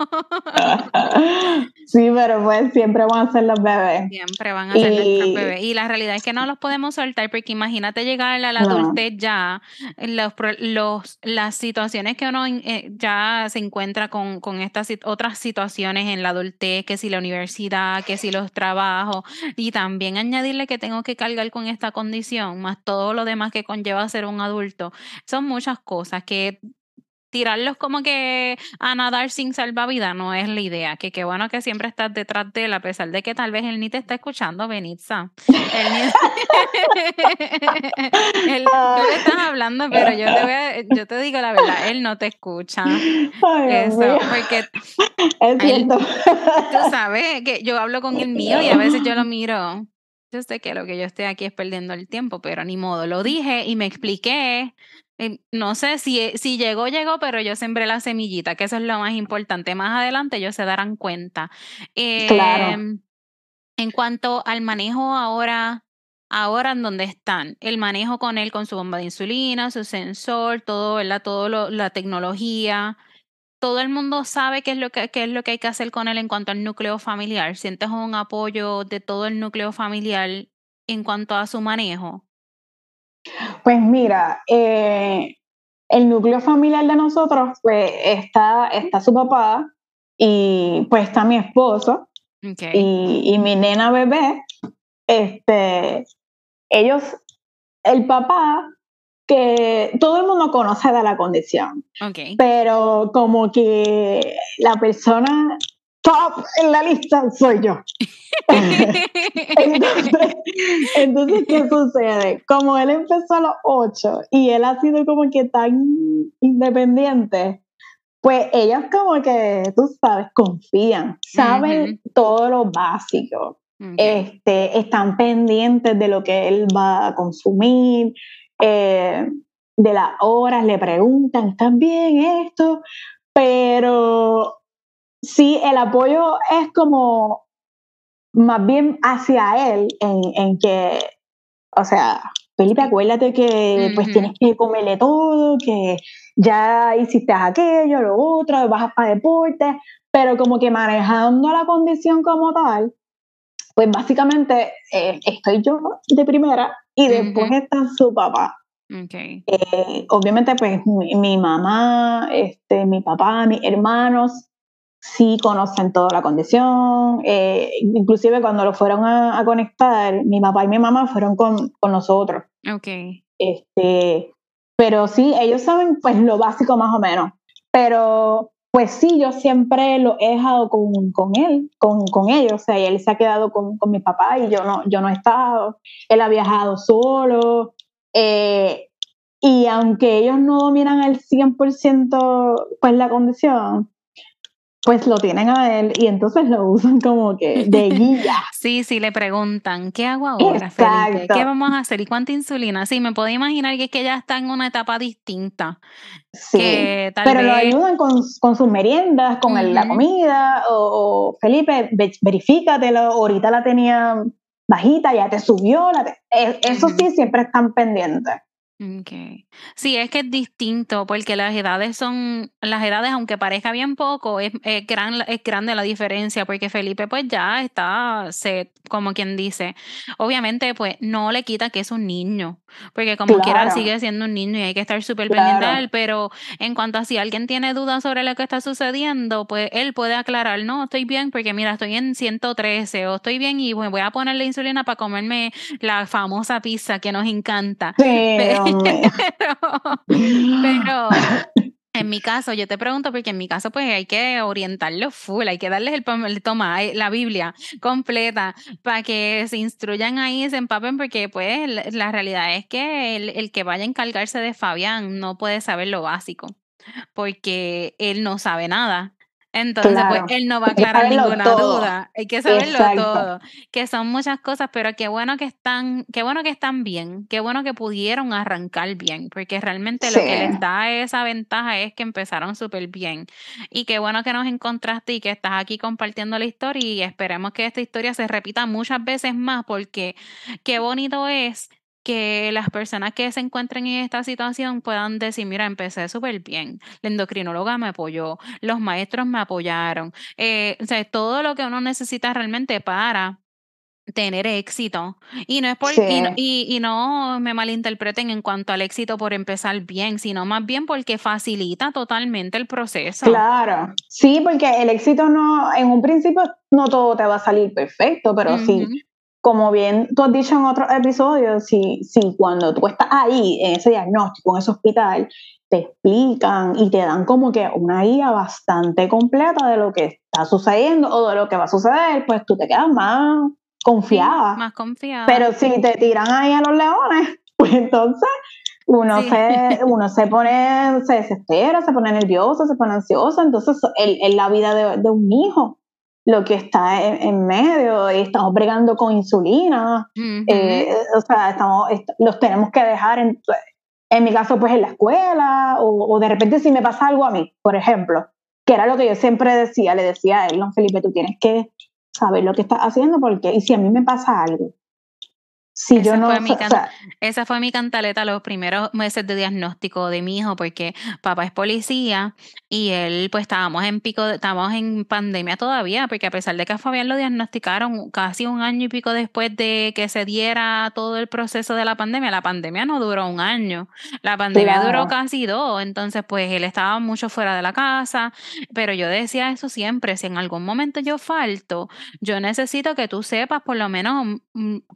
Sí, 1.87 2.09
pero 2.13 2.43
pues 2.43 2.73
siempre 2.73 3.05
van 3.05 3.27
a 3.27 3.31
ser 3.31 3.43
los 3.43 3.61
bebés. 3.61 4.09
Siempre 4.09 4.53
van 4.53 4.71
a 4.71 4.73
ser 4.73 4.91
nuestros 4.91 5.33
bebés. 5.33 5.63
Y 5.63 5.73
la 5.73 5.87
realidad 5.87 6.15
es 6.15 6.23
que 6.23 6.33
no 6.33 6.45
los 6.45 6.57
podemos 6.57 6.95
soltar 6.95 7.29
porque 7.29 7.51
imagínate 7.51 8.05
llegar 8.05 8.43
a 8.43 8.53
la 8.53 8.59
adultez 8.59 9.13
ya, 9.17 9.61
los, 9.97 10.33
los, 10.59 11.19
las 11.21 11.55
situaciones 11.55 12.17
que 12.17 12.27
uno 12.27 12.45
eh, 12.47 12.91
ya 12.95 13.45
se 13.49 13.59
encuentra 13.59 14.09
con, 14.09 14.39
con 14.39 14.61
estas 14.61 14.91
otras 15.03 15.37
situaciones 15.37 16.07
en 16.07 16.23
la 16.23 16.29
adultez, 16.29 16.85
que 16.85 16.97
si 16.97 17.09
la 17.09 17.19
universidad, 17.19 18.03
que 18.03 18.17
si 18.17 18.31
los 18.31 18.51
trabajos, 18.51 19.23
y 19.55 19.71
también 19.71 20.17
añadirle 20.17 20.67
que 20.67 20.79
tengo 20.79 21.03
que 21.03 21.15
cargar 21.15 21.51
con 21.51 21.67
esta 21.67 21.91
condición, 21.91 22.61
más 22.61 22.77
todo 22.83 23.13
lo 23.13 23.25
demás 23.25 23.51
que 23.51 23.63
conlleva 23.63 24.09
ser 24.09 24.25
un 24.25 24.41
adulto. 24.41 24.91
Son 25.25 25.45
muchas 25.45 25.79
cosas 25.79 26.23
que 26.23 26.59
tirarlos 27.35 27.75
como 27.75 28.01
que 28.01 28.57
a 28.79 28.95
nadar 28.95 29.29
sin 29.29 29.53
salvavidas 29.53 30.15
no 30.15 30.33
es 30.33 30.47
la 30.47 30.61
idea. 30.61 30.95
Que 30.95 31.11
qué 31.11 31.25
bueno 31.25 31.49
que 31.49 31.61
siempre 31.61 31.89
estás 31.89 32.13
detrás 32.13 32.53
de 32.53 32.63
él, 32.63 32.71
a 32.71 32.79
pesar 32.79 33.11
de 33.11 33.21
que 33.23 33.35
tal 33.35 33.51
vez 33.51 33.65
él 33.65 33.81
ni 33.81 33.89
te 33.89 33.97
está 33.97 34.13
escuchando, 34.13 34.69
Benitza. 34.69 35.31
Él 35.49 35.87
ni... 35.91 35.99
él, 38.53 38.63
tú 38.63 39.03
le 39.03 39.15
estás 39.17 39.35
hablando, 39.49 39.89
pero 39.89 40.11
yo 40.11 40.33
te, 40.33 40.43
voy 40.43 40.53
a, 40.53 40.81
yo 40.95 41.05
te 41.05 41.19
digo 41.19 41.41
la 41.41 41.51
verdad, 41.51 41.89
él 41.89 42.01
no 42.01 42.17
te 42.17 42.27
escucha. 42.27 42.85
Eso, 42.87 44.17
porque 44.29 44.59
es 44.59 44.69
cierto. 45.59 45.97
tú 45.97 46.89
sabes 46.89 47.41
que 47.43 47.63
yo 47.63 47.77
hablo 47.77 47.99
con 47.99 48.17
el 48.17 48.29
mío 48.29 48.61
y 48.61 48.69
a 48.69 48.77
veces 48.77 49.01
yo 49.03 49.13
lo 49.13 49.25
miro. 49.25 49.85
Yo 50.31 50.41
sé 50.41 50.61
que 50.61 50.73
lo 50.73 50.85
que 50.85 50.97
yo 50.97 51.03
estoy 51.03 51.25
aquí 51.25 51.43
es 51.43 51.51
perdiendo 51.51 51.93
el 51.93 52.07
tiempo, 52.07 52.39
pero 52.39 52.63
ni 52.63 52.77
modo, 52.77 53.07
lo 53.07 53.23
dije 53.23 53.65
y 53.65 53.75
me 53.75 53.85
expliqué 53.85 54.73
no 55.51 55.75
sé 55.75 55.97
si, 55.97 56.19
eh, 56.19 56.37
si 56.37 56.57
llegó, 56.57 56.87
llegó, 56.87 57.19
pero 57.19 57.39
yo 57.41 57.55
sembré 57.55 57.85
la 57.85 57.99
semillita, 57.99 58.55
que 58.55 58.65
eso 58.65 58.77
es 58.77 58.83
lo 58.83 58.99
más 58.99 59.13
importante. 59.13 59.75
Más 59.75 60.01
adelante 60.01 60.37
ellos 60.37 60.55
se 60.55 60.65
darán 60.65 60.97
cuenta. 60.97 61.51
claro. 62.27 62.73
Em, 62.73 62.99
en 63.77 63.91
cuanto 63.91 64.43
al 64.45 64.61
manejo 64.61 65.15
ahora, 65.15 65.85
ahora 66.29 66.71
en 66.71 66.81
donde 66.81 67.03
están, 67.03 67.57
el 67.59 67.77
manejo 67.77 68.19
con 68.19 68.37
él, 68.37 68.51
con 68.51 68.65
su 68.65 68.75
bomba 68.75 68.97
de 68.97 69.05
insulina, 69.05 69.71
su 69.71 69.83
sensor, 69.83 70.61
todo, 70.61 70.95
¿verdad? 70.95 71.21
Todo 71.21 71.49
lo, 71.49 71.69
la 71.69 71.89
tecnología. 71.89 72.97
Todo 73.59 73.79
el 73.79 73.89
mundo 73.89 74.23
sabe 74.25 74.61
qué 74.61 74.71
es, 74.71 74.77
lo 74.77 74.89
que, 74.91 75.09
qué 75.09 75.23
es 75.23 75.29
lo 75.29 75.43
que 75.43 75.51
hay 75.51 75.59
que 75.59 75.67
hacer 75.67 75.91
con 75.91 76.07
él 76.07 76.17
en 76.17 76.27
cuanto 76.27 76.51
al 76.51 76.63
núcleo 76.63 76.99
familiar. 76.99 77.57
¿Sientes 77.57 77.89
un 77.89 78.15
apoyo 78.15 78.83
de 78.83 78.99
todo 78.99 79.25
el 79.27 79.39
núcleo 79.39 79.71
familiar 79.71 80.29
en 80.87 81.03
cuanto 81.03 81.35
a 81.35 81.47
su 81.47 81.61
manejo? 81.61 82.25
Pues 83.63 83.81
mira, 83.81 84.41
eh, 84.47 85.35
el 85.89 86.09
núcleo 86.09 86.39
familiar 86.39 86.85
de 86.85 86.95
nosotros, 86.95 87.57
pues 87.61 87.91
está, 88.03 88.67
está 88.67 89.01
su 89.01 89.13
papá 89.13 89.67
y 90.17 90.87
pues 90.89 91.03
está 91.03 91.23
mi 91.23 91.37
esposo 91.37 92.09
y, 92.41 93.37
mi 93.39 93.55
nena 93.55 93.91
bebé. 93.91 94.43
Este, 95.07 96.05
ellos, 96.69 97.03
el 97.83 98.05
papá, 98.05 98.69
que 99.27 99.97
todo 99.99 100.17
el 100.17 100.27
mundo 100.27 100.51
conoce 100.51 100.91
de 100.91 101.01
la 101.01 101.17
condición, 101.17 101.83
pero 102.37 103.09
como 103.11 103.51
que 103.51 104.35
la 104.59 104.75
persona 104.75 105.57
top 106.05 106.45
en 106.61 106.71
la 106.71 106.83
lista 106.83 107.29
soy 107.31 107.59
yo. 107.61 107.79
entonces, 110.95 111.45
¿qué 111.47 111.67
sucede? 111.67 112.43
Como 112.47 112.77
él 112.77 112.91
empezó 112.91 113.33
a 113.33 113.41
los 113.41 113.55
ocho 113.63 114.21
y 114.29 114.51
él 114.51 114.63
ha 114.63 114.79
sido 114.79 115.03
como 115.05 115.29
que 115.31 115.45
tan 115.45 115.83
independiente, 116.39 117.63
pues 118.21 118.47
ellos 118.53 118.83
como 118.91 119.19
que, 119.21 119.73
tú 119.75 119.89
sabes, 119.99 120.27
confían, 120.33 121.17
saben 121.21 121.99
todo 122.13 122.49
lo 122.49 122.65
básico. 122.65 123.59
Este, 123.97 124.79
están 124.79 125.17
pendientes 125.17 125.99
de 125.99 126.07
lo 126.07 126.23
que 126.23 126.47
él 126.47 126.65
va 126.75 127.07
a 127.07 127.15
consumir, 127.15 128.13
eh, 128.61 129.27
de 129.77 129.93
las 129.93 130.11
horas, 130.21 130.65
le 130.65 130.79
preguntan, 130.79 131.49
¿están 131.49 131.77
bien 131.77 132.45
esto? 132.45 132.81
Pero 133.33 134.59
sí, 135.27 135.59
el 135.63 135.77
apoyo 135.77 136.37
es 136.51 136.71
como 136.73 137.45
más 138.33 138.65
bien 138.65 138.99
hacia 139.01 139.73
él 139.73 139.87
en, 139.99 140.57
que, 140.59 140.99
o 141.75 141.83
sea, 141.85 142.21
Felipe, 142.57 142.81
acuérdate 142.81 143.33
que 143.33 143.91
pues 143.95 144.11
tienes 144.11 144.31
que 144.39 144.55
comerle 144.55 144.97
todo, 144.97 145.57
que 145.57 145.97
ya 146.35 146.95
hiciste 146.95 147.33
aquello, 147.33 148.01
lo 148.01 148.15
otro, 148.17 148.67
vas 148.67 148.93
para 148.93 149.15
deporte, 149.15 149.79
pero 150.11 150.37
como 150.37 150.59
que 150.59 150.71
manejando 150.71 151.49
la 151.49 151.65
condición 151.65 152.21
como 152.23 152.53
tal, 152.53 152.93
pues 153.73 153.89
básicamente 153.91 154.71
eh, 154.91 155.19
estoy 155.25 155.61
yo 155.61 155.79
de 156.07 156.25
primera 156.25 156.75
y 156.93 157.07
después 157.07 157.51
está 157.51 157.87
su 157.97 158.13
papá. 158.13 158.57
Eh, 159.47 160.05
obviamente 160.09 160.55
pues 160.55 160.79
mi, 160.85 161.15
mi, 161.15 161.37
mamá, 161.37 162.29
este, 162.31 162.85
mi 162.85 163.01
papá, 163.01 163.45
mis 163.47 163.63
hermanos, 163.63 164.49
sí 165.13 165.37
conocen 165.41 165.93
toda 165.93 166.09
la 166.11 166.21
condición. 166.21 167.21
Eh, 167.23 167.71
inclusive 167.81 168.41
cuando 168.41 168.65
lo 168.65 168.73
fueron 168.73 169.05
a, 169.05 169.43
conectar, 169.45 170.25
mi 170.25 170.41
papá 170.41 170.63
y 170.63 170.67
mi 170.67 170.79
mamá 170.79 171.07
fueron 171.07 171.35
con, 171.35 171.73
nosotros. 171.83 172.43
Ok. 172.73 172.87
Este, 173.37 174.33
pero 174.75 175.07
sí, 175.07 175.33
ellos 175.39 175.61
saben 175.61 175.99
pues 176.01 176.17
lo 176.17 176.37
básico 176.37 176.75
más 176.77 176.93
o 176.95 176.99
menos. 176.99 177.31
Pero 177.71 178.51
pues 178.71 178.91
sí, 178.91 179.19
yo 179.19 179.31
siempre 179.31 179.99
lo 179.99 180.17
he 180.19 180.35
dejado 180.35 180.69
con, 180.69 180.91
él, 181.35 181.71
con, 181.77 182.29
ellos. 182.29 182.53
O 182.53 182.57
sea, 182.57 182.77
él 182.77 182.99
se 182.99 183.11
ha 183.11 183.17
quedado 183.17 183.51
con, 183.51 183.77
mi 183.87 183.99
papá 183.99 184.39
y 184.39 184.49
yo 184.49 184.63
no, 184.63 184.83
yo 184.87 185.01
no 185.01 185.09
he 185.09 185.13
estado. 185.13 185.79
Él 186.09 186.19
ha 186.19 186.27
viajado 186.27 186.77
solo. 186.77 187.75
Eh, 188.13 188.89
y 189.39 189.67
aunque 189.67 190.17
ellos 190.17 190.39
no 190.39 190.59
dominan 190.59 191.01
al 191.01 191.19
100% 191.19 192.77
pues 192.81 192.93
la 192.93 193.09
condición, 193.09 193.91
pues 194.85 195.07
lo 195.07 195.17
tienen 195.17 195.49
a 195.49 195.79
él 195.79 195.93
y 195.97 196.05
entonces 196.05 196.47
lo 196.47 196.69
usan 196.69 197.01
como 197.01 197.35
que 197.37 197.65
de 197.67 197.89
guía. 197.89 198.35
sí, 198.53 198.83
sí, 198.83 198.99
le 198.99 199.11
preguntan, 199.11 199.91
¿qué 199.91 200.05
hago 200.05 200.27
ahora, 200.27 200.69
Felipe? 200.69 201.27
¿Qué 201.33 201.43
vamos 201.43 201.71
a 201.71 201.79
hacer? 201.79 202.01
¿Y 202.01 202.05
cuánta 202.05 202.31
insulina? 202.31 202.85
Sí, 202.85 202.99
me 202.99 203.11
puedo 203.11 203.27
imaginar 203.27 203.75
que 203.77 203.85
es 203.85 203.89
que 203.89 204.03
ya 204.03 204.17
está 204.17 204.37
en 204.37 204.51
una 204.51 204.67
etapa 204.67 204.99
distinta. 204.99 205.79
Sí, 206.31 206.59
pero 207.23 207.41
lo 207.41 207.53
ayudan 207.53 207.97
con, 207.97 208.23
sus 208.23 208.67
meriendas, 208.67 209.39
con 209.39 209.55
la 209.73 209.87
comida, 209.87 210.63
o, 210.69 211.35
Felipe, 211.41 211.89
verifícatelo, 212.21 212.99
ahorita 212.99 213.49
la 213.49 213.63
tenía 213.63 214.23
bajita, 214.67 215.15
ya 215.15 215.29
te 215.29 215.39
subió, 215.39 215.89
e, 216.29 216.59
eso 216.61 216.89
sí, 216.89 217.09
siempre 217.09 217.41
están 217.41 217.73
pendientes. 217.73 218.35
Okay. 218.77 219.47
Sí, 219.77 219.95
es 219.95 220.09
que 220.09 220.19
es 220.19 220.29
distinto 220.29 221.07
porque 221.07 221.37
las 221.37 221.55
edades 221.55 221.95
son, 221.95 222.51
las 222.59 222.83
edades, 222.83 223.11
aunque 223.11 223.37
parezca 223.37 223.71
bien 223.71 223.95
poco, 223.95 224.41
es, 224.41 224.51
es, 224.63 224.85
gran, 224.85 225.23
es 225.27 225.41
grande 225.43 225.73
la 225.75 225.81
diferencia 225.81 226.45
porque 226.45 226.69
Felipe 226.69 227.07
pues 227.07 227.25
ya 227.25 227.61
está 227.61 228.27
set, 228.31 228.73
como 228.89 229.13
quien 229.13 229.37
dice. 229.37 229.77
Obviamente 230.17 230.73
pues 230.73 230.97
no 230.99 231.31
le 231.31 231.43
quita 231.43 231.69
que 231.69 231.79
es 231.79 231.91
un 231.91 232.05
niño, 232.05 232.59
porque 232.91 233.15
como 233.15 233.39
quiera 233.39 233.71
sigue 233.71 233.97
siendo 234.01 234.25
un 234.25 234.33
niño 234.33 234.59
y 234.59 234.63
hay 234.63 234.73
que 234.73 234.81
estar 234.81 235.01
súper 235.03 235.29
pendiente 235.29 235.65
de 235.65 235.79
él, 235.79 235.89
pero 235.89 236.31
en 236.59 236.75
cuanto 236.75 236.97
a 236.97 237.05
si 237.05 237.17
alguien 237.17 237.47
tiene 237.47 237.73
dudas 237.73 238.03
sobre 238.03 238.23
lo 238.23 238.35
que 238.35 238.43
está 238.43 238.59
sucediendo, 238.59 239.47
pues 239.47 239.69
él 239.71 239.93
puede 239.93 240.15
aclarar, 240.15 240.61
no, 240.65 240.83
estoy 240.83 241.05
bien 241.05 241.31
porque 241.31 241.53
mira, 241.53 241.71
estoy 241.71 241.95
en 241.95 242.13
113 242.13 243.07
o 243.07 243.15
estoy 243.15 243.37
bien 243.37 243.57
y 243.61 243.71
voy 243.71 244.01
a 244.01 244.11
ponerle 244.11 244.43
insulina 244.43 244.83
para 244.83 244.97
comerme 244.97 245.53
la 245.79 246.07
famosa 246.07 246.59
pizza 246.59 246.99
que 246.99 247.13
nos 247.13 247.25
encanta. 247.25 247.95
Sí, 247.97 248.03
pero, 250.07 251.09
en 251.93 252.09
mi 252.09 252.19
caso, 252.19 252.53
yo 252.53 252.67
te 252.67 252.77
pregunto 252.77 253.11
porque 253.11 253.29
en 253.29 253.37
mi 253.37 253.47
caso 253.47 253.71
pues 253.71 253.89
hay 253.89 254.05
que 254.05 254.41
orientarlo 254.41 255.11
full, 255.11 255.47
hay 255.47 255.57
que 255.57 255.69
darles 255.69 255.93
el, 255.93 256.41
toma, 256.41 256.83
eh, 256.83 256.93
la 256.93 257.09
Biblia 257.09 257.55
completa 257.81 258.55
para 258.81 259.03
que 259.03 259.45
se 259.47 259.57
instruyan 259.57 260.19
ahí, 260.19 260.49
se 260.49 260.57
empapen 260.57 260.97
porque 260.97 261.29
pues 261.29 261.93
la 261.93 262.11
realidad 262.11 262.55
es 262.55 262.65
que 262.67 263.15
el, 263.15 263.29
el 263.29 263.51
que 263.51 263.63
vaya 263.63 263.83
a 263.83 263.87
encargarse 263.87 264.39
de 264.39 264.53
Fabián 264.53 265.19
no 265.19 265.37
puede 265.37 265.61
saber 265.61 265.87
lo 265.87 266.01
básico 266.01 266.47
porque 267.13 267.95
él 267.97 268.23
no 268.23 268.37
sabe 268.37 268.67
nada. 268.67 269.14
Entonces, 269.55 270.03
pues 270.09 270.23
él 270.27 270.47
no 270.47 270.59
va 270.59 270.67
a 270.67 270.71
aclarar 270.71 271.09
ninguna 271.09 271.45
duda. 271.45 272.11
Hay 272.13 272.27
que 272.27 272.41
saberlo 272.41 272.77
todo. 272.93 273.39
Que 273.71 273.87
son 273.87 274.07
muchas 274.07 274.41
cosas, 274.41 274.69
pero 274.73 274.93
qué 274.97 275.07
bueno 275.07 275.37
que 275.37 275.45
están, 275.45 276.05
qué 276.11 276.23
bueno 276.23 276.43
que 276.43 276.49
están 276.49 276.83
bien, 276.83 277.25
qué 277.29 277.39
bueno 277.39 277.63
que 277.63 277.73
pudieron 277.73 278.33
arrancar 278.33 278.93
bien, 278.95 279.29
porque 279.29 279.61
realmente 279.61 280.11
lo 280.11 280.19
que 280.19 280.39
les 280.39 280.59
da 280.59 280.91
esa 280.91 281.23
ventaja 281.23 281.79
es 281.79 281.93
que 281.93 282.03
empezaron 282.03 282.57
súper 282.57 282.89
bien. 282.89 283.27
Y 283.69 283.85
qué 283.85 283.99
bueno 283.99 284.23
que 284.23 284.33
nos 284.33 284.45
encontraste 284.45 285.13
y 285.13 285.21
que 285.21 285.31
estás 285.31 285.53
aquí 285.53 285.77
compartiendo 285.77 286.37
la 286.37 286.43
historia 286.43 286.85
y 286.85 287.01
esperemos 287.01 287.53
que 287.53 287.65
esta 287.65 287.79
historia 287.79 288.13
se 288.13 288.27
repita 288.27 288.65
muchas 288.65 289.01
veces 289.05 289.35
más, 289.35 289.63
porque 289.65 290.17
qué 290.63 290.79
bonito 290.79 291.29
es 291.29 291.69
que 292.05 292.51
las 292.53 292.69
personas 292.69 293.13
que 293.13 293.31
se 293.31 293.39
encuentren 293.39 293.87
en 293.87 294.03
esta 294.03 294.23
situación 294.23 294.81
puedan 294.81 295.17
decir, 295.19 295.45
mira, 295.47 295.65
empecé 295.65 296.07
súper 296.07 296.39
bien, 296.39 296.79
la 297.01 297.09
endocrinóloga 297.09 297.77
me 297.77 297.87
apoyó, 297.87 298.37
los 298.61 298.79
maestros 298.79 299.25
me 299.25 299.39
apoyaron, 299.39 300.13
eh, 300.37 300.77
o 300.79 300.85
sea, 300.85 301.03
todo 301.03 301.41
lo 301.41 301.55
que 301.55 301.65
uno 301.65 301.81
necesita 301.81 302.31
realmente 302.33 302.79
para 302.79 303.39
tener 304.13 304.45
éxito. 304.45 305.17
Y 305.47 305.61
no 305.61 305.67
es 305.69 305.77
por, 305.77 305.91
y, 305.97 306.67
y, 306.69 306.79
no 306.79 307.39
me 307.39 307.55
malinterpreten 307.55 308.29
en 308.29 308.43
cuanto 308.43 308.71
al 308.71 308.83
éxito 308.83 309.17
por 309.17 309.33
empezar 309.33 309.79
bien, 309.81 310.19
sino 310.19 310.45
más 310.45 310.63
bien 310.63 310.85
porque 310.85 311.17
facilita 311.17 311.91
totalmente 311.91 312.57
el 312.57 312.67
proceso. 312.67 313.25
Claro, 313.25 313.95
sí, 314.07 314.41
porque 314.43 314.83
el 314.83 314.89
éxito 314.89 315.27
no, 315.27 315.73
en 315.75 315.87
un 315.87 316.03
principio 316.03 316.43
no 316.69 316.87
todo 316.87 317.15
te 317.15 317.23
va 317.23 317.35
a 317.35 317.39
salir 317.39 317.73
perfecto, 317.73 318.35
pero 318.35 318.59
sí, 318.59 318.87
como 319.45 319.69
bien 319.69 320.07
tú 320.15 320.23
has 320.23 320.33
dicho 320.33 320.55
en 320.55 320.65
otros 320.65 320.87
episodios, 320.91 321.65
si, 321.65 322.03
si 322.03 322.35
cuando 322.35 322.73
tú 322.73 322.87
estás 322.87 323.09
ahí, 323.11 323.59
en 323.61 323.75
ese 323.75 323.91
diagnóstico, 323.91 324.55
en 324.55 324.59
ese 324.59 324.71
hospital, 324.71 325.29
te 325.69 325.77
explican 325.81 326.75
y 326.79 326.89
te 326.89 326.97
dan 326.97 327.25
como 327.25 327.51
que 327.51 327.69
una 327.75 328.01
guía 328.01 328.31
bastante 328.31 329.07
completa 329.07 329.67
de 329.67 329.77
lo 329.77 329.93
que 329.93 330.05
está 330.05 330.45
sucediendo 330.45 331.09
o 331.09 331.29
de 331.29 331.35
lo 331.35 331.47
que 331.47 331.57
va 331.57 331.65
a 331.65 331.67
suceder, 331.67 332.25
pues 332.25 332.43
tú 332.47 332.57
te 332.57 332.67
quedas 332.67 332.87
más 332.87 333.51
confiada. 333.83 334.55
más 334.55 334.73
confiada. 334.73 335.27
Pero 335.27 335.53
si 335.53 335.79
te 335.79 335.91
tiran 335.91 336.31
ahí 336.31 336.51
a 336.51 336.61
los 336.61 336.75
leones, 336.75 337.37
pues 337.55 337.71
entonces 337.71 338.29
uno, 338.87 339.21
se, 339.21 339.79
uno 339.85 340.09
se 340.09 340.25
pone, 340.25 341.05
se 341.05 341.17
desespera, 341.17 341.83
se 341.83 341.93
pone 341.93 342.11
nervioso, 342.13 342.65
se 342.65 342.75
pone 342.75 342.93
ansioso. 342.93 343.43
Entonces, 343.43 343.79
en 343.95 344.35
la 344.35 344.49
vida 344.49 344.97
de, 344.97 345.09
un 345.11 345.31
hijo, 345.31 345.77
lo 346.25 346.43
que 346.43 346.55
está 346.55 347.03
en, 347.03 347.45
medio, 347.45 348.11
y 348.11 348.21
estamos 348.21 348.51
bregando 348.51 348.95
con 348.95 349.13
insulina, 349.13 350.09
eh, 350.15 350.91
o 351.15 351.21
sea, 351.21 351.51
estamos, 351.51 351.87
los 352.17 352.39
tenemos 352.39 352.71
que 352.71 352.83
dejar 352.83 353.19
en, 353.19 353.41
en 354.09 354.23
mi 354.23 354.33
caso, 354.33 354.59
pues 354.59 354.73
en 354.73 354.81
la 354.81 354.87
escuela, 354.87 355.77
o, 355.79 356.15
o, 356.15 356.19
de 356.19 356.27
repente 356.29 356.59
si 356.59 356.71
me 356.71 356.81
pasa 356.81 357.07
algo 357.07 357.25
a 357.25 357.29
mí, 357.29 357.53
por 357.61 357.75
ejemplo, 357.75 358.25
que 358.65 358.73
era 358.73 358.87
lo 358.87 358.97
que 358.97 359.07
yo 359.07 359.13
siempre 359.13 359.55
decía, 359.55 359.93
le 359.93 360.01
decía 360.01 360.41
a 360.41 360.47
él, 360.47 360.59
don 360.59 360.73
Felipe, 360.73 361.01
tú 361.01 361.11
tienes 361.11 361.37
que 361.39 361.71
saber 362.11 362.43
lo 362.43 362.53
que 362.53 362.61
estás 362.61 362.79
haciendo, 362.79 363.19
porque, 363.19 363.53
y 363.53 363.61
si 363.61 363.75
a 363.75 363.77
mí 363.77 363.89
me 363.91 364.01
pasa 364.01 364.41
algo, 364.41 364.71
si 365.77 366.01
yo 366.01 366.15
no, 366.15 366.29
esa 367.19 367.45
fue 367.45 367.59
mi 367.59 367.69
cantaleta 367.69 368.23
los 368.23 368.41
primeros 368.41 368.93
meses 368.93 369.27
de 369.27 369.35
diagnóstico 369.35 370.07
de 370.07 370.21
mi 370.21 370.37
hijo, 370.37 370.55
porque 370.55 370.95
papá 371.21 371.43
es 371.43 371.51
policía 371.51 372.33
y 372.69 372.91
él, 372.91 373.27
pues 373.29 373.41
estábamos 373.41 373.83
en 373.83 373.99
pico, 373.99 374.25
estábamos 374.25 374.73
en 374.73 375.03
pandemia 375.03 375.57
todavía, 375.57 376.07
porque 376.07 376.27
a 376.27 376.31
pesar 376.31 376.55
de 376.55 376.65
que 376.65 376.71
a 376.71 376.77
Fabián 376.77 377.09
lo 377.09 377.17
diagnosticaron 377.17 378.09
casi 378.09 378.45
un 378.45 378.61
año 378.61 378.85
y 378.85 378.87
pico 378.87 379.11
después 379.11 379.53
de 379.53 379.91
que 379.93 380.07
se 380.07 380.23
diera 380.23 380.93
todo 380.95 381.17
el 381.17 381.27
proceso 381.27 381.75
de 381.75 381.83
la 381.83 381.97
pandemia, 381.97 382.31
la 382.31 382.41
pandemia 382.41 382.85
no 382.85 383.01
duró 383.01 383.27
un 383.27 383.41
año, 383.41 383.89
la 384.21 384.37
pandemia 384.37 384.81
duró 384.81 385.07
casi 385.07 385.45
dos, 385.45 385.81
entonces 385.81 386.23
pues 386.25 386.53
él 386.53 386.63
estaba 386.63 386.99
mucho 386.99 387.27
fuera 387.27 387.53
de 387.53 387.61
la 387.61 387.73
casa, 387.73 388.31
pero 388.73 388.93
yo 388.93 389.09
decía 389.09 389.51
eso 389.51 389.67
siempre, 389.67 390.15
si 390.15 390.27
en 390.27 390.37
algún 390.37 390.63
momento 390.63 391.01
yo 391.01 391.17
falto, 391.17 391.89
yo 392.21 392.39
necesito 392.39 392.95
que 392.95 393.09
tú 393.09 393.23
sepas 393.23 393.61
por 393.61 393.75
lo 393.75 393.89
menos 393.89 394.39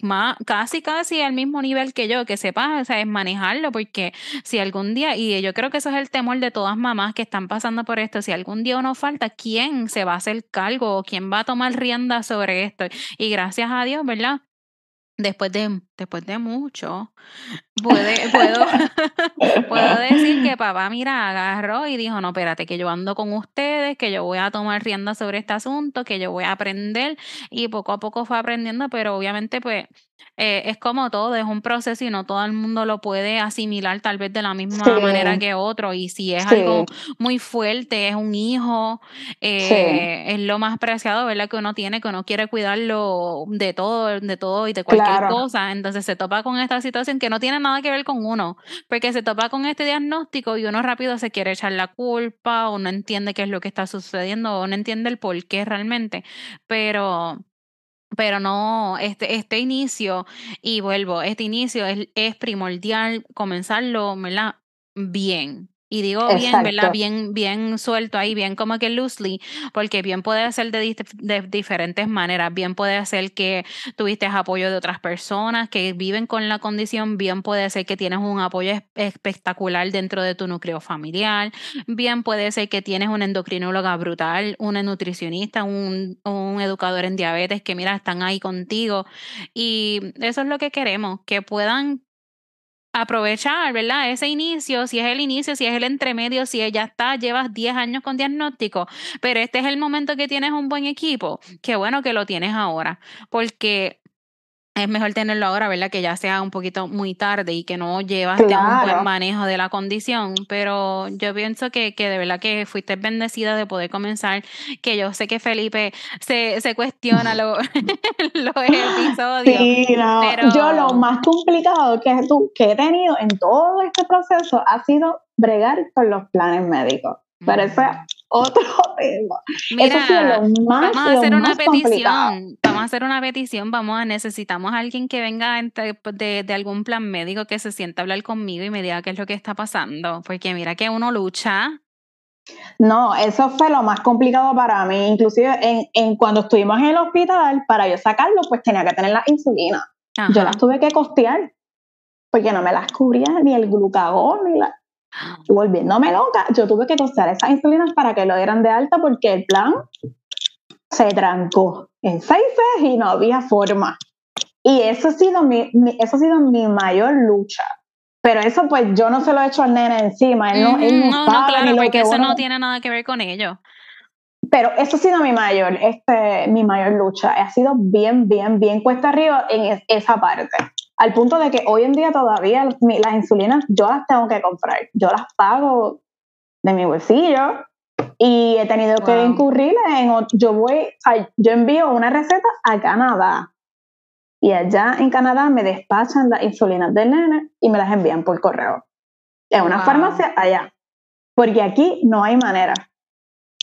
más, 0.01 0.37
casi 0.45 0.68
casi, 0.69 0.81
casi 0.83 1.21
al 1.21 1.33
mismo 1.33 1.61
nivel 1.61 1.93
que 1.93 2.07
yo, 2.07 2.25
que 2.25 2.37
sepas, 2.37 2.81
o 2.81 2.85
sea, 2.85 2.99
es 2.99 3.07
manejarlo, 3.07 3.71
porque 3.71 4.13
si 4.43 4.59
algún 4.59 4.93
día, 4.93 5.15
y 5.15 5.41
yo 5.41 5.53
creo 5.53 5.71
que 5.71 5.77
eso 5.77 5.89
es 5.89 5.95
el 5.95 6.11
temor 6.11 6.39
de 6.39 6.51
todas 6.51 6.77
mamás 6.77 7.13
que 7.15 7.23
están 7.23 7.47
pasando 7.47 7.83
por 7.85 7.97
esto, 7.97 8.21
si 8.21 8.31
algún 8.31 8.63
día 8.63 8.77
uno 8.77 8.93
falta, 8.93 9.29
¿quién 9.31 9.89
se 9.89 10.05
va 10.05 10.13
a 10.13 10.17
hacer 10.17 10.45
cargo 10.49 10.97
o 10.97 11.03
quién 11.03 11.31
va 11.31 11.39
a 11.39 11.43
tomar 11.43 11.73
rienda 11.73 12.21
sobre 12.23 12.65
esto? 12.65 12.85
Y 13.17 13.29
gracias 13.31 13.69
a 13.71 13.83
Dios, 13.83 14.05
¿verdad? 14.05 14.41
Después 15.17 15.51
de, 15.51 15.81
después 15.99 16.25
de 16.25 16.37
mucho, 16.39 17.11
puede, 17.83 18.15
puedo, 18.31 18.65
puedo 19.69 19.99
decir 19.99 20.43
que 20.43 20.57
papá, 20.57 20.89
mira, 20.89 21.29
agarró 21.29 21.87
y 21.87 21.97
dijo, 21.97 22.19
no, 22.21 22.29
espérate, 22.29 22.65
que 22.65 22.77
yo 22.77 22.89
ando 22.89 23.15
con 23.15 23.33
ustedes, 23.33 23.97
que 23.97 24.11
yo 24.11 24.23
voy 24.23 24.39
a 24.39 24.49
tomar 24.49 24.83
rienda 24.83 25.13
sobre 25.13 25.37
este 25.37 25.53
asunto, 25.53 26.03
que 26.03 26.19
yo 26.19 26.31
voy 26.31 26.45
a 26.45 26.53
aprender 26.53 27.17
y 27.49 27.67
poco 27.67 27.91
a 27.91 27.99
poco 27.99 28.25
fue 28.25 28.37
aprendiendo, 28.37 28.89
pero 28.89 29.15
obviamente 29.15 29.61
pues 29.61 29.85
eh, 30.37 30.69
es 30.69 30.77
como 30.77 31.09
todo, 31.09 31.35
es 31.35 31.43
un 31.43 31.61
proceso 31.61 32.05
y 32.05 32.09
no 32.09 32.25
todo 32.25 32.45
el 32.45 32.53
mundo 32.53 32.85
lo 32.85 33.01
puede 33.01 33.39
asimilar 33.39 33.99
tal 33.99 34.17
vez 34.17 34.31
de 34.31 34.41
la 34.41 34.53
misma 34.53 34.85
manera 34.99 35.37
que 35.37 35.53
otro. 35.53 35.93
Y 35.93 36.07
si 36.07 36.33
es 36.33 36.45
algo 36.45 36.85
muy 37.17 37.39
fuerte, 37.39 38.07
es 38.07 38.15
un 38.15 38.33
hijo, 38.33 39.01
eh, 39.41 40.25
es 40.27 40.39
lo 40.39 40.57
más 40.57 40.77
preciado, 40.79 41.25
¿verdad? 41.25 41.49
Que 41.49 41.57
uno 41.57 41.73
tiene, 41.73 41.99
que 41.99 42.07
uno 42.07 42.23
quiere 42.23 42.47
cuidarlo 42.47 43.45
de 43.47 43.73
todo, 43.73 44.19
de 44.19 44.37
todo 44.37 44.67
y 44.69 44.73
de 44.73 44.85
cualquier 44.85 45.27
cosa. 45.29 45.71
Entonces 45.73 45.88
se 45.93 46.15
topa 46.15 46.43
con 46.43 46.59
esta 46.59 46.81
situación 46.81 47.19
que 47.19 47.29
no 47.29 47.39
tiene 47.39 47.59
nada 47.59 47.81
que 47.81 47.91
ver 47.91 48.03
con 48.03 48.25
uno, 48.25 48.57
porque 48.87 49.13
se 49.13 49.23
topa 49.23 49.49
con 49.49 49.65
este 49.65 49.85
diagnóstico 49.85 50.57
y 50.57 50.65
uno 50.65 50.81
rápido 50.81 51.17
se 51.17 51.31
quiere 51.31 51.51
echar 51.51 51.71
la 51.71 51.87
culpa 51.87 52.69
o 52.69 52.79
no 52.79 52.89
entiende 52.89 53.33
qué 53.33 53.43
es 53.43 53.49
lo 53.49 53.59
que 53.61 53.67
está 53.67 53.87
sucediendo 53.87 54.59
o 54.59 54.67
no 54.67 54.75
entiende 54.75 55.09
el 55.09 55.17
por 55.19 55.45
qué 55.45 55.65
realmente. 55.65 56.23
Pero 56.67 57.45
pero 58.17 58.39
no, 58.39 58.97
este, 58.97 59.35
este 59.35 59.59
inicio, 59.59 60.25
y 60.61 60.81
vuelvo, 60.81 61.21
este 61.21 61.43
inicio 61.43 61.85
es, 61.85 62.09
es 62.15 62.35
primordial 62.35 63.25
comenzarlo, 63.33 64.15
¿verdad? 64.17 64.55
Bien, 64.95 65.69
y 65.89 66.03
digo 66.03 66.27
bien, 66.35 66.63
¿verdad? 66.63 66.91
Bien, 66.91 67.33
bien 67.33 67.79
suelto 67.79 68.17
ahí, 68.17 68.35
bien 68.35 68.55
como 68.55 68.77
que 68.77 68.89
loosely, 68.89 69.41
porque 69.73 70.03
bien 70.03 70.21
puede 70.21 70.51
ser 70.51 70.71
de, 70.71 70.95
de, 71.13 71.41
diferentes 71.41 72.07
maneras. 72.07 72.53
Bien 72.53 72.75
puede 72.75 73.03
ser 73.07 73.33
que 73.33 73.65
tuviste 73.95 74.27
apoyo 74.27 74.69
de 74.69 74.77
otras 74.77 74.99
personas 74.99 75.67
que 75.69 75.93
viven 75.93 76.27
con 76.27 76.47
la 76.47 76.59
condición. 76.59 77.17
Bien 77.17 77.41
puede 77.41 77.69
ser 77.71 77.87
que 77.87 77.97
tienes 77.97 78.19
un 78.19 78.39
apoyo 78.39 78.73
espectacular 78.93 79.91
dentro 79.91 80.21
de 80.21 80.35
tu 80.35 80.47
núcleo 80.47 80.79
familiar. 80.79 81.51
Bien 81.87 82.21
puede 82.21 82.51
ser 82.51 82.69
que 82.69 82.83
tienes 82.83 83.09
una 83.09 83.25
endocrinóloga 83.25 83.97
brutal, 83.97 84.55
una 84.59 84.83
nutricionista, 84.83 85.63
un, 85.63 86.19
un 86.23 86.61
educador 86.61 87.05
en 87.05 87.15
diabetes 87.15 87.63
que, 87.63 87.73
mira, 87.73 87.95
están 87.95 88.21
ahí 88.21 88.39
contigo. 88.39 89.05
Y 89.55 90.01
eso 90.21 90.41
es 90.41 90.47
lo 90.47 90.59
que 90.59 90.69
queremos, 90.69 91.21
que 91.25 91.41
puedan 91.41 92.03
aprovechar, 92.93 93.71
¿verdad? 93.73 94.11
Ese 94.11 94.27
inicio, 94.27 94.87
si 94.87 94.99
es 94.99 95.05
el 95.05 95.19
inicio, 95.19 95.55
si 95.55 95.65
es 95.65 95.73
el 95.73 95.83
entremedio, 95.83 96.45
si 96.45 96.59
ya 96.71 96.83
está, 96.83 97.15
llevas 97.15 97.53
10 97.53 97.75
años 97.75 98.03
con 98.03 98.17
diagnóstico, 98.17 98.87
pero 99.21 99.39
este 99.39 99.59
es 99.59 99.65
el 99.65 99.77
momento 99.77 100.15
que 100.15 100.27
tienes 100.27 100.51
un 100.51 100.69
buen 100.69 100.85
equipo, 100.85 101.39
qué 101.61 101.75
bueno 101.75 102.01
que 102.01 102.13
lo 102.13 102.25
tienes 102.25 102.53
ahora, 102.53 102.99
porque 103.29 103.99
es 104.83 104.89
mejor 104.89 105.13
tenerlo 105.13 105.45
ahora, 105.45 105.67
¿verdad? 105.67 105.89
Que 105.89 106.01
ya 106.01 106.15
sea 106.17 106.41
un 106.41 106.51
poquito 106.51 106.87
muy 106.87 107.13
tarde 107.13 107.53
y 107.53 107.63
que 107.63 107.77
no 107.77 108.01
llevas 108.01 108.39
un 108.39 108.47
buen 108.47 109.03
manejo 109.03 109.45
de 109.45 109.57
la 109.57 109.69
condición. 109.69 110.35
Pero 110.47 111.07
yo 111.09 111.33
pienso 111.33 111.69
que, 111.69 111.95
que 111.95 112.09
de 112.09 112.17
verdad 112.17 112.39
que 112.39 112.65
fuiste 112.65 112.95
bendecida 112.95 113.55
de 113.55 113.65
poder 113.65 113.89
comenzar, 113.89 114.43
que 114.81 114.97
yo 114.97 115.13
sé 115.13 115.27
que 115.27 115.39
Felipe 115.39 115.93
se, 116.21 116.61
se 116.61 116.75
cuestiona 116.75 117.35
lo, 117.35 117.57
los 118.33 118.55
episodios. 118.55 119.57
Sí, 119.57 119.85
pero... 119.87 120.53
Yo 120.53 120.73
lo 120.73 120.93
más 120.93 121.19
complicado 121.23 121.99
que, 121.99 122.15
tú, 122.27 122.51
que 122.55 122.71
he 122.71 122.75
tenido 122.75 123.17
en 123.19 123.29
todo 123.29 123.81
este 123.81 124.05
proceso 124.05 124.63
ha 124.65 124.83
sido 124.83 125.21
bregar 125.37 125.77
con 125.93 126.09
los 126.09 126.29
planes 126.29 126.67
médicos. 126.67 127.17
Pero 127.45 127.63
eso 127.63 127.81
otro 128.29 128.61
tema. 128.97 129.41
Mira, 129.75 130.41
vamos 130.61 130.97
a 130.97 131.13
hacer 131.13 131.35
una 131.35 131.55
petición. 131.55 132.57
Vamos 132.79 132.93
a 132.93 132.95
hacer 132.95 133.03
una 133.03 133.19
petición. 133.19 133.71
Vamos 133.71 133.99
a 133.99 134.05
necesitamos 134.05 134.71
a 134.71 134.77
alguien 134.77 135.09
que 135.09 135.19
venga 135.19 135.61
de, 135.61 136.43
de, 136.43 136.53
algún 136.53 136.85
plan 136.85 137.03
médico 137.11 137.43
que 137.43 137.59
se 137.59 137.73
sienta 137.73 138.01
a 138.01 138.03
hablar 138.03 138.23
conmigo 138.23 138.63
y 138.63 138.69
me 138.69 138.81
diga 138.81 139.01
qué 139.01 139.09
es 139.09 139.19
lo 139.19 139.25
que 139.25 139.33
está 139.33 139.53
pasando. 139.53 140.21
Porque 140.25 140.53
mira 140.53 140.75
que 140.75 140.89
uno 140.89 141.11
lucha. 141.11 141.81
No, 142.79 143.13
eso 143.15 143.49
fue 143.49 143.69
lo 143.69 143.83
más 143.83 143.99
complicado 143.99 144.55
para 144.55 144.85
mí. 144.85 145.07
Inclusive 145.09 145.59
en, 145.61 145.87
en 145.93 146.15
cuando 146.15 146.39
estuvimos 146.39 146.79
en 146.79 146.85
el 146.85 146.97
hospital, 146.97 147.65
para 147.67 147.85
yo 147.89 147.97
sacarlo, 147.97 148.39
pues 148.47 148.63
tenía 148.63 148.85
que 148.85 148.93
tener 148.93 149.11
la 149.11 149.23
insulina. 149.27 149.85
Yo 150.33 150.43
las 150.45 150.57
tuve 150.57 150.79
que 150.79 150.89
costear 150.91 151.51
porque 152.31 152.53
no 152.53 152.61
me 152.61 152.71
las 152.71 152.89
cubría 152.93 153.27
ni 153.43 153.55
el 153.55 153.69
glucagón 153.69 154.39
ni 154.45 154.57
la 154.57 154.73
volviéndome 155.47 156.11
loca, 156.11 156.45
yo 156.53 156.67
tuve 156.67 156.85
que 156.85 156.95
costear 156.95 157.29
esas 157.29 157.49
insulinas 157.49 157.93
para 157.93 158.13
que 158.13 158.25
lo 158.25 158.35
dieran 158.35 158.61
de 158.61 158.69
alta 158.69 158.99
porque 158.99 159.33
el 159.33 159.45
plan 159.45 159.73
se 160.91 161.07
trancó 161.09 161.89
en 162.01 162.21
seis 162.21 162.41
meses 162.41 162.93
y 162.93 162.97
no 162.97 163.09
había 163.09 163.41
forma. 163.41 163.97
Y 164.63 164.81
eso 164.81 165.09
ha 165.09 165.11
sido 165.11 165.43
mi, 165.43 165.71
eso 165.99 166.15
ha 166.15 166.19
sido 166.19 166.39
mi 166.39 166.67
mayor 166.67 167.13
lucha. 167.13 167.63
Pero 168.21 168.41
eso 168.41 168.67
pues 168.67 168.85
yo 168.95 169.09
no 169.09 169.21
se 169.21 169.31
lo 169.31 169.41
he 169.41 169.47
hecho 169.47 169.63
al 169.63 169.73
nene 169.73 169.99
encima, 169.99 170.51
él 170.51 170.63
no, 170.63 170.77
no, 170.77 171.25
claro, 171.47 171.75
porque 171.75 172.01
eso 172.01 172.17
no 172.17 172.35
tiene 172.35 172.59
nada 172.59 172.81
que 172.81 172.89
ver 172.89 173.05
con 173.05 173.21
ello. 173.21 173.59
Pero 174.51 174.71
eso 174.77 174.97
ha 174.97 174.99
sido 174.99 175.19
mi 175.19 175.31
mayor, 175.31 175.77
este, 175.81 176.47
mi 176.47 176.63
mayor 176.63 176.93
lucha. 176.93 177.31
Ha 177.31 177.51
sido 177.51 177.73
bien, 177.77 178.27
bien, 178.27 178.59
bien 178.59 178.81
cuesta 178.81 179.09
arriba 179.09 179.45
en 179.49 179.81
esa 179.87 180.19
parte 180.19 180.57
al 180.99 181.13
punto 181.13 181.39
de 181.39 181.49
que 181.49 181.63
hoy 181.65 181.83
en 181.83 181.93
día 181.93 182.11
todavía 182.11 182.65
las 182.65 183.13
insulinas 183.13 183.63
yo 183.69 183.87
las 183.87 184.05
tengo 184.05 184.27
que 184.27 184.41
comprar, 184.41 184.89
yo 184.93 185.09
las 185.09 185.25
pago 185.35 186.01
de 186.61 186.73
mi 186.73 186.85
bolsillo 186.85 187.65
y 188.21 188.57
he 188.57 188.65
tenido 188.67 188.97
que 188.97 189.23
incurrir 189.23 189.73
en, 189.87 190.11
yo 190.33 190.53
voy, 190.53 190.89
yo 191.37 191.51
envío 191.51 191.89
una 191.89 192.09
receta 192.09 192.47
a 192.63 192.79
Canadá 192.81 193.53
y 194.41 194.51
allá 194.51 194.95
en 194.99 195.09
Canadá 195.09 195.49
me 195.49 195.63
despachan 195.63 196.29
las 196.29 196.43
insulinas 196.43 196.93
del 196.93 197.11
nene 197.11 197.49
y 197.61 197.69
me 197.69 197.77
las 197.77 197.91
envían 197.91 198.23
por 198.23 198.39
correo. 198.41 198.85
En 199.49 199.63
una 199.63 199.79
farmacia 199.79 200.33
allá. 200.35 200.73
Porque 201.33 201.61
aquí 201.61 202.01
no 202.03 202.23
hay 202.23 202.35
manera. 202.37 202.73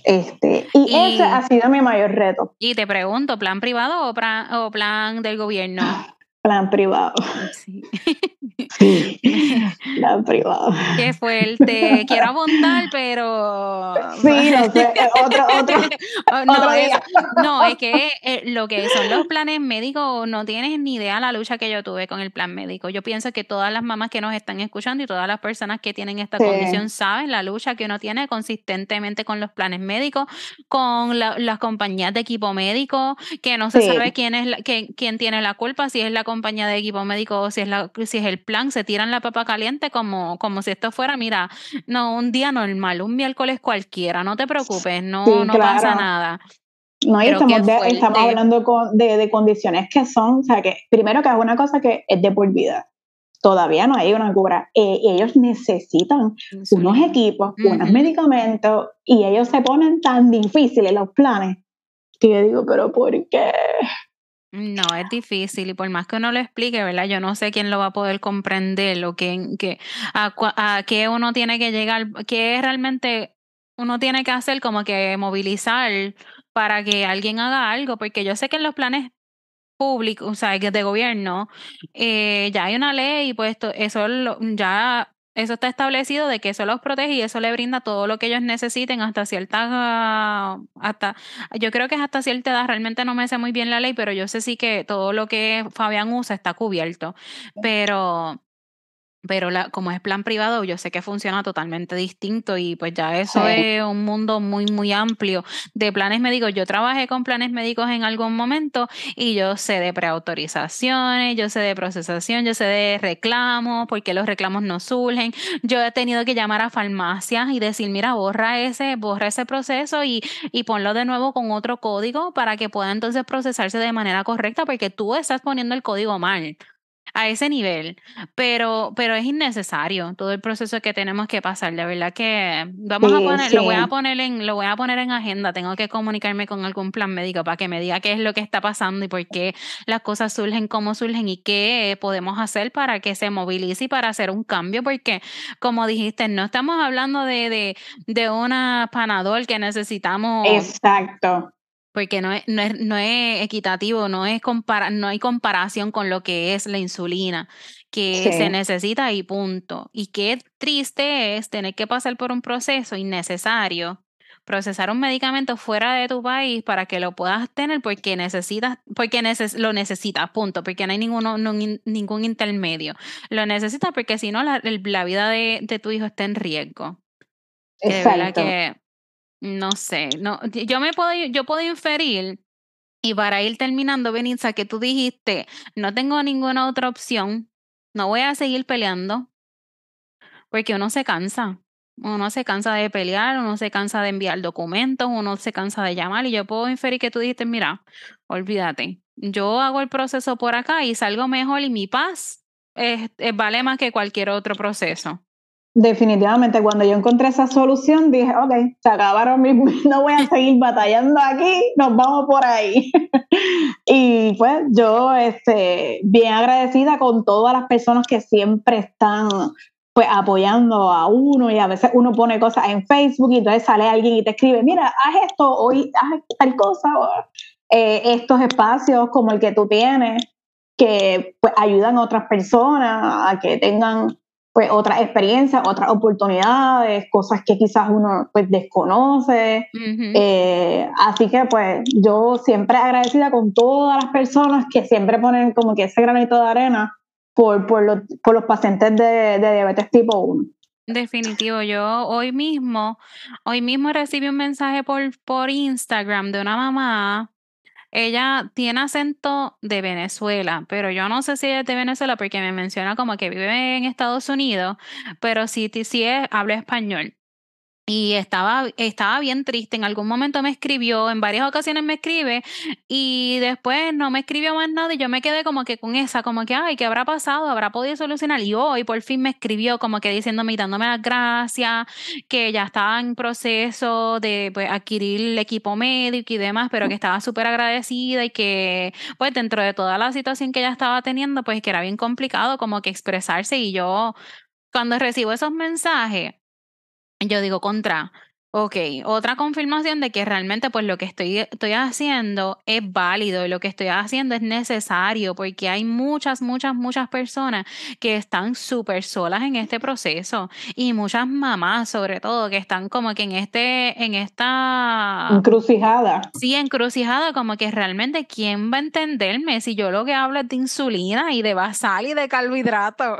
Este, 0.04 0.66
y, 0.72 0.94
ese 0.94 1.22
ha 1.22 1.42
sido 1.42 1.68
mi 1.68 1.80
mayor 1.80 2.12
reto. 2.12 2.54
Y 2.58 2.74
te 2.74 2.86
pregunto, 2.86 3.38
¿plan 3.38 3.60
privado 3.60 4.08
o 4.08 4.10
o 4.10 4.70
plan 4.70 5.22
del 5.22 5.36
gobierno? 5.36 5.82
Plan 6.46 6.70
privado. 6.70 7.12
Sí. 7.50 7.82
plan 9.96 10.24
privado. 10.24 10.72
Qué 10.96 11.12
fuerte. 11.12 12.04
Quiero 12.06 12.26
apuntar, 12.26 12.84
pero. 12.92 13.94
Sí, 14.22 14.52
no 14.52 14.70
sé. 14.70 14.92
Otro, 15.24 15.44
otro, 15.58 15.76
oh, 16.32 16.72
es, 16.72 16.90
no, 17.42 17.64
es 17.64 17.76
que 17.76 18.12
eh, 18.22 18.42
lo 18.44 18.68
que 18.68 18.88
son 18.90 19.10
los 19.10 19.26
planes 19.26 19.58
médicos, 19.58 20.28
no 20.28 20.44
tienes 20.44 20.78
ni 20.78 20.94
idea 20.94 21.18
la 21.18 21.32
lucha 21.32 21.58
que 21.58 21.68
yo 21.68 21.82
tuve 21.82 22.06
con 22.06 22.20
el 22.20 22.30
plan 22.30 22.54
médico. 22.54 22.90
Yo 22.90 23.02
pienso 23.02 23.32
que 23.32 23.42
todas 23.42 23.72
las 23.72 23.82
mamás 23.82 24.08
que 24.10 24.20
nos 24.20 24.32
están 24.32 24.60
escuchando 24.60 25.02
y 25.02 25.06
todas 25.08 25.26
las 25.26 25.40
personas 25.40 25.80
que 25.80 25.94
tienen 25.94 26.20
esta 26.20 26.38
condición 26.38 26.90
saben 26.90 27.32
la 27.32 27.42
lucha 27.42 27.74
que 27.74 27.86
uno 27.86 27.98
tiene 27.98 28.28
consistentemente 28.28 29.24
con 29.24 29.40
los 29.40 29.50
planes 29.50 29.80
médicos, 29.80 30.26
con 30.68 31.18
las 31.18 31.58
compañías 31.58 32.14
de 32.14 32.20
equipo 32.20 32.54
médico, 32.54 33.16
que 33.42 33.58
no 33.58 33.72
se 33.72 33.82
sabe 33.82 34.12
quién 34.12 34.36
es 34.36 34.46
la, 34.46 34.58
quién 34.58 35.18
tiene 35.18 35.42
la 35.42 35.54
culpa, 35.54 35.88
si 35.88 36.02
es 36.02 36.12
la 36.12 36.22
compañía 36.22 36.35
compañía 36.36 36.66
de 36.66 36.76
equipo 36.76 37.04
médico 37.04 37.40
o 37.40 37.50
si 37.50 37.62
es, 37.62 37.68
la, 37.68 37.90
si 38.04 38.18
es 38.18 38.24
el 38.26 38.38
plan, 38.38 38.70
se 38.70 38.84
tiran 38.84 39.10
la 39.10 39.20
papa 39.20 39.44
caliente 39.44 39.90
como, 39.90 40.38
como 40.38 40.60
si 40.62 40.70
esto 40.70 40.92
fuera, 40.92 41.16
mira, 41.16 41.48
no, 41.86 42.14
un 42.14 42.30
día 42.30 42.52
normal, 42.52 43.00
un 43.00 43.16
miércoles 43.16 43.58
cualquiera, 43.60 44.22
no 44.22 44.36
te 44.36 44.46
preocupes, 44.46 45.02
no, 45.02 45.44
no 45.44 45.54
pasa 45.54 45.94
nada. 45.94 46.40
No, 47.06 47.22
y 47.22 47.28
estamos, 47.28 47.52
estamos 47.86 48.18
hablando 48.18 48.64
de, 48.92 49.16
de, 49.16 49.30
condiciones 49.30 49.88
que 49.90 50.04
son, 50.04 50.40
o 50.40 50.42
sea, 50.42 50.60
que 50.60 50.76
primero 50.90 51.22
que 51.22 51.28
es 51.28 51.34
una 51.34 51.56
cosa 51.56 51.80
que 51.80 52.04
es 52.06 52.20
de 52.20 52.32
por 52.32 52.52
vida. 52.52 52.88
Todavía 53.42 53.86
no 53.86 53.96
hay 53.96 54.12
una 54.12 54.32
cura. 54.32 54.70
Eh, 54.74 54.98
ellos 55.04 55.36
necesitan 55.36 56.34
unos 56.70 56.98
equipos, 56.98 57.54
unos 57.64 57.90
medicamentos, 57.90 58.88
y 59.04 59.24
ellos 59.24 59.48
se 59.48 59.60
ponen 59.60 60.00
tan 60.00 60.30
difíciles 60.30 60.92
los 60.92 61.10
planes 61.10 61.58
que 62.18 62.30
yo 62.30 62.42
digo, 62.42 62.66
pero 62.66 62.92
¿por 62.92 63.12
qué? 63.28 63.52
No, 64.58 64.82
es 64.96 65.06
difícil 65.10 65.68
y 65.68 65.74
por 65.74 65.90
más 65.90 66.06
que 66.06 66.16
uno 66.16 66.32
lo 66.32 66.38
explique, 66.38 66.82
¿verdad? 66.82 67.04
Yo 67.06 67.20
no 67.20 67.34
sé 67.34 67.50
quién 67.50 67.70
lo 67.70 67.78
va 67.78 67.86
a 67.86 67.92
poder 67.92 68.20
comprender 68.20 69.04
o 69.04 69.14
que, 69.14 69.48
que, 69.58 69.78
a, 70.14 70.32
a 70.56 70.82
qué 70.84 71.08
uno 71.10 71.34
tiene 71.34 71.58
que 71.58 71.72
llegar, 71.72 72.06
qué 72.26 72.58
realmente 72.62 73.36
uno 73.76 73.98
tiene 73.98 74.24
que 74.24 74.30
hacer 74.30 74.60
como 74.60 74.82
que 74.84 75.14
movilizar 75.18 76.14
para 76.54 76.82
que 76.84 77.04
alguien 77.04 77.38
haga 77.38 77.70
algo, 77.70 77.98
porque 77.98 78.24
yo 78.24 78.34
sé 78.34 78.48
que 78.48 78.56
en 78.56 78.62
los 78.62 78.74
planes 78.74 79.10
públicos, 79.76 80.28
o 80.28 80.34
sea, 80.34 80.58
de 80.58 80.82
gobierno, 80.82 81.48
eh, 81.94 82.50
ya 82.54 82.64
hay 82.66 82.76
una 82.76 82.92
ley 82.94 83.30
y 83.30 83.34
pues 83.34 83.56
eso 83.74 84.08
lo, 84.08 84.38
ya 84.40 85.15
eso 85.36 85.54
está 85.54 85.68
establecido 85.68 86.26
de 86.28 86.40
que 86.40 86.48
eso 86.48 86.64
los 86.66 86.80
protege 86.80 87.12
y 87.12 87.22
eso 87.22 87.40
le 87.40 87.52
brinda 87.52 87.80
todo 87.80 88.06
lo 88.06 88.18
que 88.18 88.26
ellos 88.26 88.42
necesiten 88.42 89.02
hasta 89.02 89.26
cierta, 89.26 90.58
hasta, 90.80 91.16
yo 91.60 91.70
creo 91.70 91.88
que 91.88 91.94
es 91.94 92.00
hasta 92.00 92.22
cierta 92.22 92.50
edad, 92.50 92.66
realmente 92.66 93.04
no 93.04 93.14
me 93.14 93.28
sé 93.28 93.38
muy 93.38 93.52
bien 93.52 93.70
la 93.70 93.78
ley, 93.80 93.92
pero 93.94 94.12
yo 94.12 94.26
sé 94.28 94.40
sí 94.40 94.56
que 94.56 94.84
todo 94.84 95.12
lo 95.12 95.28
que 95.28 95.66
Fabián 95.74 96.12
usa 96.12 96.34
está 96.34 96.54
cubierto, 96.54 97.14
pero 97.60 98.40
pero 99.26 99.50
la, 99.50 99.70
como 99.70 99.90
es 99.90 100.00
plan 100.00 100.24
privado, 100.24 100.64
yo 100.64 100.78
sé 100.78 100.90
que 100.90 101.02
funciona 101.02 101.42
totalmente 101.42 101.96
distinto 101.96 102.56
y 102.56 102.76
pues 102.76 102.94
ya 102.94 103.18
eso 103.18 103.46
es 103.46 103.82
un 103.82 104.04
mundo 104.04 104.40
muy, 104.40 104.66
muy 104.66 104.92
amplio 104.92 105.44
de 105.74 105.92
planes 105.92 106.20
médicos. 106.20 106.54
Yo 106.54 106.66
trabajé 106.66 107.06
con 107.06 107.24
planes 107.24 107.50
médicos 107.50 107.90
en 107.90 108.04
algún 108.04 108.34
momento 108.36 108.88
y 109.14 109.34
yo 109.34 109.56
sé 109.56 109.80
de 109.80 109.92
preautorizaciones, 109.92 111.36
yo 111.36 111.48
sé 111.48 111.60
de 111.60 111.74
procesación, 111.74 112.44
yo 112.44 112.54
sé 112.54 112.64
de 112.64 112.98
reclamos, 113.00 113.86
porque 113.88 114.14
los 114.14 114.26
reclamos 114.26 114.62
no 114.62 114.80
surgen. 114.80 115.32
Yo 115.62 115.82
he 115.82 115.90
tenido 115.92 116.24
que 116.24 116.34
llamar 116.34 116.62
a 116.62 116.70
farmacias 116.70 117.50
y 117.50 117.58
decir, 117.58 117.90
mira, 117.90 118.14
borra 118.14 118.60
ese, 118.60 118.96
borra 118.96 119.28
ese 119.28 119.46
proceso 119.46 120.04
y, 120.04 120.22
y 120.52 120.64
ponlo 120.64 120.94
de 120.94 121.04
nuevo 121.04 121.32
con 121.32 121.50
otro 121.50 121.78
código 121.78 122.32
para 122.32 122.56
que 122.56 122.68
pueda 122.68 122.92
entonces 122.92 123.24
procesarse 123.24 123.78
de 123.78 123.92
manera 123.92 124.24
correcta 124.24 124.64
porque 124.64 124.90
tú 124.90 125.14
estás 125.14 125.40
poniendo 125.40 125.74
el 125.74 125.82
código 125.82 126.18
mal 126.18 126.56
a 127.16 127.28
ese 127.28 127.48
nivel, 127.48 127.96
pero, 128.34 128.92
pero 128.94 129.14
es 129.14 129.24
innecesario 129.24 130.14
todo 130.14 130.32
el 130.32 130.40
proceso 130.42 130.82
que 130.82 130.92
tenemos 130.92 131.26
que 131.28 131.40
pasar. 131.40 131.72
De 131.72 131.86
verdad 131.86 132.12
que 132.12 132.66
vamos 132.74 133.10
a 133.10 133.18
poner, 133.20 133.54
lo 133.54 133.62
voy 133.62 133.74
a 133.74 133.86
poner 133.86 134.20
en, 134.20 134.46
lo 134.46 134.54
voy 134.54 134.66
a 134.66 134.76
poner 134.76 134.98
en 134.98 135.10
agenda. 135.10 135.54
Tengo 135.54 135.74
que 135.76 135.88
comunicarme 135.88 136.46
con 136.46 136.66
algún 136.66 136.92
plan 136.92 137.14
médico 137.14 137.42
para 137.42 137.56
que 137.56 137.68
me 137.68 137.80
diga 137.80 138.00
qué 138.00 138.12
es 138.12 138.18
lo 138.18 138.34
que 138.34 138.42
está 138.42 138.60
pasando 138.60 139.06
y 139.06 139.08
por 139.08 139.26
qué 139.28 139.54
las 139.86 140.02
cosas 140.02 140.34
surgen, 140.34 140.68
cómo 140.68 140.94
surgen 140.94 141.26
y 141.26 141.38
qué 141.38 141.96
podemos 142.02 142.38
hacer 142.38 142.70
para 142.70 143.00
que 143.00 143.14
se 143.14 143.30
movilice 143.30 143.84
y 143.84 143.88
para 143.88 144.10
hacer 144.10 144.30
un 144.30 144.44
cambio, 144.44 144.82
porque 144.82 145.22
como 145.58 145.86
dijiste, 145.86 146.28
no 146.28 146.44
estamos 146.44 146.78
hablando 146.84 147.24
de, 147.24 147.48
de, 147.48 147.76
de 148.06 148.28
una 148.28 148.90
panadol 148.92 149.46
que 149.46 149.58
necesitamos. 149.58 150.46
Exacto 150.50 151.55
porque 151.96 152.20
no 152.20 152.30
es, 152.30 152.42
no 152.46 152.60
es, 152.60 152.78
no 152.78 152.98
es 152.98 153.42
equitativo, 153.42 154.10
no, 154.10 154.26
es 154.26 154.42
compara 154.42 154.90
no 154.90 155.06
hay 155.06 155.18
comparación 155.18 155.92
con 155.92 156.10
lo 156.10 156.22
que 156.22 156.54
es 156.54 156.66
la 156.66 156.76
insulina, 156.76 157.48
que 157.90 158.34
se 158.36 158.50
necesita 158.50 159.12
y 159.12 159.22
punto. 159.22 159.88
Y 159.94 160.08
qué 160.08 160.38
triste 160.58 161.38
es 161.38 161.48
tener 161.48 161.74
que 161.74 161.86
pasar 161.86 162.18
por 162.18 162.32
un 162.32 162.42
proceso 162.42 162.96
innecesario, 162.96 164.04
procesar 164.44 164.90
un 164.90 165.00
medicamento 165.00 165.56
fuera 165.56 165.94
de 165.94 166.06
tu 166.06 166.22
país 166.22 166.62
para 166.62 166.84
que 166.84 167.00
lo 167.00 167.12
puedas 167.12 167.48
tener 167.48 167.80
porque 167.80 168.14
necesitas, 168.14 168.76
porque 168.94 169.22
lo 169.56 169.72
necesitas, 169.72 170.28
punto, 170.32 170.62
porque 170.62 170.86
no 170.86 170.92
hay 170.92 170.98
ninguno, 170.98 171.38
ningún 171.38 172.26
intermedio. 172.26 172.92
Lo 173.30 173.46
necesitas 173.46 173.92
porque 173.94 174.18
si 174.18 174.32
no, 174.32 174.44
la, 174.44 174.60
la 174.62 175.04
vida 175.04 175.30
de, 175.30 175.60
de, 175.62 175.78
tu 175.78 175.90
hijo 175.92 176.04
está 176.04 176.24
en 176.24 176.34
riesgo. 176.34 177.00
Exacto. 177.80 178.42
que 178.42 178.76
no 179.40 179.72
sé, 179.72 180.10
no, 180.18 180.40
yo 180.44 180.80
me 180.80 180.92
puedo, 180.92 181.12
yo 181.30 181.44
puedo 181.44 181.60
inferir, 181.60 182.40
y 183.02 183.14
para 183.14 183.42
ir 183.42 183.58
terminando, 183.58 184.12
Benitza, 184.12 184.52
que 184.52 184.64
tú 184.64 184.78
dijiste, 184.78 185.46
no 185.74 185.94
tengo 185.94 186.22
ninguna 186.22 186.68
otra 186.68 186.88
opción, 186.88 187.50
no 187.94 188.08
voy 188.08 188.20
a 188.20 188.34
seguir 188.34 188.66
peleando, 188.66 189.30
porque 190.50 190.74
uno 190.74 190.90
se 190.90 191.04
cansa. 191.04 191.60
Uno 191.98 192.28
se 192.28 192.44
cansa 192.44 192.74
de 192.74 192.90
pelear, 192.90 193.38
uno 193.38 193.56
se 193.56 193.70
cansa 193.70 194.02
de 194.02 194.10
enviar 194.10 194.42
documentos, 194.42 195.08
uno 195.10 195.36
se 195.38 195.50
cansa 195.50 195.82
de 195.82 195.94
llamar 195.94 196.26
y 196.26 196.30
yo 196.30 196.44
puedo 196.44 196.68
inferir 196.68 197.00
que 197.00 197.10
tú 197.10 197.20
dijiste, 197.20 197.46
mira, 197.46 197.84
olvídate, 198.26 199.00
yo 199.16 199.60
hago 199.62 199.80
el 199.80 199.88
proceso 199.88 200.36
por 200.36 200.54
acá 200.56 200.84
y 200.84 200.94
salgo 200.94 201.26
mejor 201.26 201.62
y 201.62 201.70
mi 201.70 201.86
paz 201.86 202.44
vale 203.34 203.62
más 203.62 203.78
que 203.78 203.92
cualquier 203.92 204.28
otro 204.28 204.54
proceso. 204.56 205.25
Definitivamente, 205.78 206.62
cuando 206.62 206.86
yo 206.86 206.96
encontré 206.96 207.28
esa 207.28 207.46
solución, 207.48 208.10
dije, 208.10 208.34
ok, 208.34 208.78
se 208.80 208.88
acabaron 208.88 209.42
mis, 209.42 209.54
no 209.84 210.00
voy 210.00 210.14
a 210.14 210.26
seguir 210.26 210.58
batallando 210.58 211.20
aquí, 211.22 211.74
nos 211.76 211.94
vamos 211.94 212.24
por 212.24 212.46
ahí. 212.46 212.90
y 213.84 214.34
pues 214.38 214.62
yo, 214.70 215.12
este, 215.12 216.00
bien 216.02 216.32
agradecida 216.32 216.98
con 216.98 217.26
todas 217.26 217.52
las 217.52 217.66
personas 217.68 218.06
que 218.06 218.22
siempre 218.22 218.78
están 218.78 219.28
pues 219.92 220.06
apoyando 220.10 220.90
a 220.90 221.08
uno 221.08 221.50
y 221.50 221.58
a 221.58 221.66
veces 221.66 221.90
uno 221.92 222.12
pone 222.12 222.40
cosas 222.40 222.70
en 222.70 222.86
Facebook 222.86 223.32
y 223.32 223.38
entonces 223.38 223.64
sale 223.64 223.86
alguien 223.86 224.14
y 224.14 224.24
te 224.24 224.30
escribe, 224.30 224.62
mira, 224.62 224.86
haz 224.86 225.30
esto, 225.30 225.56
hoy 225.58 225.92
haz 225.94 226.22
tal 226.38 226.56
cosa, 226.56 226.88
eh, 227.68 228.00
estos 228.02 228.40
espacios 228.40 229.10
como 229.10 229.30
el 229.32 229.40
que 229.40 229.52
tú 229.52 229.68
tienes, 229.68 230.24
que 230.78 231.36
pues 231.38 231.52
ayudan 231.58 231.98
a 231.98 232.02
otras 232.02 232.28
personas 232.28 233.30
a 233.30 233.38
que 233.40 233.58
tengan 233.58 234.16
pues 234.56 234.70
otras 234.70 235.02
experiencias, 235.02 235.68
otras 235.68 235.90
oportunidades, 235.90 237.04
cosas 237.10 237.42
que 237.44 237.58
quizás 237.58 237.90
uno 237.90 238.30
pues 238.32 238.50
desconoce. 238.50 239.68
Eh, 239.74 240.88
así 240.96 241.28
que 241.28 241.44
pues 241.44 241.82
yo 241.94 242.38
siempre 242.42 242.78
agradecida 242.78 243.30
con 243.30 243.52
todas 243.52 244.02
las 244.02 244.10
personas 244.14 244.64
que 244.72 244.86
siempre 244.86 245.18
ponen 245.18 245.52
como 245.52 245.74
que 245.74 245.82
ese 245.82 246.00
granito 246.00 246.42
de 246.42 246.48
arena 246.48 246.96
por, 247.34 247.66
por, 247.66 247.82
los, 247.82 247.98
por 248.24 248.32
los 248.32 248.44
pacientes 248.44 248.96
de, 248.96 249.04
de 249.38 249.52
diabetes 249.52 249.90
tipo 249.90 250.20
1. 250.20 250.44
Definitivo, 250.86 251.60
yo 251.60 252.06
hoy 252.06 252.32
mismo, 252.32 252.96
hoy 253.44 253.60
mismo 253.60 253.92
recibí 253.92 254.26
un 254.26 254.38
mensaje 254.38 254.82
por, 254.82 255.02
por 255.26 255.50
Instagram 255.50 256.32
de 256.32 256.40
una 256.40 256.56
mamá 256.56 257.30
ella 257.90 258.50
tiene 258.54 258.80
acento 258.80 259.58
de 259.62 259.82
Venezuela, 259.82 260.64
pero 260.68 260.90
yo 260.90 261.08
no 261.08 261.22
sé 261.22 261.36
si 261.36 261.48
es 261.48 261.64
de 261.66 261.74
Venezuela 261.74 262.16
porque 262.16 262.40
me 262.40 262.52
menciona 262.52 262.96
como 262.96 263.16
que 263.16 263.30
vive 263.30 263.76
en 263.76 263.84
Estados 263.84 264.28
Unidos, 264.28 264.76
pero 265.20 265.48
sí, 265.48 265.70
sí 265.84 266.04
es, 266.04 266.28
habla 266.30 266.54
español. 266.54 267.15
Y 267.86 268.14
estaba, 268.14 268.66
estaba 268.76 269.20
bien 269.20 269.44
triste. 269.44 269.76
En 269.76 269.84
algún 269.84 270.08
momento 270.08 270.42
me 270.42 270.50
escribió, 270.50 271.08
en 271.08 271.20
varias 271.20 271.48
ocasiones 271.48 271.84
me 271.84 271.94
escribe 271.94 272.42
y 272.88 273.38
después 273.40 273.94
no 273.94 274.10
me 274.10 274.20
escribió 274.20 274.54
más 274.56 274.68
nada 274.68 274.92
y 274.94 274.98
yo 274.98 275.08
me 275.08 275.22
quedé 275.22 275.44
como 275.44 275.64
que 275.64 275.78
con 275.78 275.94
esa, 275.94 276.22
como 276.24 276.44
que, 276.44 276.54
ay, 276.54 276.74
¿qué 276.76 276.84
habrá 276.84 277.04
pasado? 277.04 277.48
¿Habrá 277.48 277.70
podido 277.70 277.96
solucionar? 277.96 278.40
Y 278.40 278.54
hoy 278.54 278.82
por 278.82 279.00
fin 279.02 279.22
me 279.22 279.30
escribió 279.30 279.78
como 279.78 280.00
que 280.00 280.10
diciéndome 280.10 280.54
y 280.54 280.56
dándome 280.56 280.86
las 280.86 281.00
gracias, 281.00 281.86
que 282.28 282.50
ya 282.52 282.64
estaba 282.64 282.98
en 282.98 283.14
proceso 283.14 284.18
de 284.20 284.50
pues, 284.52 284.68
adquirir 284.68 285.20
el 285.20 285.38
equipo 285.38 285.76
médico 285.76 286.34
y 286.34 286.38
demás, 286.38 286.68
pero 286.72 286.88
que 286.88 286.94
estaba 286.94 287.20
súper 287.20 287.46
agradecida 287.46 288.24
y 288.24 288.30
que 288.30 288.94
pues 289.16 289.32
dentro 289.32 289.62
de 289.62 289.74
toda 289.74 289.96
la 289.98 290.12
situación 290.12 290.50
que 290.52 290.60
ella 290.60 290.72
estaba 290.72 291.02
teniendo, 291.02 291.44
pues 291.44 291.62
que 291.62 291.70
era 291.70 291.82
bien 291.82 291.96
complicado 291.96 292.58
como 292.58 292.82
que 292.82 292.90
expresarse 292.90 293.58
y 293.58 293.72
yo 293.72 294.14
cuando 294.72 294.98
recibo 294.98 295.32
esos 295.32 295.52
mensajes, 295.52 296.34
yo 297.20 297.40
digo 297.40 297.60
contra, 297.60 298.12
ok, 298.50 298.76
otra 299.04 299.36
confirmación 299.36 300.00
de 300.00 300.10
que 300.10 300.24
realmente 300.24 300.70
pues 300.70 300.84
lo 300.84 300.96
que 300.96 301.04
estoy, 301.04 301.38
estoy 301.38 301.72
haciendo 301.72 302.58
es 302.66 302.80
válido 302.90 303.44
y 303.44 303.48
lo 303.48 303.60
que 303.60 303.68
estoy 303.68 303.88
haciendo 303.88 304.34
es 304.34 304.42
necesario 304.42 305.34
porque 305.34 305.68
hay 305.68 305.84
muchas, 305.84 306.40
muchas, 306.40 306.74
muchas 306.74 307.08
personas 307.08 307.66
que 308.00 308.16
están 308.16 308.54
súper 308.54 309.02
solas 309.02 309.42
en 309.42 309.56
este 309.56 309.78
proceso 309.78 310.48
y 310.74 310.92
muchas 310.92 311.26
mamás 311.26 311.88
sobre 311.88 312.20
todo 312.20 312.48
que 312.48 312.56
están 312.56 312.88
como 312.88 313.14
que 313.14 313.24
en 313.24 313.32
este, 313.32 314.02
en 314.02 314.14
esta... 314.14 315.28
Encrucijada. 315.30 316.22
Sí, 316.38 316.54
encrucijada, 316.54 317.32
como 317.32 317.56
que 317.56 317.70
realmente 317.70 318.26
quién 318.26 318.72
va 318.72 318.78
a 318.78 318.80
entenderme 318.80 319.60
si 319.60 319.74
yo 319.74 319.90
lo 319.90 320.04
que 320.04 320.14
hablo 320.14 320.40
es 320.40 320.48
de 320.48 320.56
insulina 320.56 321.32
y 321.32 321.42
de 321.42 321.54
basal 321.54 322.06
y 322.06 322.14
de 322.14 322.28
carbohidratos. 322.28 323.18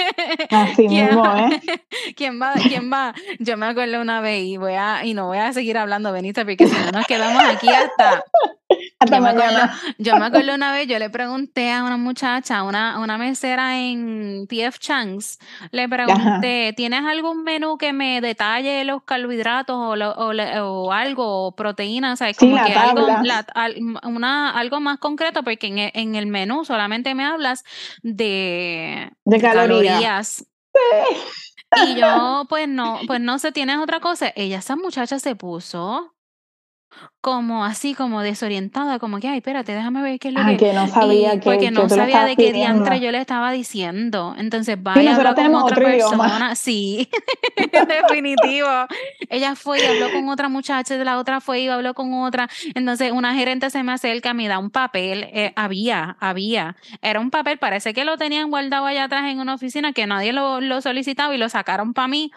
Así 0.50 0.88
mismo, 0.88 1.24
¿eh? 1.36 1.60
¿Quién 2.16 2.40
va? 2.40 2.54
¿Quién 2.54 2.92
va? 2.92 3.14
Yo 3.38 3.56
me 3.56 3.66
acuerdo 3.66 4.00
una 4.00 4.20
vez 4.20 4.42
voy 4.62 4.74
a, 4.74 5.04
y 5.04 5.12
no 5.12 5.26
voy 5.26 5.38
a 5.38 5.52
seguir 5.52 5.76
hablando, 5.76 6.12
Benita, 6.12 6.44
porque 6.44 6.66
si 6.66 6.74
no 6.74 6.92
nos 6.92 7.06
quedamos 7.06 7.42
aquí 7.44 7.68
hasta, 7.68 8.24
hasta 8.98 9.16
yo 9.16 9.22
mañana. 9.22 9.52
Me 9.52 9.58
acuerdo, 9.60 9.94
yo 9.98 10.16
me 10.16 10.24
acuerdo 10.26 10.54
una 10.54 10.72
vez, 10.72 10.86
yo 10.86 10.98
le 10.98 11.10
pregunté 11.10 11.70
a 11.70 11.84
una 11.84 11.96
muchacha, 11.96 12.62
una, 12.62 12.98
una 12.98 13.18
mesera 13.18 13.78
en 13.78 14.46
PF 14.48 14.78
Chang's, 14.78 15.38
le 15.70 15.88
pregunté, 15.88 16.72
¿tienes 16.76 17.04
algún 17.04 17.42
menú 17.42 17.76
que 17.76 17.92
me 17.92 18.20
detalle 18.20 18.84
los 18.84 19.02
carbohidratos 19.02 19.76
o, 19.76 19.96
lo, 19.96 20.12
o, 20.12 20.32
o, 20.32 20.92
algo, 20.92 21.54
proteínas? 21.54 22.20
¿sabes? 22.20 22.36
Sí, 22.38 22.46
Como 22.46 22.56
la 22.56 22.64
que 22.64 22.72
algo, 22.72 23.06
la, 23.24 23.44
al, 23.54 23.76
una, 24.04 24.50
algo 24.50 24.80
más 24.80 24.98
concreto, 24.98 25.42
porque 25.42 25.66
en, 25.66 25.78
en, 25.78 26.14
el 26.14 26.26
menú 26.26 26.64
solamente 26.64 27.14
me 27.14 27.24
hablas 27.24 27.64
de, 28.02 29.10
de 29.24 29.40
calorías. 29.40 29.92
calorías. 29.98 30.46
Sí. 30.74 31.42
Y 31.86 31.94
yo, 32.00 32.46
pues 32.48 32.68
no, 32.68 32.98
pues 33.06 33.20
no 33.20 33.38
sé, 33.38 33.52
tienes 33.52 33.78
otra 33.78 34.00
cosa. 34.00 34.32
Ella, 34.36 34.58
esa 34.58 34.76
muchacha 34.76 35.18
se 35.18 35.34
puso 35.36 36.11
como 37.22 37.64
así, 37.64 37.94
como 37.94 38.20
desorientada, 38.20 38.98
como 38.98 39.20
que, 39.20 39.28
ay, 39.28 39.38
espérate, 39.38 39.72
déjame 39.72 40.02
ver 40.02 40.18
qué 40.18 40.28
es 40.28 40.34
lo 40.34 40.40
ah, 40.40 40.46
que... 40.48 40.56
que 40.56 40.72
no 40.72 40.88
sabía 40.88 41.34
y 41.34 41.38
que 41.38 41.44
Porque 41.44 41.70
no 41.70 41.88
sabía 41.88 42.24
de 42.24 42.34
qué 42.34 42.52
diantre 42.52 42.98
yo 42.98 43.12
le 43.12 43.18
estaba 43.18 43.52
diciendo. 43.52 44.34
Entonces, 44.36 44.76
vaya, 44.82 45.14
habló 45.14 45.28
con 45.28 45.34
tenemos 45.36 45.62
otra 45.62 45.76
persona. 45.76 46.26
idioma. 46.26 46.54
Sí, 46.56 47.08
definitivo. 47.88 48.68
Ella 49.28 49.54
fue 49.54 49.80
y 49.80 49.86
habló 49.86 50.12
con 50.12 50.28
otra 50.28 50.48
muchacha, 50.48 50.96
la 50.96 51.18
otra 51.18 51.40
fue 51.40 51.60
y 51.60 51.68
habló 51.68 51.94
con 51.94 52.12
otra. 52.12 52.48
Entonces, 52.74 53.12
una 53.12 53.34
gerente 53.34 53.70
se 53.70 53.84
me 53.84 53.92
acerca, 53.92 54.34
me 54.34 54.48
da 54.48 54.58
un 54.58 54.70
papel. 54.70 55.28
Eh, 55.32 55.52
había, 55.54 56.16
había. 56.18 56.74
Era 57.02 57.20
un 57.20 57.30
papel, 57.30 57.58
parece 57.58 57.94
que 57.94 58.04
lo 58.04 58.16
tenían 58.16 58.50
guardado 58.50 58.86
allá 58.86 59.04
atrás 59.04 59.30
en 59.30 59.38
una 59.38 59.54
oficina, 59.54 59.92
que 59.92 60.08
nadie 60.08 60.32
lo, 60.32 60.60
lo 60.60 60.80
solicitaba 60.80 61.32
y 61.34 61.38
lo 61.38 61.48
sacaron 61.48 61.94
para 61.94 62.08
mí. 62.08 62.32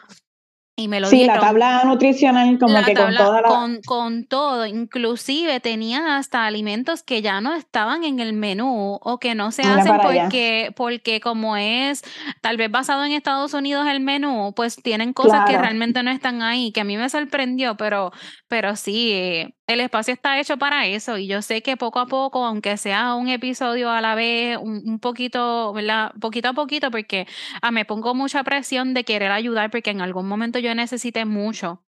Y 0.78 0.88
me 0.90 1.00
lo 1.00 1.12
sí, 1.12 1.16
dieron. 1.16 1.36
la 1.36 1.40
tabla 1.40 1.84
nutricional 1.86 2.58
como 2.60 2.74
La 2.74 2.84
que 2.84 2.94
tabla, 2.94 3.16
con 3.16 3.16
toda 3.16 3.42
la... 3.42 3.48
con, 3.48 3.82
con 3.84 4.26
todo, 4.26 4.66
inclusive 4.66 5.60
tenían 5.62 6.06
hasta 6.08 6.46
alimentos 6.46 7.04
que 7.04 7.22
ya 7.22 7.40
no 7.42 7.54
estaban 7.56 8.04
en 8.04 8.20
el 8.20 8.34
menú 8.34 9.00
o 9.02 9.20
que 9.20 9.36
no 9.36 9.52
se 9.52 9.64
Mira 9.64 9.76
hacen 9.76 10.00
allá. 10.00 10.02
porque, 10.02 10.74
porque 10.76 11.22
como 11.22 11.56
es 11.58 12.02
tal 12.42 12.58
vez 12.58 12.70
basado 12.72 13.06
en 13.06 13.14
Estados 13.14 13.54
Unidos 13.54 13.88
el 13.88 14.02
menú, 14.02 14.54
pues 14.56 14.82
tienen 14.82 15.14
cosas 15.14 15.44
que 15.44 15.58
realmente 15.58 16.04
no 16.04 16.12
están 16.12 16.42
ahí, 16.42 16.72
que 16.74 16.82
a 16.82 16.84
mí 16.84 16.98
me 16.98 17.10
sorprendió, 17.10 17.78
pero, 17.78 18.12
pero 18.48 18.76
sí, 18.76 19.55
el 19.68 19.80
espacio 19.80 20.14
está 20.14 20.40
hecho 20.40 20.58
para 20.58 20.86
eso 20.88 21.18
y 21.18 21.28
yo 21.28 21.42
sé 21.42 21.62
que 21.62 21.78
poco 21.78 22.00
a 22.00 22.08
poco, 22.08 22.46
aunque 22.46 22.78
sea 22.78 23.16
un 23.16 23.28
episodio 23.30 23.90
a 23.90 24.02
la 24.02 24.16
vez, 24.16 24.58
un, 24.58 24.82
un 24.86 25.00
poquito, 25.00 25.74
¿verdad? 25.74 26.12
Poquito 26.20 26.50
a 26.50 26.54
poquito, 26.54 26.92
porque 26.92 27.28
ah, 27.62 27.72
me 27.72 27.86
pongo 27.86 28.14
mucha 28.16 28.44
presión 28.44 28.94
de 28.94 29.04
querer 29.04 29.32
ayudar 29.32 29.72
porque 29.72 29.92
en 29.92 30.02
algún 30.02 30.28
momento 30.28 30.60
yo 30.60 30.74
necesité 30.76 31.26
mucho. 31.26 31.85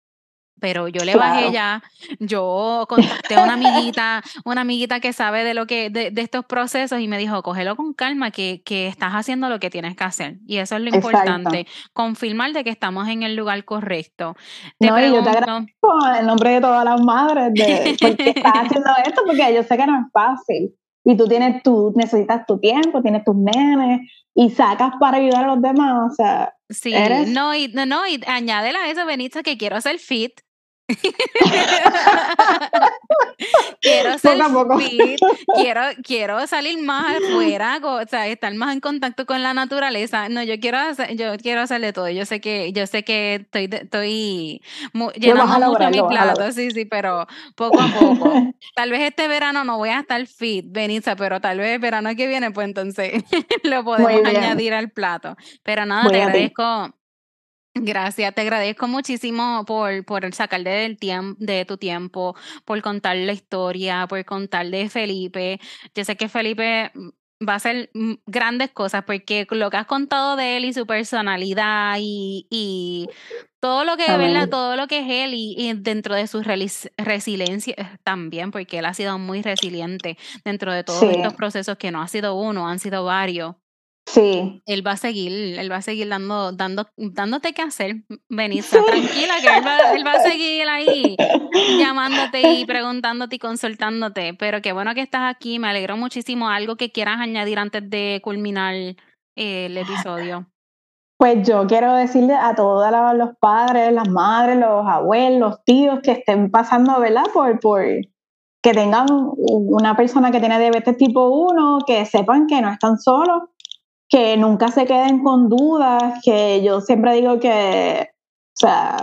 Pero 0.61 0.89
yo 0.89 1.05
le 1.05 1.17
bajé 1.17 1.51
ya, 1.51 1.83
yo 2.21 2.87
contacté 2.89 3.35
a 3.35 3.43
una 3.43 3.55
amiguita, 3.55 4.23
una 4.45 4.61
amiguita 4.61 5.01
que 5.01 5.13
sabe 5.13 5.43
de 5.43 5.55
lo 5.55 5.67
que, 5.67 5.91
de, 5.91 6.11
de 6.11 6.23
estos 6.23 6.45
procesos 6.45 7.01
y 7.01 7.09
me 7.09 7.19
dijo, 7.19 7.43
cógelo 7.43 7.75
con 7.75 7.95
calma, 7.95 8.31
que, 8.31 8.63
que 8.65 8.87
estás 8.87 9.13
haciendo 9.13 9.49
lo 9.49 9.59
que 9.59 9.71
tienes 9.71 9.97
que 9.97 10.05
hacer. 10.05 10.37
Y 10.47 10.59
eso 10.59 10.77
es 10.77 10.83
lo 10.83 10.89
Exacto. 10.89 11.09
importante, 11.09 11.67
confirmar 11.93 12.53
de 12.53 12.63
que 12.63 12.71
estamos 12.71 13.09
en 13.09 13.23
el 13.23 13.35
lugar 13.35 13.65
correcto. 13.65 14.37
Te 14.79 14.87
No, 14.87 14.99
y 14.99 15.03
yo 15.03 15.23
te 15.23 15.31
pregunto, 15.31 15.31
agradezco 15.31 16.17
en 16.19 16.27
nombre 16.27 16.51
de 16.51 16.61
todas 16.61 16.85
las 16.85 17.01
madres 17.01 17.53
de 17.55 17.97
porque 18.01 18.31
estás 18.31 18.53
haciendo 18.55 18.91
esto, 19.05 19.23
porque 19.27 19.55
yo 19.55 19.63
sé 19.63 19.77
que 19.77 19.87
no 19.87 19.99
es 19.99 20.13
fácil. 20.13 20.75
Y 21.05 21.17
tú 21.17 21.27
tienes 21.27 21.63
tu, 21.63 21.93
necesitas 21.97 22.47
tu 22.47 22.59
tiempo, 22.59 23.03
tienes 23.03 23.25
tus 23.25 23.35
nenes 23.35 24.09
y 24.35 24.51
sacas 24.51 24.93
para 25.01 25.19
ayudar 25.19 25.45
a 25.45 25.55
los 25.55 25.63
demás. 25.63 26.13
O 26.13 26.15
sea, 26.15 26.55
sí, 26.69 26.95
eres 26.95 27.29
no, 27.29 27.55
y, 27.55 27.69
no, 27.69 27.87
no, 27.87 28.07
y 28.07 28.21
añádele 28.27 28.79
a 28.79 28.91
eso, 28.91 29.05
Benita, 29.05 29.43
que 29.43 29.59
quiero 29.59 29.81
ser 29.81 29.99
fit. 29.99 30.41
Quiero 33.81 34.19
ser 34.19 34.39
fit, 34.79 35.21
quiero, 35.55 35.81
quiero 36.03 36.47
salir 36.47 36.83
más 36.83 37.17
afuera, 37.17 37.81
o 37.83 38.07
sea, 38.07 38.27
estar 38.29 38.55
más 38.55 38.75
en 38.75 38.81
contacto 38.81 39.27
con 39.27 39.43
la 39.43 39.55
naturaleza. 39.55 40.29
No, 40.29 40.43
yo 40.43 40.59
quiero 40.61 40.79
hacer, 40.79 41.17
yo 41.17 41.37
quiero 41.39 41.63
hacer 41.63 41.81
de 41.81 41.93
todo. 41.93 42.09
Yo 42.09 42.25
sé 42.27 42.41
que, 42.41 42.73
yo 42.73 42.87
sé 42.87 43.05
que 43.05 43.37
estoy, 43.37 43.69
estoy 43.73 44.63
llenando 45.17 45.71
mucho 45.71 45.91
mi 45.91 46.03
plato, 46.09 46.53
sí, 46.53 46.71
sí, 46.71 46.85
pero 46.85 47.27
poco 47.55 47.81
a 47.81 47.89
poco. 47.89 48.33
Tal 48.75 48.91
vez 48.91 49.03
este 49.03 49.29
verano 49.29 49.65
no 49.65 49.79
voy 49.79 49.91
a 49.91 50.01
estar 50.01 50.27
fit, 50.27 50.67
Benita, 50.69 51.17
pero 51.17 51.41
tal 51.41 51.59
vez 51.59 51.75
el 51.75 51.79
verano 51.79 52.15
que 52.17 52.27
viene, 52.27 52.51
pues 52.51 52.67
entonces 52.67 53.23
lo 53.65 53.85
podemos 53.85 54.25
añadir 54.25 54.75
al 54.75 54.91
plato. 54.91 55.37
Pero 55.63 55.87
nada, 55.87 56.05
Muy 56.05 56.13
te 56.13 56.23
agradezco. 56.23 56.95
Gracias, 57.75 58.35
te 58.35 58.43
agradezco 58.43 58.87
muchísimo 58.87 59.65
por, 59.67 60.05
por 60.05 60.35
sacar 60.35 60.63
del 60.63 60.99
tiempo, 60.99 61.37
de 61.43 61.65
tu 61.65 61.79
tiempo, 61.79 62.37
por 62.67 62.83
contar 62.83 63.17
la 63.17 63.33
historia, 63.33 64.07
por 64.07 64.23
contar 64.27 64.67
de 64.69 64.91
Felipe. 64.91 65.59
Yo 65.95 66.05
sé 66.05 66.17
que 66.17 66.29
Felipe 66.29 66.91
mm, 66.95 67.09
va 67.49 67.55
a 67.55 67.57
hacer 67.57 67.91
mm, 67.95 68.13
grandes 68.27 68.71
cosas 68.73 69.05
porque 69.05 69.47
lo 69.51 69.71
que 69.71 69.79
has 69.79 69.87
contado 69.87 70.37
de 70.37 70.59
él 70.59 70.67
y 70.67 70.75
su 70.75 70.87
personalidad 70.87 71.97
y, 71.99 72.47
y 72.51 73.09
todo 73.59 73.85
lo 73.85 73.97
que, 73.97 74.17
¿verdad? 74.19 74.49
Todo 74.51 74.77
lo 74.77 74.87
que 74.87 74.99
es 75.01 75.07
él 75.09 75.33
y, 75.35 75.55
y 75.57 75.73
dentro 75.73 76.15
de 76.15 76.27
su 76.27 76.43
resiliencia 76.43 77.75
eh, 77.79 77.87
también, 78.05 78.51
porque 78.51 78.81
él 78.81 78.85
ha 78.85 78.93
sido 78.95 79.19
muy 79.19 79.41
resiliente 79.41 80.19
dentro 80.45 80.73
de 80.75 80.85
todos 80.85 81.01
Sí. 81.01 81.07
estos 81.11 81.35
procesos 81.35 81.79
que 81.79 81.91
no 81.91 82.03
ha 82.03 82.09
sido 82.09 82.35
uno, 82.35 82.69
han 82.69 82.79
sido 82.81 83.05
varios 83.05 83.57
Sí. 84.05 84.63
él 84.67 84.87
va 84.87 84.93
a 84.93 84.97
seguir, 84.97 85.59
él 85.59 85.71
va 85.71 85.77
a 85.77 85.83
seguir 85.83 86.09
dando, 86.09 86.53
dando, 86.53 86.89
dándote 86.97 87.53
que 87.55 87.63
hacer, 87.63 88.05
Benita, 88.29 88.85
tranquila, 88.85 89.35
que 89.41 89.57
él 89.57 89.67
va, 89.67 89.93
él 89.95 90.07
va 90.07 90.13
a 90.13 90.21
seguir 90.29 90.69
ahí 90.69 91.17
llamándote 91.79 92.53
y 92.55 92.65
preguntándote 92.67 93.37
y 93.37 93.39
consultándote. 93.39 94.35
Pero 94.35 94.61
qué 94.61 94.73
bueno 94.73 94.95
que 94.95 95.03
estás 95.03 95.35
aquí, 95.35 95.59
me 95.59 95.69
alegro 95.69 95.97
muchísimo. 95.97 96.49
Algo 96.49 96.77
que 96.77 96.91
quieras 96.91 97.21
añadir 97.21 97.59
antes 97.59 97.89
de 97.89 98.21
culminar 98.23 98.75
eh, 98.75 98.97
el 99.37 99.79
episodio. 99.79 100.47
Pues 101.17 101.47
yo 101.47 101.67
quiero 101.69 101.95
decirle 101.95 102.35
a 102.35 102.55
todos 102.57 102.91
los 103.17 103.31
padres, 103.39 103.93
las 103.93 104.09
madres, 104.09 104.57
los 104.57 104.85
abuelos, 104.87 105.39
los 105.39 105.65
tíos 105.65 106.01
que 106.03 106.11
estén 106.11 106.51
pasando, 106.51 106.99
¿verdad? 106.99 107.27
Por, 107.33 107.61
por 107.61 107.85
que 108.63 108.73
tengan 108.73 109.07
una 109.37 109.97
persona 109.97 110.31
que 110.31 110.39
tiene 110.39 110.59
diabetes 110.59 110.97
tipo 110.97 111.29
1, 111.29 111.79
que 111.87 112.05
sepan 112.07 112.47
que 112.47 112.61
no 112.61 112.71
están 112.71 112.99
solos, 112.99 113.43
que 114.13 114.37
nunca 114.37 114.69
se 114.69 114.85
queden 114.85 115.23
con 115.25 115.49
dudas, 115.49 116.21
que 116.23 116.63
yo 116.63 116.83
siempre 116.83 117.15
digo 117.15 117.41
que, 117.41 118.11
o 118.11 118.53
sea, 118.55 118.95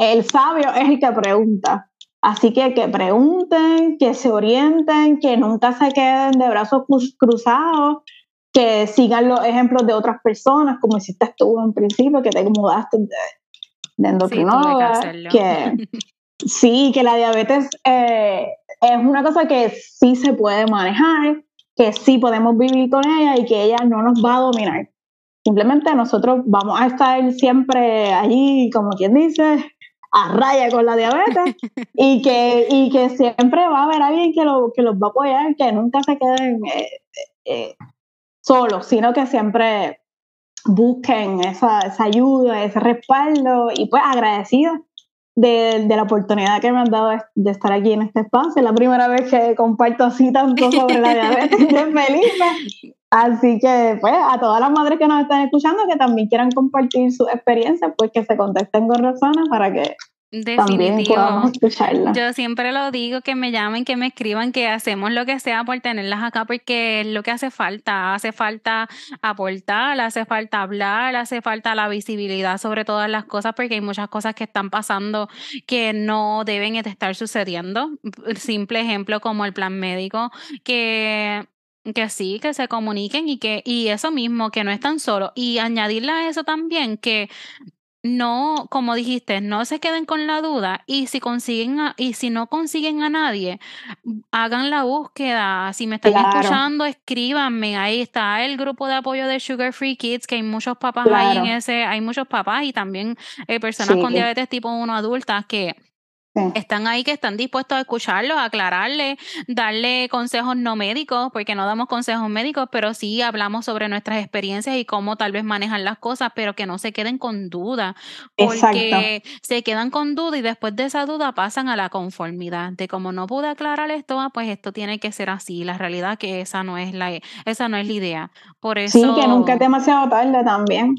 el 0.00 0.22
sabio 0.24 0.70
es 0.74 0.86
el 0.86 1.00
que 1.00 1.10
pregunta. 1.12 1.90
Así 2.20 2.52
que 2.52 2.74
que 2.74 2.88
pregunten, 2.88 3.96
que 3.96 4.12
se 4.12 4.30
orienten, 4.30 5.18
que 5.18 5.38
nunca 5.38 5.72
se 5.72 5.88
queden 5.92 6.32
de 6.32 6.46
brazos 6.50 6.82
cruz- 6.86 7.16
cruzados, 7.18 8.02
que 8.52 8.86
sigan 8.86 9.28
los 9.30 9.42
ejemplos 9.46 9.86
de 9.86 9.94
otras 9.94 10.16
personas, 10.22 10.76
como 10.80 10.98
hiciste 10.98 11.32
tú 11.38 11.58
en 11.64 11.72
principio, 11.72 12.20
que 12.20 12.28
te 12.30 12.44
mudaste 12.44 12.98
de, 12.98 13.06
de 13.06 13.08
Sí, 13.96 14.04
endocrinóloga, 14.12 14.90
hacerlo. 14.90 15.30
que 15.30 15.88
sí, 16.46 16.90
que 16.92 17.02
la 17.02 17.16
diabetes 17.16 17.70
eh, 17.84 18.46
es 18.82 18.98
una 18.98 19.22
cosa 19.22 19.48
que 19.48 19.70
sí 19.70 20.16
se 20.16 20.34
puede 20.34 20.66
manejar, 20.66 21.42
que 21.78 21.92
sí 21.92 22.18
podemos 22.18 22.58
vivir 22.58 22.90
con 22.90 23.06
ella 23.06 23.36
y 23.38 23.44
que 23.46 23.62
ella 23.62 23.78
no 23.86 24.02
nos 24.02 24.22
va 24.22 24.36
a 24.36 24.40
dominar. 24.40 24.90
Simplemente 25.44 25.94
nosotros 25.94 26.40
vamos 26.44 26.78
a 26.78 26.86
estar 26.86 27.32
siempre 27.32 28.12
allí, 28.12 28.68
como 28.70 28.90
quien 28.90 29.14
dice, 29.14 29.64
a 30.10 30.34
raya 30.34 30.70
con 30.70 30.84
la 30.84 30.96
diabetes 30.96 31.54
y 31.94 32.20
que, 32.20 32.66
y 32.68 32.90
que 32.90 33.10
siempre 33.10 33.68
va 33.68 33.82
a 33.82 33.84
haber 33.84 34.02
alguien 34.02 34.32
que, 34.32 34.44
lo, 34.44 34.72
que 34.74 34.82
los 34.82 34.96
va 34.96 35.06
a 35.06 35.10
apoyar, 35.10 35.56
que 35.56 35.70
nunca 35.72 36.02
se 36.02 36.18
queden 36.18 36.60
eh, 36.66 36.88
eh, 37.44 37.76
solos, 38.40 38.86
sino 38.86 39.12
que 39.12 39.26
siempre 39.26 40.00
busquen 40.64 41.44
esa, 41.44 41.78
esa, 41.80 42.04
ayuda, 42.04 42.64
ese 42.64 42.80
respaldo 42.80 43.68
y 43.72 43.88
pues 43.88 44.02
agradecido 44.04 44.72
de, 45.38 45.84
de, 45.86 45.96
la 45.96 46.02
oportunidad 46.02 46.60
que 46.60 46.72
me 46.72 46.80
han 46.80 46.90
dado 46.90 47.10
de 47.36 47.50
estar 47.50 47.72
aquí 47.72 47.92
en 47.92 48.02
este 48.02 48.20
espacio. 48.20 48.54
Es 48.56 48.62
la 48.62 48.74
primera 48.74 49.06
vez 49.06 49.30
que 49.30 49.54
comparto 49.54 50.04
así 50.04 50.32
tanto 50.32 50.72
sobre 50.72 50.98
la 50.98 51.14
diabetes 51.14 51.68
de 51.68 51.84
Felipe. 51.84 52.92
Así 53.10 53.58
que, 53.60 53.98
pues, 54.00 54.14
a 54.14 54.38
todas 54.40 54.60
las 54.60 54.70
madres 54.72 54.98
que 54.98 55.06
nos 55.06 55.22
están 55.22 55.42
escuchando 55.42 55.84
que 55.88 55.96
también 55.96 56.28
quieran 56.28 56.50
compartir 56.50 57.12
su 57.12 57.26
experiencia, 57.28 57.94
pues 57.96 58.10
que 58.12 58.24
se 58.24 58.36
contesten 58.36 58.88
con 58.88 59.02
Rosana 59.02 59.44
para 59.48 59.72
que 59.72 59.96
Definitivo. 60.30 61.50
Yo 62.14 62.32
siempre 62.34 62.72
lo 62.72 62.90
digo, 62.90 63.22
que 63.22 63.34
me 63.34 63.50
llamen, 63.50 63.86
que 63.86 63.96
me 63.96 64.08
escriban, 64.08 64.52
que 64.52 64.68
hacemos 64.68 65.10
lo 65.10 65.24
que 65.24 65.40
sea 65.40 65.64
por 65.64 65.80
tenerlas 65.80 66.22
acá, 66.22 66.44
porque 66.44 67.00
es 67.00 67.06
lo 67.06 67.22
que 67.22 67.30
hace 67.30 67.50
falta. 67.50 68.14
Hace 68.14 68.32
falta 68.32 68.88
aportar, 69.22 69.98
hace 70.00 70.26
falta 70.26 70.60
hablar, 70.60 71.16
hace 71.16 71.40
falta 71.40 71.74
la 71.74 71.88
visibilidad 71.88 72.58
sobre 72.58 72.84
todas 72.84 73.08
las 73.08 73.24
cosas, 73.24 73.54
porque 73.54 73.74
hay 73.74 73.80
muchas 73.80 74.08
cosas 74.08 74.34
que 74.34 74.44
están 74.44 74.68
pasando 74.68 75.28
que 75.66 75.94
no 75.94 76.44
deben 76.44 76.76
estar 76.76 77.14
sucediendo. 77.14 77.90
Simple 78.36 78.80
ejemplo 78.80 79.20
como 79.20 79.46
el 79.46 79.54
plan 79.54 79.78
médico, 79.78 80.30
que 80.62 81.46
que 81.94 82.10
sí, 82.10 82.38
que 82.40 82.52
se 82.52 82.68
comuniquen 82.68 83.30
y 83.30 83.38
que, 83.38 83.62
y 83.64 83.88
eso 83.88 84.10
mismo, 84.10 84.50
que 84.50 84.62
no 84.62 84.70
están 84.70 85.00
solos. 85.00 85.30
Y 85.34 85.56
añadirle 85.56 86.12
a 86.12 86.28
eso 86.28 86.44
también 86.44 86.98
que 86.98 87.30
no, 88.02 88.66
como 88.70 88.94
dijiste, 88.94 89.40
no 89.40 89.64
se 89.64 89.80
queden 89.80 90.04
con 90.04 90.26
la 90.26 90.40
duda 90.40 90.82
y 90.86 91.08
si 91.08 91.18
consiguen 91.18 91.78
y 91.96 92.14
si 92.14 92.30
no 92.30 92.46
consiguen 92.46 93.02
a 93.02 93.08
nadie, 93.08 93.58
hagan 94.30 94.70
la 94.70 94.84
búsqueda. 94.84 95.72
Si 95.72 95.86
me 95.86 95.96
están 95.96 96.14
escuchando, 96.14 96.84
escríbanme. 96.84 97.76
Ahí 97.76 98.00
está 98.00 98.44
el 98.44 98.56
grupo 98.56 98.86
de 98.86 98.94
apoyo 98.94 99.26
de 99.26 99.40
Sugar 99.40 99.72
Free 99.72 99.96
Kids, 99.96 100.26
que 100.26 100.36
hay 100.36 100.42
muchos 100.42 100.78
papás 100.78 101.08
ahí 101.12 101.38
en 101.38 101.46
ese, 101.46 101.84
hay 101.84 102.00
muchos 102.00 102.28
papás 102.28 102.64
y 102.64 102.72
también 102.72 103.16
eh, 103.48 103.58
personas 103.58 103.96
con 103.96 104.12
diabetes 104.12 104.48
tipo 104.48 104.70
1 104.70 104.94
adultas 104.94 105.44
que 105.46 105.74
están 106.54 106.86
ahí 106.86 107.04
que 107.04 107.12
están 107.12 107.36
dispuestos 107.36 107.76
a 107.76 107.80
escucharlo, 107.80 108.38
a 108.38 108.44
aclararle, 108.44 109.18
darle 109.46 110.08
consejos 110.10 110.56
no 110.56 110.76
médicos, 110.76 111.30
porque 111.32 111.54
no 111.54 111.66
damos 111.66 111.88
consejos 111.88 112.28
médicos, 112.28 112.68
pero 112.70 112.94
sí 112.94 113.22
hablamos 113.22 113.64
sobre 113.64 113.88
nuestras 113.88 114.18
experiencias 114.18 114.76
y 114.76 114.84
cómo 114.84 115.16
tal 115.16 115.32
vez 115.32 115.44
manejan 115.44 115.84
las 115.84 115.98
cosas, 115.98 116.32
pero 116.34 116.54
que 116.54 116.66
no 116.66 116.78
se 116.78 116.92
queden 116.92 117.18
con 117.18 117.48
duda, 117.48 117.96
porque 118.36 119.22
se 119.42 119.62
quedan 119.62 119.90
con 119.90 120.14
duda 120.14 120.38
y 120.38 120.42
después 120.42 120.76
de 120.76 120.84
esa 120.84 121.06
duda 121.06 121.32
pasan 121.32 121.68
a 121.68 121.76
la 121.76 121.88
conformidad, 121.88 122.72
de 122.72 122.88
como 122.88 123.12
no 123.12 123.26
pude 123.26 123.48
aclarar 123.48 123.90
esto, 123.90 124.20
ah, 124.20 124.30
pues 124.32 124.48
esto 124.48 124.72
tiene 124.72 124.98
que 125.00 125.12
ser 125.12 125.30
así. 125.30 125.64
La 125.64 125.78
realidad 125.78 126.18
que 126.18 126.40
esa 126.40 126.62
no 126.62 126.78
es 126.78 126.94
la, 126.94 127.18
esa 127.44 127.68
no 127.68 127.76
es 127.76 127.86
la 127.86 127.92
idea. 127.92 128.30
Por 128.60 128.78
eso, 128.78 128.98
sí, 128.98 129.20
que 129.20 129.26
nunca 129.26 129.54
es 129.54 129.58
demasiado 129.58 130.08
tarde 130.08 130.44
también. 130.44 130.96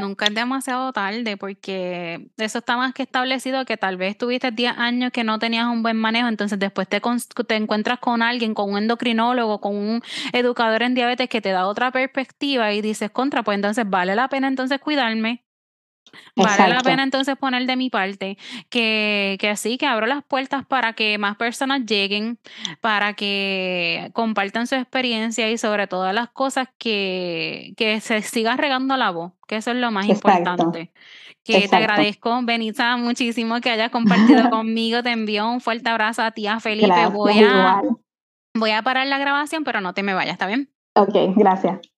Nunca 0.00 0.26
es 0.26 0.34
demasiado 0.34 0.92
tarde 0.92 1.36
porque 1.38 2.28
eso 2.36 2.58
está 2.58 2.76
más 2.76 2.92
que 2.92 3.04
establecido 3.04 3.64
que 3.64 3.78
tal 3.78 3.96
vez 3.96 4.18
tuviste 4.18 4.50
10 4.50 4.76
años 4.76 5.12
que 5.12 5.24
no 5.24 5.38
tenías 5.38 5.66
un 5.66 5.82
buen 5.82 5.96
manejo, 5.96 6.28
entonces 6.28 6.58
después 6.58 6.88
te, 6.88 7.00
te 7.00 7.56
encuentras 7.56 7.98
con 7.98 8.20
alguien, 8.20 8.52
con 8.52 8.70
un 8.70 8.78
endocrinólogo, 8.78 9.60
con 9.60 9.74
un 9.74 10.02
educador 10.34 10.82
en 10.82 10.94
diabetes 10.94 11.28
que 11.30 11.40
te 11.40 11.50
da 11.52 11.66
otra 11.66 11.90
perspectiva 11.90 12.72
y 12.72 12.82
dices, 12.82 13.10
contra, 13.10 13.42
pues 13.42 13.56
entonces 13.56 13.88
vale 13.88 14.14
la 14.14 14.28
pena 14.28 14.48
entonces 14.48 14.78
cuidarme 14.78 15.42
Vale 16.36 16.68
la 16.68 16.80
pena 16.80 17.02
entonces 17.02 17.36
poner 17.36 17.66
de 17.66 17.76
mi 17.76 17.90
parte 17.90 18.38
que, 18.68 19.36
que 19.38 19.48
así, 19.48 19.78
que 19.78 19.86
abro 19.86 20.06
las 20.06 20.24
puertas 20.24 20.64
para 20.64 20.92
que 20.94 21.18
más 21.18 21.36
personas 21.36 21.84
lleguen, 21.86 22.38
para 22.80 23.14
que 23.14 24.10
compartan 24.12 24.66
su 24.66 24.74
experiencia 24.74 25.50
y 25.50 25.58
sobre 25.58 25.86
todas 25.86 26.14
las 26.14 26.30
cosas 26.30 26.68
que, 26.78 27.74
que 27.76 28.00
se 28.00 28.22
siga 28.22 28.56
regando 28.56 28.96
la 28.96 29.10
voz, 29.10 29.32
que 29.46 29.56
eso 29.56 29.70
es 29.70 29.76
lo 29.76 29.90
más 29.90 30.06
importante. 30.06 30.92
Que 31.44 31.66
te 31.66 31.76
agradezco, 31.76 32.40
Benita, 32.44 32.96
muchísimo 32.96 33.60
que 33.60 33.70
hayas 33.70 33.90
compartido 33.90 34.48
conmigo. 34.50 35.02
Te 35.02 35.10
envío 35.10 35.50
un 35.50 35.60
fuerte 35.60 35.90
abrazo 35.90 36.22
a 36.22 36.30
ti, 36.30 36.46
a 36.46 36.60
Felipe. 36.60 37.06
voy, 37.06 37.40
a, 37.42 37.82
voy 38.54 38.70
a 38.70 38.82
parar 38.82 39.08
la 39.08 39.18
grabación, 39.18 39.64
pero 39.64 39.80
no 39.80 39.92
te 39.92 40.04
me 40.04 40.14
vayas, 40.14 40.34
¿está 40.34 40.46
bien? 40.46 40.70
Ok, 40.94 41.14
gracias. 41.36 41.91